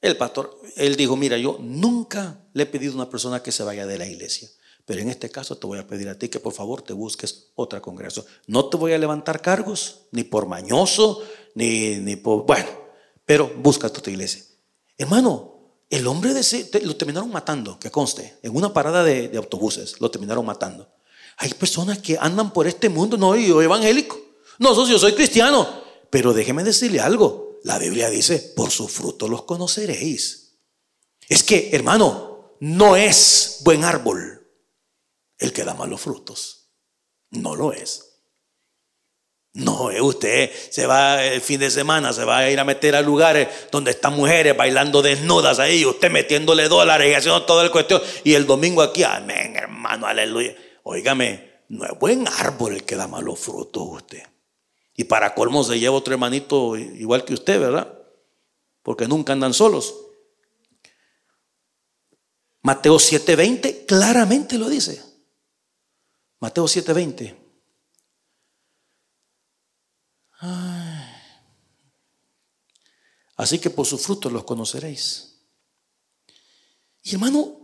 El 0.01 0.17
pastor, 0.17 0.61
él 0.77 0.95
dijo, 0.95 1.17
mira, 1.17 1.39
yo 1.39 1.57
nunca 1.59 2.42
le 2.53 2.65
he 2.65 2.67
pedido 2.67 2.93
a 2.93 2.97
una 2.97 3.11
persona 3.11 3.43
que 3.43 3.53
se 3.53 3.63
vaya 3.63 3.87
de 3.87 3.99
la 3.99 4.07
iglesia, 4.07 4.49
pero 4.85 5.01
en 5.01 5.09
este 5.09 5.31
caso 5.31 5.57
te 5.57 5.67
voy 5.67 5.79
a 5.79 5.87
pedir 5.87 6.09
a 6.09 6.19
ti 6.19 6.29
que 6.29 6.41
por 6.41 6.53
favor 6.53 6.83
te 6.83 6.93
busques 6.93 7.51
otra 7.55 7.81
congregación. 7.81 8.27
No 8.47 8.67
te 8.69 8.77
voy 8.77 8.93
a 8.93 8.99
levantar 8.99 9.41
cargos, 9.41 10.03
ni 10.11 10.25
por 10.25 10.47
mañoso, 10.47 11.23
ni, 11.55 11.97
ni 11.97 12.17
por, 12.17 12.45
bueno, 12.45 12.69
pero 13.25 13.53
búscate 13.57 13.99
otra 13.99 14.13
iglesia. 14.13 14.45
Hermano, 14.99 15.53
el 15.89 16.07
hombre 16.07 16.33
de 16.33 16.81
lo 16.85 16.97
terminaron 16.97 17.31
matando, 17.31 17.79
que 17.79 17.91
conste, 17.91 18.39
en 18.43 18.57
una 18.57 18.73
parada 18.73 19.05
de, 19.05 19.29
de 19.29 19.39
autobuses, 19.39 20.01
lo 20.01 20.11
terminaron 20.11 20.45
matando. 20.45 20.89
Hay 21.37 21.53
personas 21.55 21.99
que 21.99 22.19
andan 22.21 22.53
por 22.53 22.67
este 22.67 22.89
mundo, 22.89 23.17
no, 23.17 23.37
yo 23.37 23.63
evangélico, 23.63 24.19
no, 24.59 24.75
yo 24.87 24.99
soy 24.99 25.13
cristiano, 25.13 25.83
pero 26.11 26.33
déjeme 26.33 26.65
decirle 26.65 27.01
algo, 27.01 27.59
la 27.65 27.79
Biblia 27.79 28.11
dice, 28.11 28.39
por 28.57 28.71
su 28.71 28.89
fruto 28.89 29.29
los 29.29 29.43
conoceréis. 29.43 30.55
Es 31.29 31.43
que, 31.43 31.71
hermano, 31.73 32.32
no 32.63 32.95
es 32.95 33.59
buen 33.65 33.83
árbol 33.83 34.47
el 35.37 35.53
que 35.53 35.65
da 35.65 35.75
malos 35.75 36.01
frutos. 36.01 36.71
No 37.31 37.57
lo 37.57 37.73
es. 37.73 38.21
No, 39.55 39.91
es 39.91 40.01
usted 40.01 40.49
se 40.71 40.87
va 40.87 41.25
el 41.25 41.41
fin 41.41 41.59
de 41.59 41.73
semana, 41.73 42.13
se 42.13 42.25
va 42.25 42.39
a 42.39 42.51
ir 42.51 42.61
a 42.61 42.65
meter 42.65 42.95
a 42.95 43.03
lugares 43.03 43.49
donde 43.73 43.91
están 43.91 44.15
mujeres 44.15 44.57
bailando 44.57 45.03
desnudas 45.03 45.59
ahí, 45.59 45.85
usted 45.85 46.09
metiéndole 46.13 46.69
dólares 46.69 47.11
y 47.11 47.15
haciendo 47.15 47.43
todo 47.43 47.63
el 47.63 47.73
cuestión. 47.73 48.01
Y 48.23 48.35
el 48.35 48.47
domingo 48.47 48.83
aquí, 48.83 49.03
amén, 49.03 49.57
hermano, 49.57 50.07
aleluya. 50.07 50.55
Óigame, 50.85 51.65
no 51.69 51.85
es 51.85 51.99
buen 51.99 52.29
árbol 52.29 52.75
el 52.75 52.85
que 52.85 52.95
da 52.95 53.09
malos 53.09 53.41
frutos 53.41 53.83
usted. 53.91 54.23
Y 54.95 55.03
para 55.03 55.35
colmo 55.35 55.65
se 55.65 55.81
lleva 55.81 55.97
otro 55.97 56.15
hermanito 56.15 56.77
igual 56.77 57.25
que 57.25 57.35
usted, 57.35 57.59
¿verdad? 57.59 57.93
Porque 58.85 59.09
nunca 59.09 59.33
andan 59.33 59.53
solos. 59.53 59.97
Mateo 62.63 62.99
7:20 62.99 63.87
claramente 63.87 64.57
lo 64.57 64.69
dice. 64.69 65.03
Mateo 66.39 66.67
7:20. 66.67 67.37
Así 73.37 73.59
que 73.59 73.71
por 73.71 73.87
sus 73.87 74.01
frutos 74.01 74.31
los 74.33 74.45
conoceréis. 74.45 75.41
Y 77.03 77.15
hermano, 77.15 77.59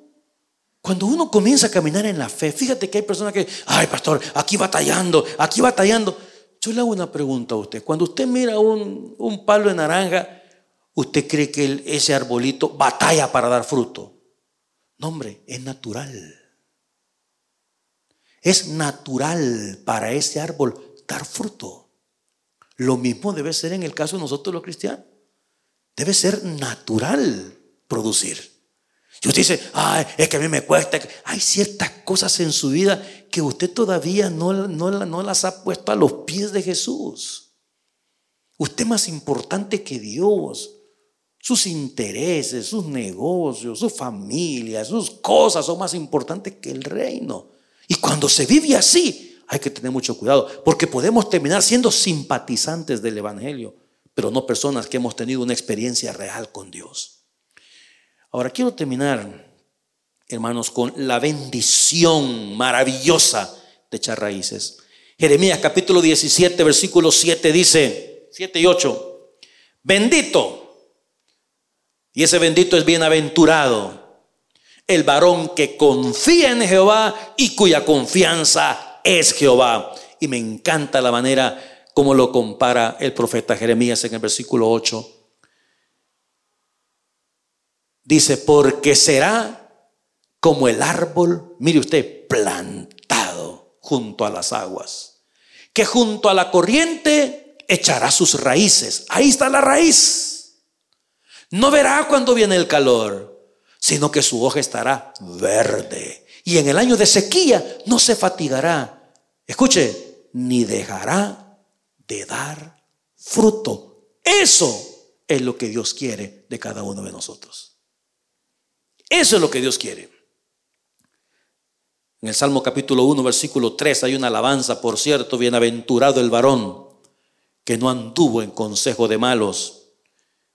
cuando 0.80 1.06
uno 1.06 1.30
comienza 1.30 1.68
a 1.68 1.70
caminar 1.70 2.06
en 2.06 2.18
la 2.18 2.28
fe, 2.28 2.50
fíjate 2.50 2.90
que 2.90 2.98
hay 2.98 3.04
personas 3.04 3.32
que, 3.32 3.46
ay 3.66 3.86
pastor, 3.86 4.20
aquí 4.34 4.56
batallando, 4.56 5.24
aquí 5.38 5.60
batallando. 5.60 6.18
Yo 6.60 6.72
le 6.72 6.80
hago 6.80 6.90
una 6.90 7.10
pregunta 7.10 7.54
a 7.54 7.58
usted. 7.58 7.84
Cuando 7.84 8.04
usted 8.04 8.26
mira 8.26 8.58
un, 8.58 9.14
un 9.18 9.44
palo 9.44 9.68
de 9.68 9.76
naranja, 9.76 10.42
¿usted 10.94 11.28
cree 11.28 11.52
que 11.52 11.84
ese 11.86 12.14
arbolito 12.14 12.70
batalla 12.70 13.30
para 13.30 13.48
dar 13.48 13.62
fruto? 13.62 14.17
No, 14.98 15.08
hombre, 15.08 15.42
es 15.46 15.60
natural. 15.60 16.38
Es 18.42 18.68
natural 18.68 19.80
para 19.84 20.12
ese 20.12 20.40
árbol 20.40 20.94
dar 21.06 21.24
fruto. 21.24 21.88
Lo 22.76 22.96
mismo 22.96 23.32
debe 23.32 23.52
ser 23.52 23.72
en 23.72 23.82
el 23.82 23.94
caso 23.94 24.16
de 24.16 24.22
nosotros 24.22 24.52
los 24.52 24.62
cristianos. 24.62 25.04
Debe 25.96 26.14
ser 26.14 26.44
natural 26.44 27.56
producir. 27.88 28.58
Si 29.20 29.28
usted 29.28 29.40
dice, 29.40 29.60
es 30.16 30.28
que 30.28 30.36
a 30.36 30.40
mí 30.40 30.48
me 30.48 30.62
cuesta. 30.62 31.00
Hay 31.24 31.40
ciertas 31.40 31.90
cosas 32.04 32.38
en 32.38 32.52
su 32.52 32.70
vida 32.70 33.04
que 33.30 33.42
usted 33.42 33.72
todavía 33.72 34.30
no, 34.30 34.52
no, 34.68 35.04
no 35.04 35.22
las 35.22 35.44
ha 35.44 35.64
puesto 35.64 35.90
a 35.90 35.96
los 35.96 36.12
pies 36.24 36.52
de 36.52 36.62
Jesús. 36.62 37.56
Usted 38.58 38.82
es 38.82 38.88
más 38.88 39.08
importante 39.08 39.82
que 39.82 39.98
Dios. 39.98 40.77
Sus 41.40 41.66
intereses, 41.66 42.66
sus 42.66 42.86
negocios, 42.86 43.78
su 43.78 43.88
familia, 43.88 44.84
sus 44.84 45.10
cosas 45.10 45.64
son 45.64 45.78
más 45.78 45.94
importantes 45.94 46.54
que 46.60 46.70
el 46.70 46.82
reino. 46.82 47.50
Y 47.86 47.94
cuando 47.94 48.28
se 48.28 48.44
vive 48.46 48.76
así, 48.76 49.36
hay 49.48 49.58
que 49.58 49.70
tener 49.70 49.90
mucho 49.90 50.16
cuidado, 50.16 50.62
porque 50.62 50.86
podemos 50.86 51.30
terminar 51.30 51.62
siendo 51.62 51.90
simpatizantes 51.90 53.00
del 53.00 53.16
Evangelio, 53.16 53.74
pero 54.14 54.30
no 54.30 54.46
personas 54.46 54.86
que 54.86 54.98
hemos 54.98 55.16
tenido 55.16 55.42
una 55.42 55.54
experiencia 55.54 56.12
real 56.12 56.52
con 56.52 56.70
Dios. 56.70 57.24
Ahora 58.30 58.50
quiero 58.50 58.74
terminar, 58.74 59.56
hermanos, 60.28 60.70
con 60.70 60.92
la 60.96 61.18
bendición 61.18 62.56
maravillosa 62.58 63.56
de 63.90 63.96
echar 63.96 64.20
raíces. 64.20 64.78
Jeremías 65.18 65.58
capítulo 65.60 66.02
17, 66.02 66.62
versículo 66.62 67.10
7 67.10 67.50
dice, 67.50 68.28
7 68.30 68.60
y 68.60 68.66
8, 68.66 69.36
bendito, 69.82 70.57
y 72.18 72.24
ese 72.24 72.40
bendito 72.40 72.76
es 72.76 72.84
bienaventurado, 72.84 74.24
el 74.88 75.04
varón 75.04 75.54
que 75.54 75.76
confía 75.76 76.50
en 76.50 76.62
Jehová 76.62 77.14
y 77.36 77.54
cuya 77.54 77.84
confianza 77.84 79.00
es 79.04 79.32
Jehová. 79.32 79.94
Y 80.18 80.26
me 80.26 80.36
encanta 80.36 81.00
la 81.00 81.12
manera 81.12 81.86
como 81.94 82.14
lo 82.14 82.32
compara 82.32 82.96
el 82.98 83.14
profeta 83.14 83.56
Jeremías 83.56 84.02
en 84.02 84.14
el 84.14 84.18
versículo 84.18 84.68
8 84.68 85.14
Dice, 88.02 88.38
porque 88.38 88.96
será 88.96 89.86
como 90.40 90.66
el 90.66 90.82
árbol, 90.82 91.54
mire 91.60 91.78
usted, 91.78 92.26
plantado 92.26 93.78
junto 93.78 94.26
a 94.26 94.30
las 94.30 94.52
aguas, 94.52 95.20
que 95.72 95.84
junto 95.84 96.28
a 96.28 96.34
la 96.34 96.50
corriente 96.50 97.56
echará 97.68 98.10
sus 98.10 98.40
raíces. 98.40 99.06
Ahí 99.08 99.28
está 99.28 99.48
la 99.48 99.60
raíz. 99.60 100.37
No 101.50 101.70
verá 101.70 102.06
cuando 102.08 102.34
viene 102.34 102.56
el 102.56 102.66
calor, 102.66 103.56
sino 103.78 104.10
que 104.10 104.22
su 104.22 104.42
hoja 104.44 104.60
estará 104.60 105.12
verde. 105.20 106.26
Y 106.44 106.58
en 106.58 106.68
el 106.68 106.78
año 106.78 106.96
de 106.96 107.06
sequía 107.06 107.78
no 107.86 107.98
se 107.98 108.16
fatigará. 108.16 109.12
Escuche, 109.46 110.28
ni 110.32 110.64
dejará 110.64 111.58
de 112.06 112.24
dar 112.26 112.82
fruto. 113.16 114.10
Eso 114.22 114.88
es 115.26 115.40
lo 115.42 115.56
que 115.56 115.68
Dios 115.68 115.94
quiere 115.94 116.46
de 116.48 116.58
cada 116.58 116.82
uno 116.82 117.02
de 117.02 117.12
nosotros. 117.12 117.76
Eso 119.08 119.36
es 119.36 119.42
lo 119.42 119.50
que 119.50 119.60
Dios 119.60 119.78
quiere. 119.78 120.10
En 122.20 122.28
el 122.28 122.34
Salmo 122.34 122.62
capítulo 122.62 123.04
1, 123.04 123.22
versículo 123.22 123.74
3 123.74 124.04
hay 124.04 124.14
una 124.16 124.26
alabanza, 124.26 124.80
por 124.80 124.98
cierto, 124.98 125.38
bienaventurado 125.38 126.20
el 126.20 126.30
varón 126.30 126.88
que 127.64 127.78
no 127.78 127.88
anduvo 127.88 128.42
en 128.42 128.50
consejo 128.50 129.06
de 129.06 129.18
malos, 129.18 129.77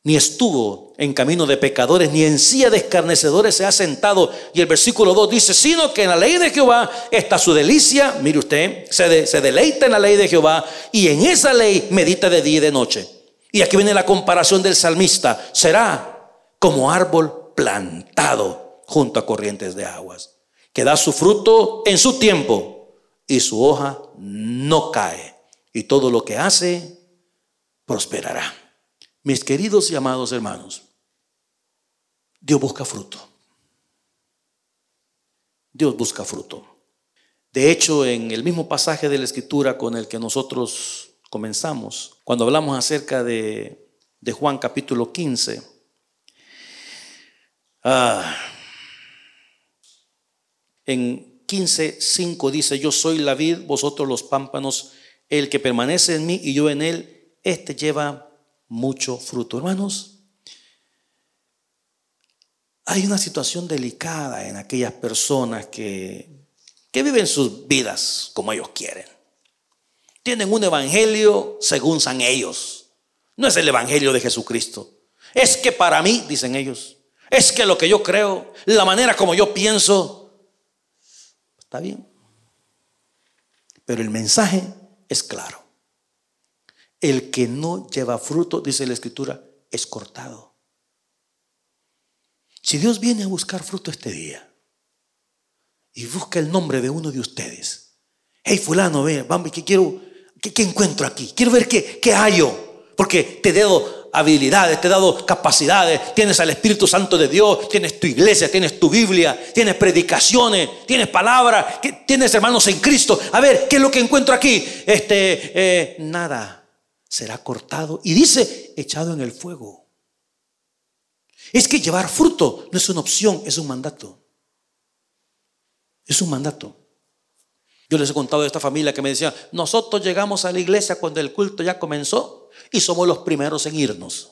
ni 0.03 0.17
estuvo 0.17 0.93
en 0.97 1.13
camino 1.13 1.45
de 1.45 1.55
pecadores, 1.55 2.11
ni 2.11 2.23
en 2.23 2.37
silla 2.37 2.69
de 2.69 2.77
escarnecedores 2.77 3.55
se 3.55 3.65
ha 3.65 3.71
sentado. 3.71 4.31
Y 4.53 4.59
el 4.59 4.67
versículo 4.67 5.13
2 5.13 5.29
dice, 5.29 5.53
sino 5.53 5.93
que 5.93 6.03
en 6.03 6.09
la 6.09 6.17
ley 6.17 6.37
de 6.37 6.49
Jehová 6.49 6.91
está 7.09 7.37
su 7.37 7.53
delicia, 7.53 8.19
mire 8.21 8.39
usted, 8.39 8.85
se, 8.91 9.25
se 9.25 9.41
deleita 9.41 9.85
en 9.85 9.93
la 9.93 9.99
ley 9.99 10.17
de 10.17 10.27
Jehová 10.27 10.65
y 10.91 11.07
en 11.07 11.21
esa 11.25 11.53
ley 11.53 11.87
medita 11.89 12.29
de 12.29 12.41
día 12.41 12.57
y 12.57 12.59
de 12.59 12.71
noche. 12.71 13.07
Y 13.51 13.61
aquí 13.61 13.77
viene 13.77 13.93
la 13.93 14.05
comparación 14.05 14.61
del 14.61 14.75
salmista, 14.75 15.49
será 15.53 16.29
como 16.59 16.91
árbol 16.91 17.53
plantado 17.55 18.81
junto 18.87 19.19
a 19.19 19.25
corrientes 19.25 19.75
de 19.75 19.85
aguas, 19.85 20.37
que 20.73 20.83
da 20.83 20.97
su 20.97 21.13
fruto 21.13 21.83
en 21.85 21.97
su 21.97 22.19
tiempo 22.19 22.93
y 23.25 23.39
su 23.39 23.63
hoja 23.63 23.99
no 24.17 24.91
cae. 24.91 25.33
Y 25.71 25.83
todo 25.83 26.11
lo 26.11 26.25
que 26.25 26.37
hace 26.37 26.99
prosperará. 27.85 28.62
Mis 29.23 29.41
queridos 29.41 29.89
y 29.89 29.95
amados 29.95 30.33
hermanos, 30.33 30.83
Dios 32.41 32.59
busca 32.59 32.83
fruto. 32.83 33.17
Dios 35.71 35.95
busca 35.95 36.25
fruto. 36.25 36.67
De 37.53 37.71
hecho, 37.71 38.05
en 38.05 38.31
el 38.31 38.43
mismo 38.43 38.67
pasaje 38.67 39.07
de 39.07 39.17
la 39.17 39.23
escritura 39.23 39.77
con 39.77 39.95
el 39.95 40.09
que 40.09 40.19
nosotros 40.19 41.11
comenzamos, 41.29 42.17
cuando 42.25 42.43
hablamos 42.43 42.77
acerca 42.77 43.23
de, 43.23 43.79
Juan 44.33 44.57
capítulo 44.57 45.13
15, 45.13 45.63
ah, 47.83 48.35
en 50.85 51.45
15, 51.45 52.01
5 52.01 52.51
dice, 52.51 52.77
yo 52.77 52.91
soy 52.91 53.19
la 53.19 53.35
vid, 53.35 53.59
vosotros 53.61 54.05
los 54.05 54.23
pámpanos, 54.23 54.91
el 55.29 55.47
que 55.47 55.61
permanece 55.61 56.15
en 56.15 56.25
mí 56.25 56.41
y 56.43 56.53
yo 56.53 56.69
en 56.69 56.81
él, 56.81 57.37
este 57.43 57.73
lleva 57.73 58.32
mucho 58.67 59.17
fruto. 59.17 59.57
Hermanos, 59.57 60.19
hay 62.85 63.05
una 63.05 63.17
situación 63.17 63.67
delicada 63.67 64.47
en 64.47 64.57
aquellas 64.57 64.93
personas 64.93 65.67
que, 65.67 66.29
que 66.91 67.03
viven 67.03 67.27
sus 67.27 67.67
vidas 67.67 68.31
como 68.33 68.51
ellos 68.51 68.69
quieren. 68.69 69.07
Tienen 70.21 70.51
un 70.51 70.63
evangelio 70.63 71.57
según 71.61 71.99
san 71.99 72.21
ellos. 72.21 72.91
No 73.35 73.47
es 73.47 73.57
el 73.57 73.67
evangelio 73.67 74.13
de 74.13 74.19
Jesucristo. 74.19 74.89
Es 75.33 75.57
que 75.57 75.71
para 75.71 76.01
mí, 76.01 76.23
dicen 76.27 76.55
ellos, 76.55 76.97
es 77.29 77.51
que 77.51 77.65
lo 77.65 77.77
que 77.77 77.89
yo 77.89 78.03
creo, 78.03 78.53
la 78.65 78.85
manera 78.85 79.15
como 79.15 79.33
yo 79.33 79.53
pienso, 79.53 80.23
Está 81.73 81.81
bien. 81.81 82.07
Pero 83.83 84.03
el 84.03 84.11
mensaje 84.11 84.61
es 85.09 85.23
claro. 85.23 85.62
El 87.03 87.31
que 87.31 87.49
no 87.49 87.89
lleva 87.89 88.17
fruto, 88.17 88.61
dice 88.61 88.87
la 88.87 88.93
escritura, 88.93 89.43
es 89.69 89.85
cortado. 89.85 90.55
Si 92.61 92.77
Dios 92.77 93.01
viene 93.01 93.23
a 93.23 93.27
buscar 93.27 93.61
fruto 93.61 93.91
este 93.91 94.09
día 94.09 94.49
y 95.93 96.05
busca 96.05 96.39
el 96.39 96.49
nombre 96.49 96.79
de 96.79 96.89
uno 96.89 97.11
de 97.11 97.19
ustedes, 97.19 97.97
hey 98.41 98.57
fulano, 98.57 99.03
ve, 99.03 99.23
vamos, 99.23 99.51
¿qué 99.51 99.65
quiero? 99.65 99.99
¿Qué, 100.39 100.63
encuentro 100.63 101.05
aquí? 101.05 101.33
Quiero 101.35 101.51
ver 101.51 101.67
qué, 101.67 101.99
qué 101.99 102.13
hallo. 102.13 102.71
Porque 102.95 103.41
te 103.43 103.51
debo 103.51 104.09
habilidades, 104.13 104.79
te 104.79 104.87
he 104.87 104.89
dado 104.89 105.25
capacidades, 105.25 106.15
tienes 106.15 106.39
al 106.39 106.51
Espíritu 106.51 106.87
Santo 106.87 107.17
de 107.17 107.27
Dios, 107.27 107.67
tienes 107.67 107.99
tu 107.99 108.07
iglesia, 108.07 108.49
tienes 108.49 108.79
tu 108.79 108.89
Biblia, 108.89 109.51
tienes 109.53 109.75
predicaciones, 109.75 110.85
tienes 110.87 111.09
palabra, 111.09 111.81
tienes 112.07 112.33
hermanos 112.33 112.65
en 112.67 112.79
Cristo. 112.79 113.19
A 113.33 113.41
ver, 113.41 113.67
¿qué 113.67 113.75
es 113.75 113.81
lo 113.81 113.91
que 113.91 113.99
encuentro 113.99 114.33
aquí? 114.33 114.65
Este, 114.85 115.51
eh, 115.53 115.95
nada, 115.99 116.62
será 117.13 117.37
cortado 117.43 118.01
y 118.03 118.15
dice, 118.15 118.73
echado 118.75 119.13
en 119.13 119.21
el 119.21 119.31
fuego. 119.31 119.85
Es 121.51 121.67
que 121.67 121.79
llevar 121.79 122.09
fruto 122.09 122.67
no 122.71 122.77
es 122.79 122.89
una 122.89 123.01
opción, 123.01 123.43
es 123.45 123.59
un 123.59 123.67
mandato. 123.67 124.19
Es 126.07 126.23
un 126.23 126.31
mandato. 126.31 126.75
Yo 127.87 127.99
les 127.99 128.09
he 128.09 128.15
contado 128.15 128.41
de 128.41 128.47
esta 128.47 128.59
familia 128.59 128.95
que 128.95 129.03
me 129.03 129.09
decía, 129.09 129.31
nosotros 129.51 130.03
llegamos 130.03 130.43
a 130.45 130.51
la 130.51 130.57
iglesia 130.59 130.99
cuando 130.99 131.19
el 131.19 131.33
culto 131.33 131.61
ya 131.61 131.77
comenzó 131.77 132.49
y 132.71 132.79
somos 132.79 133.07
los 133.07 133.19
primeros 133.19 133.63
en 133.67 133.75
irnos. 133.75 134.31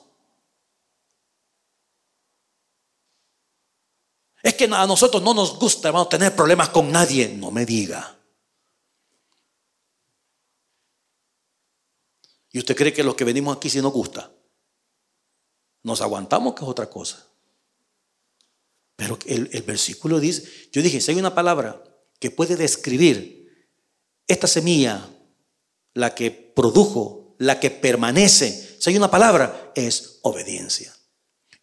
Es 4.41 4.55
que 4.55 4.65
a 4.65 4.87
nosotros 4.87 5.21
no 5.21 5.35
nos 5.35 5.59
gusta, 5.59 5.89
hermano, 5.89 6.07
tener 6.07 6.35
problemas 6.35 6.69
con 6.69 6.91
nadie. 6.91 7.29
No 7.29 7.51
me 7.51 7.63
diga. 7.63 8.20
¿Y 12.51 12.59
usted 12.59 12.75
cree 12.75 12.93
que 12.93 13.03
los 13.03 13.15
que 13.15 13.23
venimos 13.23 13.55
aquí 13.55 13.69
si 13.69 13.81
nos 13.81 13.93
gusta? 13.93 14.31
Nos 15.83 16.01
aguantamos, 16.01 16.53
que 16.53 16.63
es 16.63 16.69
otra 16.69 16.89
cosa. 16.89 17.25
Pero 18.95 19.17
el, 19.25 19.49
el 19.51 19.63
versículo 19.63 20.19
dice, 20.19 20.43
yo 20.71 20.81
dije, 20.81 21.01
si 21.01 21.11
hay 21.11 21.17
una 21.17 21.33
palabra 21.33 21.81
que 22.19 22.29
puede 22.29 22.55
describir 22.55 23.71
esta 24.27 24.47
semilla, 24.47 25.09
la 25.93 26.13
que 26.13 26.31
produjo 26.31 27.35
la 27.39 27.59
que 27.59 27.71
permanece, 27.71 28.77
si 28.79 28.89
hay 28.89 28.97
una 28.97 29.09
palabra, 29.09 29.71
es 29.75 30.19
obediencia. 30.21 30.95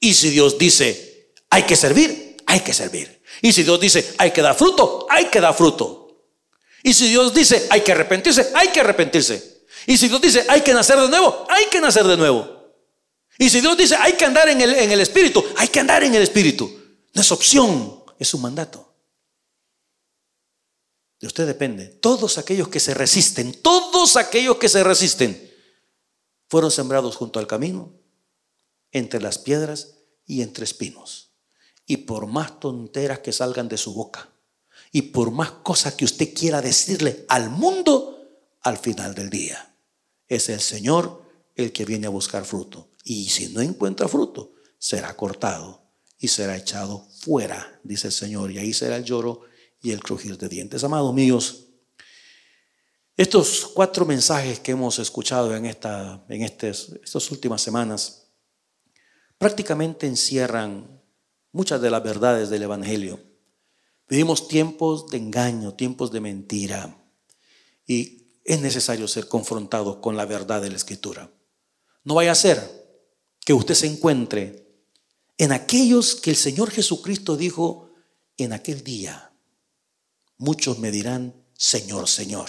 Y 0.01 0.15
si 0.15 0.31
Dios 0.31 0.59
dice, 0.59 1.35
hay 1.51 1.63
que 1.63 1.77
servir, 1.77 2.37
hay 2.47 2.61
que 2.61 2.75
servir. 2.75 3.23
Y 3.43 3.53
si 3.53 3.63
Dios 3.63 3.79
dice, 3.79 4.15
hay 4.19 4.33
que 4.33 4.43
dar 4.43 4.57
fruto, 4.57 5.07
hay 5.09 5.27
que 5.27 5.41
dar 5.41 5.55
fruto. 5.55 6.25
Y 6.83 6.93
si 6.95 7.09
Dios 7.09 7.33
dice, 7.33 7.67
hay 7.71 7.83
que 7.83 7.93
arrepentirse, 7.93 8.51
hay 8.55 8.69
que 8.69 8.81
arrepentirse. 8.81 9.58
Y 9.89 9.97
si 9.97 10.09
Dios 10.09 10.21
dice, 10.21 10.45
hay 10.51 10.61
que 10.61 10.75
nacer 10.75 11.01
de 11.01 11.09
nuevo, 11.09 11.47
hay 11.49 11.65
que 11.71 11.81
nacer 11.81 12.07
de 12.07 12.19
nuevo. 12.19 12.75
Y 13.39 13.49
si 13.49 13.63
Dios 13.63 13.75
dice, 13.75 13.97
hay 13.97 14.13
que 14.13 14.27
andar 14.27 14.47
en 14.51 14.61
el, 14.61 14.75
en 14.75 14.93
el 14.93 15.01
Espíritu, 15.01 15.43
hay 15.57 15.69
que 15.69 15.81
andar 15.81 16.05
en 16.05 16.15
el 16.15 16.21
Espíritu. 16.21 16.71
No 17.15 17.23
es 17.23 17.33
opción, 17.33 18.05
es 18.19 18.35
un 18.35 18.43
mandato. 18.43 18.93
De 21.19 21.27
usted 21.27 21.47
depende. 21.47 21.87
Todos 21.87 22.37
aquellos 22.37 22.69
que 22.69 22.81
se 22.81 22.93
resisten, 22.93 23.55
todos 23.63 24.17
aquellos 24.19 24.59
que 24.59 24.69
se 24.69 24.85
resisten, 24.85 25.55
fueron 26.51 26.71
sembrados 26.71 27.17
junto 27.17 27.39
al 27.39 27.47
camino, 27.47 27.91
entre 28.93 29.23
las 29.23 29.39
piedras 29.39 29.95
y 30.27 30.43
entre 30.43 30.65
espinos. 30.65 31.31
Y 31.87 31.97
por 31.97 32.27
más 32.27 32.61
tonteras 32.61 33.21
que 33.21 33.33
salgan 33.33 33.71
de 33.71 33.79
su 33.79 33.95
boca, 33.95 34.29
y 34.93 35.01
por 35.01 35.31
más 35.31 35.51
cosas 35.51 35.95
que 35.95 36.05
usted 36.05 36.35
quiera 36.35 36.61
decirle 36.61 37.25
al 37.31 37.49
mundo, 37.49 38.17
al 38.61 38.77
final 38.77 39.15
del 39.15 39.31
día, 39.31 39.68
es 40.29 40.49
el 40.49 40.61
Señor 40.61 41.23
el 41.55 41.73
que 41.73 41.85
viene 41.85 42.07
a 42.07 42.11
buscar 42.11 42.45
fruto. 42.45 42.91
Y 43.05 43.29
si 43.29 43.49
no 43.49 43.61
encuentra 43.61 44.09
fruto, 44.09 44.55
será 44.79 45.17
cortado 45.17 45.83
y 46.19 46.29
será 46.29 46.57
echado 46.57 47.07
fuera, 47.21 47.81
dice 47.83 48.09
el 48.09 48.13
Señor. 48.13 48.51
Y 48.53 48.59
ahí 48.59 48.73
será 48.73 48.97
el 48.97 49.05
lloro 49.05 49.43
y 49.81 49.91
el 49.91 50.01
crujir 50.01 50.37
de 50.37 50.49
dientes. 50.49 50.85
Amados 50.85 51.13
míos, 51.15 51.65
estos 53.17 53.67
cuatro 53.75 54.07
mensajes 54.07 54.61
que 54.61 54.73
hemos 54.73 54.99
escuchado 54.99 55.55
en, 55.57 55.67
esta, 55.67 56.25
en 56.29 56.43
estas 56.43 57.31
últimas 57.33 57.61
semanas 57.61 58.29
prácticamente 59.39 60.07
encierran 60.07 61.03
muchas 61.51 61.81
de 61.81 61.91
las 61.91 62.03
verdades 62.03 62.51
del 62.51 62.63
Evangelio. 62.63 63.21
Vivimos 64.09 64.47
tiempos 64.47 65.09
de 65.11 65.19
engaño, 65.19 65.75
tiempos 65.75 66.13
de 66.13 66.21
mentira 66.21 66.97
y 67.87 68.28
es 68.49 68.61
necesario 68.61 69.07
ser 69.07 69.29
confrontados 69.29 69.99
con 69.99 70.17
la 70.17 70.27
verdad 70.27 70.61
de 70.61 70.71
la 70.71 70.77
Escritura. 70.77 71.31
No 72.05 72.15
vaya 72.15 72.33
a 72.33 72.35
ser 72.35 72.61
que 73.45 73.53
usted 73.53 73.75
se 73.75 73.87
encuentre 73.87 74.67
en 75.37 75.53
aquellos 75.53 76.17
que 76.17 76.31
el 76.31 76.37
Señor 76.37 76.71
Jesucristo 76.71 77.37
dijo 77.37 77.91
en 78.37 78.53
aquel 78.53 78.83
día. 78.83 79.33
Muchos 80.37 80.79
me 80.79 80.91
dirán, 80.91 81.35
Señor, 81.57 82.09
Señor 82.09 82.49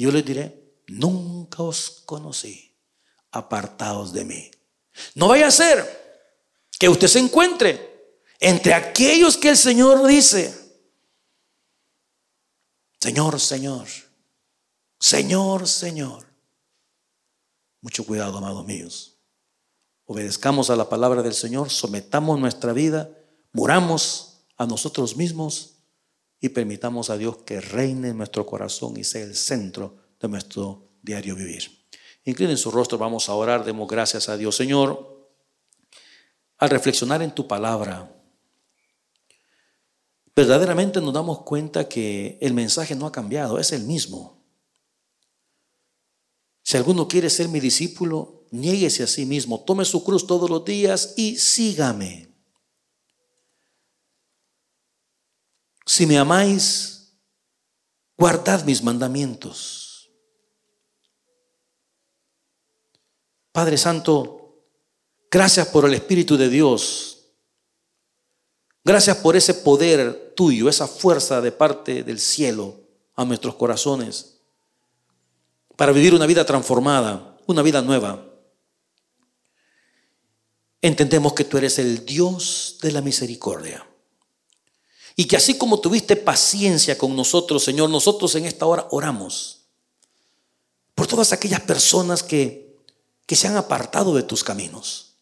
yo 0.00 0.10
les 0.10 0.24
diré, 0.24 0.80
nunca 0.86 1.62
os 1.62 2.02
conocí, 2.06 2.74
apartados 3.32 4.14
de 4.14 4.24
mí. 4.24 4.50
No 5.14 5.28
vaya 5.28 5.48
a 5.48 5.50
ser 5.50 6.26
que 6.78 6.88
usted 6.88 7.06
se 7.06 7.18
encuentre 7.18 8.18
entre 8.38 8.72
aquellos 8.72 9.36
que 9.36 9.50
el 9.50 9.58
Señor 9.58 10.06
dice, 10.06 10.54
Señor, 12.98 13.38
Señor, 13.38 13.86
Señor, 15.00 15.66
Señor. 15.66 16.26
Mucho 17.80 18.04
cuidado, 18.04 18.36
amados 18.36 18.66
míos. 18.66 19.16
Obedezcamos 20.04 20.68
a 20.68 20.76
la 20.76 20.90
palabra 20.90 21.22
del 21.22 21.32
Señor, 21.32 21.70
sometamos 21.70 22.38
nuestra 22.38 22.74
vida, 22.74 23.10
muramos 23.52 24.44
a 24.58 24.66
nosotros 24.66 25.16
mismos 25.16 25.78
y 26.38 26.50
permitamos 26.50 27.08
a 27.08 27.16
Dios 27.16 27.38
que 27.38 27.60
reine 27.62 28.08
en 28.08 28.18
nuestro 28.18 28.44
corazón 28.44 28.98
y 28.98 29.04
sea 29.04 29.22
el 29.22 29.34
centro 29.34 29.96
de 30.20 30.28
nuestro 30.28 30.90
diario 31.00 31.34
vivir. 31.34 31.86
Inclinen 32.24 32.58
su 32.58 32.70
rostro, 32.70 32.98
vamos 32.98 33.28
a 33.30 33.34
orar, 33.34 33.64
demos 33.64 33.88
gracias 33.88 34.28
a 34.28 34.36
Dios. 34.36 34.54
Señor, 34.54 35.30
al 36.58 36.68
reflexionar 36.68 37.22
en 37.22 37.34
tu 37.34 37.48
palabra, 37.48 38.14
verdaderamente 40.36 41.00
nos 41.00 41.14
damos 41.14 41.42
cuenta 41.42 41.88
que 41.88 42.36
el 42.42 42.52
mensaje 42.52 42.94
no 42.94 43.06
ha 43.06 43.12
cambiado, 43.12 43.58
es 43.58 43.72
el 43.72 43.84
mismo. 43.84 44.39
Si 46.70 46.76
alguno 46.76 47.08
quiere 47.08 47.28
ser 47.28 47.48
mi 47.48 47.58
discípulo, 47.58 48.44
niéguese 48.52 49.02
a 49.02 49.08
sí 49.08 49.26
mismo, 49.26 49.64
tome 49.64 49.84
su 49.84 50.04
cruz 50.04 50.24
todos 50.24 50.48
los 50.48 50.64
días 50.64 51.14
y 51.16 51.36
sígame. 51.36 52.32
si 55.84 56.06
me 56.06 56.16
amáis, 56.16 57.12
guardad 58.16 58.64
mis 58.64 58.84
mandamientos. 58.84 60.12
Padre 63.50 63.76
Santo, 63.76 64.68
gracias 65.28 65.66
por 65.66 65.86
el 65.86 65.94
Espíritu 65.94 66.36
de 66.36 66.48
Dios. 66.48 67.32
Gracias 68.84 69.16
por 69.16 69.34
ese 69.34 69.54
poder 69.54 70.34
tuyo, 70.36 70.68
esa 70.68 70.86
fuerza 70.86 71.40
de 71.40 71.50
parte 71.50 72.04
del 72.04 72.20
cielo 72.20 72.80
a 73.16 73.24
nuestros 73.24 73.56
corazones 73.56 74.29
para 75.80 75.92
vivir 75.92 76.12
una 76.12 76.26
vida 76.26 76.44
transformada, 76.44 77.38
una 77.46 77.62
vida 77.62 77.80
nueva. 77.80 78.22
entendemos 80.82 81.32
que 81.32 81.44
tú 81.44 81.56
eres 81.56 81.78
el 81.78 82.04
Dios 82.04 82.76
de 82.82 82.92
la 82.92 83.00
misericordia. 83.00 83.88
Y 85.16 85.24
que 85.24 85.38
así 85.38 85.56
como 85.56 85.80
tuviste 85.80 86.16
paciencia 86.16 86.98
con 86.98 87.16
nosotros, 87.16 87.64
Señor, 87.64 87.88
nosotros 87.88 88.34
en 88.34 88.44
esta 88.44 88.66
hora 88.66 88.88
oramos 88.90 89.62
por 90.94 91.06
todas 91.06 91.32
aquellas 91.32 91.62
personas 91.62 92.22
que, 92.22 92.76
que 93.24 93.34
se 93.34 93.48
han 93.48 93.56
apartado 93.56 94.14
de 94.14 94.24
tus 94.24 94.44
caminos. 94.44 95.14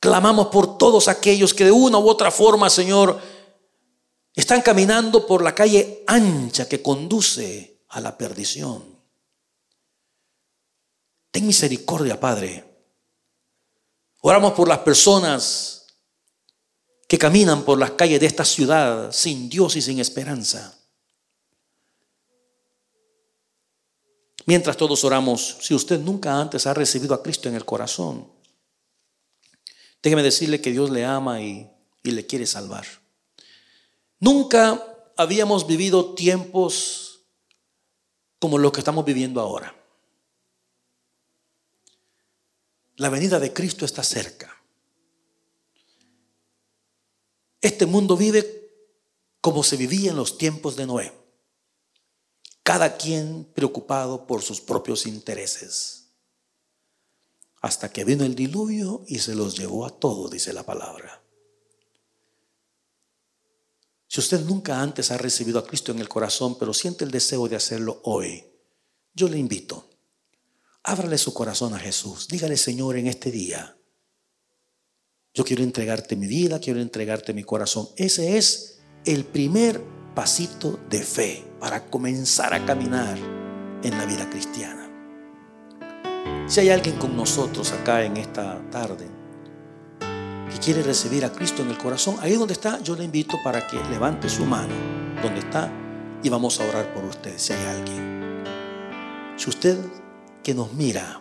Clamamos 0.00 0.48
por 0.48 0.76
todos 0.76 1.08
aquellos 1.08 1.54
que 1.54 1.64
de 1.64 1.72
una 1.72 1.96
u 1.96 2.10
otra 2.10 2.30
forma, 2.30 2.68
Señor, 2.68 3.18
están 4.34 4.60
caminando 4.60 5.26
por 5.26 5.42
la 5.42 5.54
calle 5.54 6.04
ancha 6.06 6.68
que 6.68 6.82
conduce 6.82 7.80
a 7.88 8.02
la 8.02 8.18
perdición. 8.18 8.95
Ten 11.36 11.46
misericordia, 11.46 12.18
Padre. 12.18 12.64
Oramos 14.22 14.54
por 14.54 14.66
las 14.66 14.78
personas 14.78 15.84
que 17.06 17.18
caminan 17.18 17.62
por 17.62 17.78
las 17.78 17.90
calles 17.90 18.20
de 18.20 18.24
esta 18.24 18.42
ciudad 18.42 19.12
sin 19.12 19.50
Dios 19.50 19.76
y 19.76 19.82
sin 19.82 20.00
esperanza. 20.00 20.78
Mientras 24.46 24.78
todos 24.78 25.04
oramos, 25.04 25.58
si 25.60 25.74
usted 25.74 26.00
nunca 26.00 26.40
antes 26.40 26.66
ha 26.66 26.72
recibido 26.72 27.12
a 27.12 27.22
Cristo 27.22 27.50
en 27.50 27.54
el 27.54 27.66
corazón, 27.66 28.26
déjeme 30.02 30.22
decirle 30.22 30.62
que 30.62 30.72
Dios 30.72 30.88
le 30.88 31.04
ama 31.04 31.42
y, 31.42 31.70
y 32.02 32.12
le 32.12 32.24
quiere 32.24 32.46
salvar. 32.46 32.86
Nunca 34.20 34.82
habíamos 35.18 35.66
vivido 35.66 36.14
tiempos 36.14 37.26
como 38.38 38.56
los 38.56 38.72
que 38.72 38.80
estamos 38.80 39.04
viviendo 39.04 39.42
ahora. 39.42 39.75
La 42.96 43.10
venida 43.10 43.38
de 43.38 43.52
Cristo 43.52 43.84
está 43.84 44.02
cerca. 44.02 44.56
Este 47.60 47.84
mundo 47.84 48.16
vive 48.16 48.56
como 49.40 49.62
se 49.62 49.76
vivía 49.76 50.10
en 50.10 50.16
los 50.16 50.38
tiempos 50.38 50.76
de 50.76 50.86
Noé. 50.86 51.12
Cada 52.62 52.96
quien 52.96 53.44
preocupado 53.54 54.26
por 54.26 54.42
sus 54.42 54.60
propios 54.60 55.06
intereses. 55.06 56.08
Hasta 57.60 57.90
que 57.90 58.04
vino 58.04 58.24
el 58.24 58.34
diluvio 58.34 59.04
y 59.06 59.18
se 59.18 59.34
los 59.34 59.58
llevó 59.58 59.86
a 59.86 59.90
todos, 59.90 60.30
dice 60.30 60.52
la 60.52 60.64
palabra. 60.64 61.22
Si 64.08 64.20
usted 64.20 64.40
nunca 64.40 64.80
antes 64.80 65.10
ha 65.10 65.18
recibido 65.18 65.58
a 65.58 65.66
Cristo 65.66 65.92
en 65.92 65.98
el 65.98 66.08
corazón, 66.08 66.58
pero 66.58 66.72
siente 66.72 67.04
el 67.04 67.10
deseo 67.10 67.48
de 67.48 67.56
hacerlo 67.56 68.00
hoy, 68.04 68.46
yo 69.12 69.28
le 69.28 69.38
invito. 69.38 69.88
Ábrale 70.88 71.18
su 71.18 71.34
corazón 71.34 71.74
a 71.74 71.80
Jesús. 71.80 72.28
Dígale, 72.28 72.56
Señor, 72.56 72.96
en 72.96 73.08
este 73.08 73.32
día, 73.32 73.76
yo 75.34 75.44
quiero 75.44 75.64
entregarte 75.64 76.14
mi 76.14 76.28
vida, 76.28 76.60
quiero 76.60 76.80
entregarte 76.80 77.34
mi 77.34 77.42
corazón. 77.42 77.88
Ese 77.96 78.38
es 78.38 78.78
el 79.04 79.24
primer 79.24 79.82
pasito 80.14 80.78
de 80.88 81.02
fe 81.02 81.44
para 81.58 81.90
comenzar 81.90 82.54
a 82.54 82.64
caminar 82.64 83.18
en 83.82 83.98
la 83.98 84.06
vida 84.06 84.30
cristiana. 84.30 84.88
Si 86.46 86.60
hay 86.60 86.70
alguien 86.70 86.96
con 86.98 87.16
nosotros 87.16 87.72
acá 87.72 88.04
en 88.04 88.16
esta 88.16 88.62
tarde, 88.70 89.08
que 89.98 90.58
quiere 90.60 90.84
recibir 90.84 91.24
a 91.24 91.32
Cristo 91.32 91.62
en 91.62 91.70
el 91.70 91.78
corazón, 91.78 92.16
ahí 92.20 92.34
donde 92.34 92.54
está, 92.54 92.80
yo 92.80 92.94
le 92.94 93.02
invito 93.02 93.38
para 93.42 93.66
que 93.66 93.76
levante 93.90 94.28
su 94.28 94.44
mano 94.44 94.74
donde 95.20 95.40
está 95.40 95.68
y 96.22 96.28
vamos 96.28 96.60
a 96.60 96.68
orar 96.68 96.94
por 96.94 97.04
usted 97.04 97.36
si 97.36 97.54
hay 97.54 97.66
alguien. 97.66 98.44
Si 99.36 99.50
usted 99.50 99.76
que 100.46 100.54
nos 100.54 100.72
mira 100.74 101.20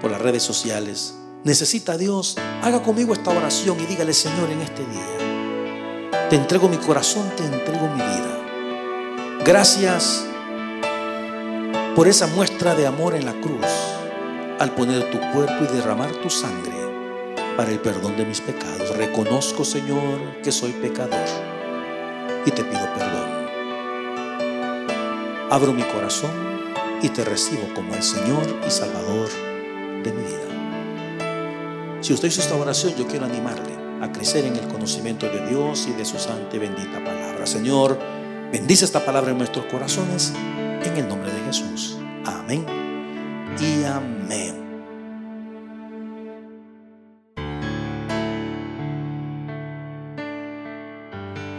por 0.00 0.12
las 0.12 0.20
redes 0.20 0.44
sociales 0.44 1.16
necesita 1.42 1.98
Dios, 1.98 2.36
haga 2.62 2.80
conmigo 2.80 3.12
esta 3.12 3.32
oración 3.32 3.76
y 3.80 3.86
dígale, 3.86 4.14
Señor, 4.14 4.50
en 4.50 4.60
este 4.60 4.86
día, 4.86 6.28
te 6.30 6.36
entrego 6.36 6.68
mi 6.68 6.76
corazón, 6.76 7.28
te 7.36 7.44
entrego 7.44 7.88
mi 7.88 7.96
vida. 8.00 9.40
Gracias 9.44 10.24
por 11.96 12.06
esa 12.06 12.28
muestra 12.28 12.76
de 12.76 12.86
amor 12.86 13.16
en 13.16 13.24
la 13.24 13.32
cruz 13.40 13.66
al 14.60 14.72
poner 14.76 15.10
tu 15.10 15.18
cuerpo 15.32 15.64
y 15.64 15.74
derramar 15.74 16.12
tu 16.22 16.30
sangre 16.30 16.76
para 17.56 17.72
el 17.72 17.80
perdón 17.80 18.16
de 18.16 18.24
mis 18.24 18.40
pecados. 18.40 18.96
Reconozco, 18.96 19.64
Señor, 19.64 20.40
que 20.44 20.52
soy 20.52 20.70
pecador 20.70 21.26
y 22.46 22.50
te 22.52 22.62
pido 22.62 22.94
perdón. 22.94 23.42
Abro 25.50 25.72
mi 25.72 25.82
corazón 25.82 26.51
y 27.02 27.08
te 27.08 27.24
recibo 27.24 27.62
como 27.74 27.94
el 27.94 28.02
Señor 28.02 28.42
y 28.66 28.70
Salvador 28.70 29.28
de 30.02 30.12
mi 30.12 30.22
vida. 30.22 31.98
Si 32.00 32.12
usted 32.12 32.28
hizo 32.28 32.40
esta 32.40 32.56
oración, 32.56 32.94
yo 32.96 33.06
quiero 33.06 33.26
animarle 33.26 33.74
a 34.00 34.10
crecer 34.10 34.44
en 34.44 34.56
el 34.56 34.66
conocimiento 34.68 35.26
de 35.26 35.46
Dios 35.48 35.86
y 35.88 35.92
de 35.92 36.04
su 36.04 36.18
santa 36.18 36.56
y 36.56 36.58
bendita 36.58 37.02
palabra. 37.04 37.46
Señor, 37.46 37.98
bendice 38.52 38.84
esta 38.84 39.04
palabra 39.04 39.32
en 39.32 39.38
nuestros 39.38 39.66
corazones 39.66 40.32
en 40.84 40.96
el 40.96 41.08
nombre 41.08 41.30
de 41.32 41.40
Jesús. 41.42 41.98
Amén 42.24 42.64
y 43.60 43.84
amén. 43.84 44.62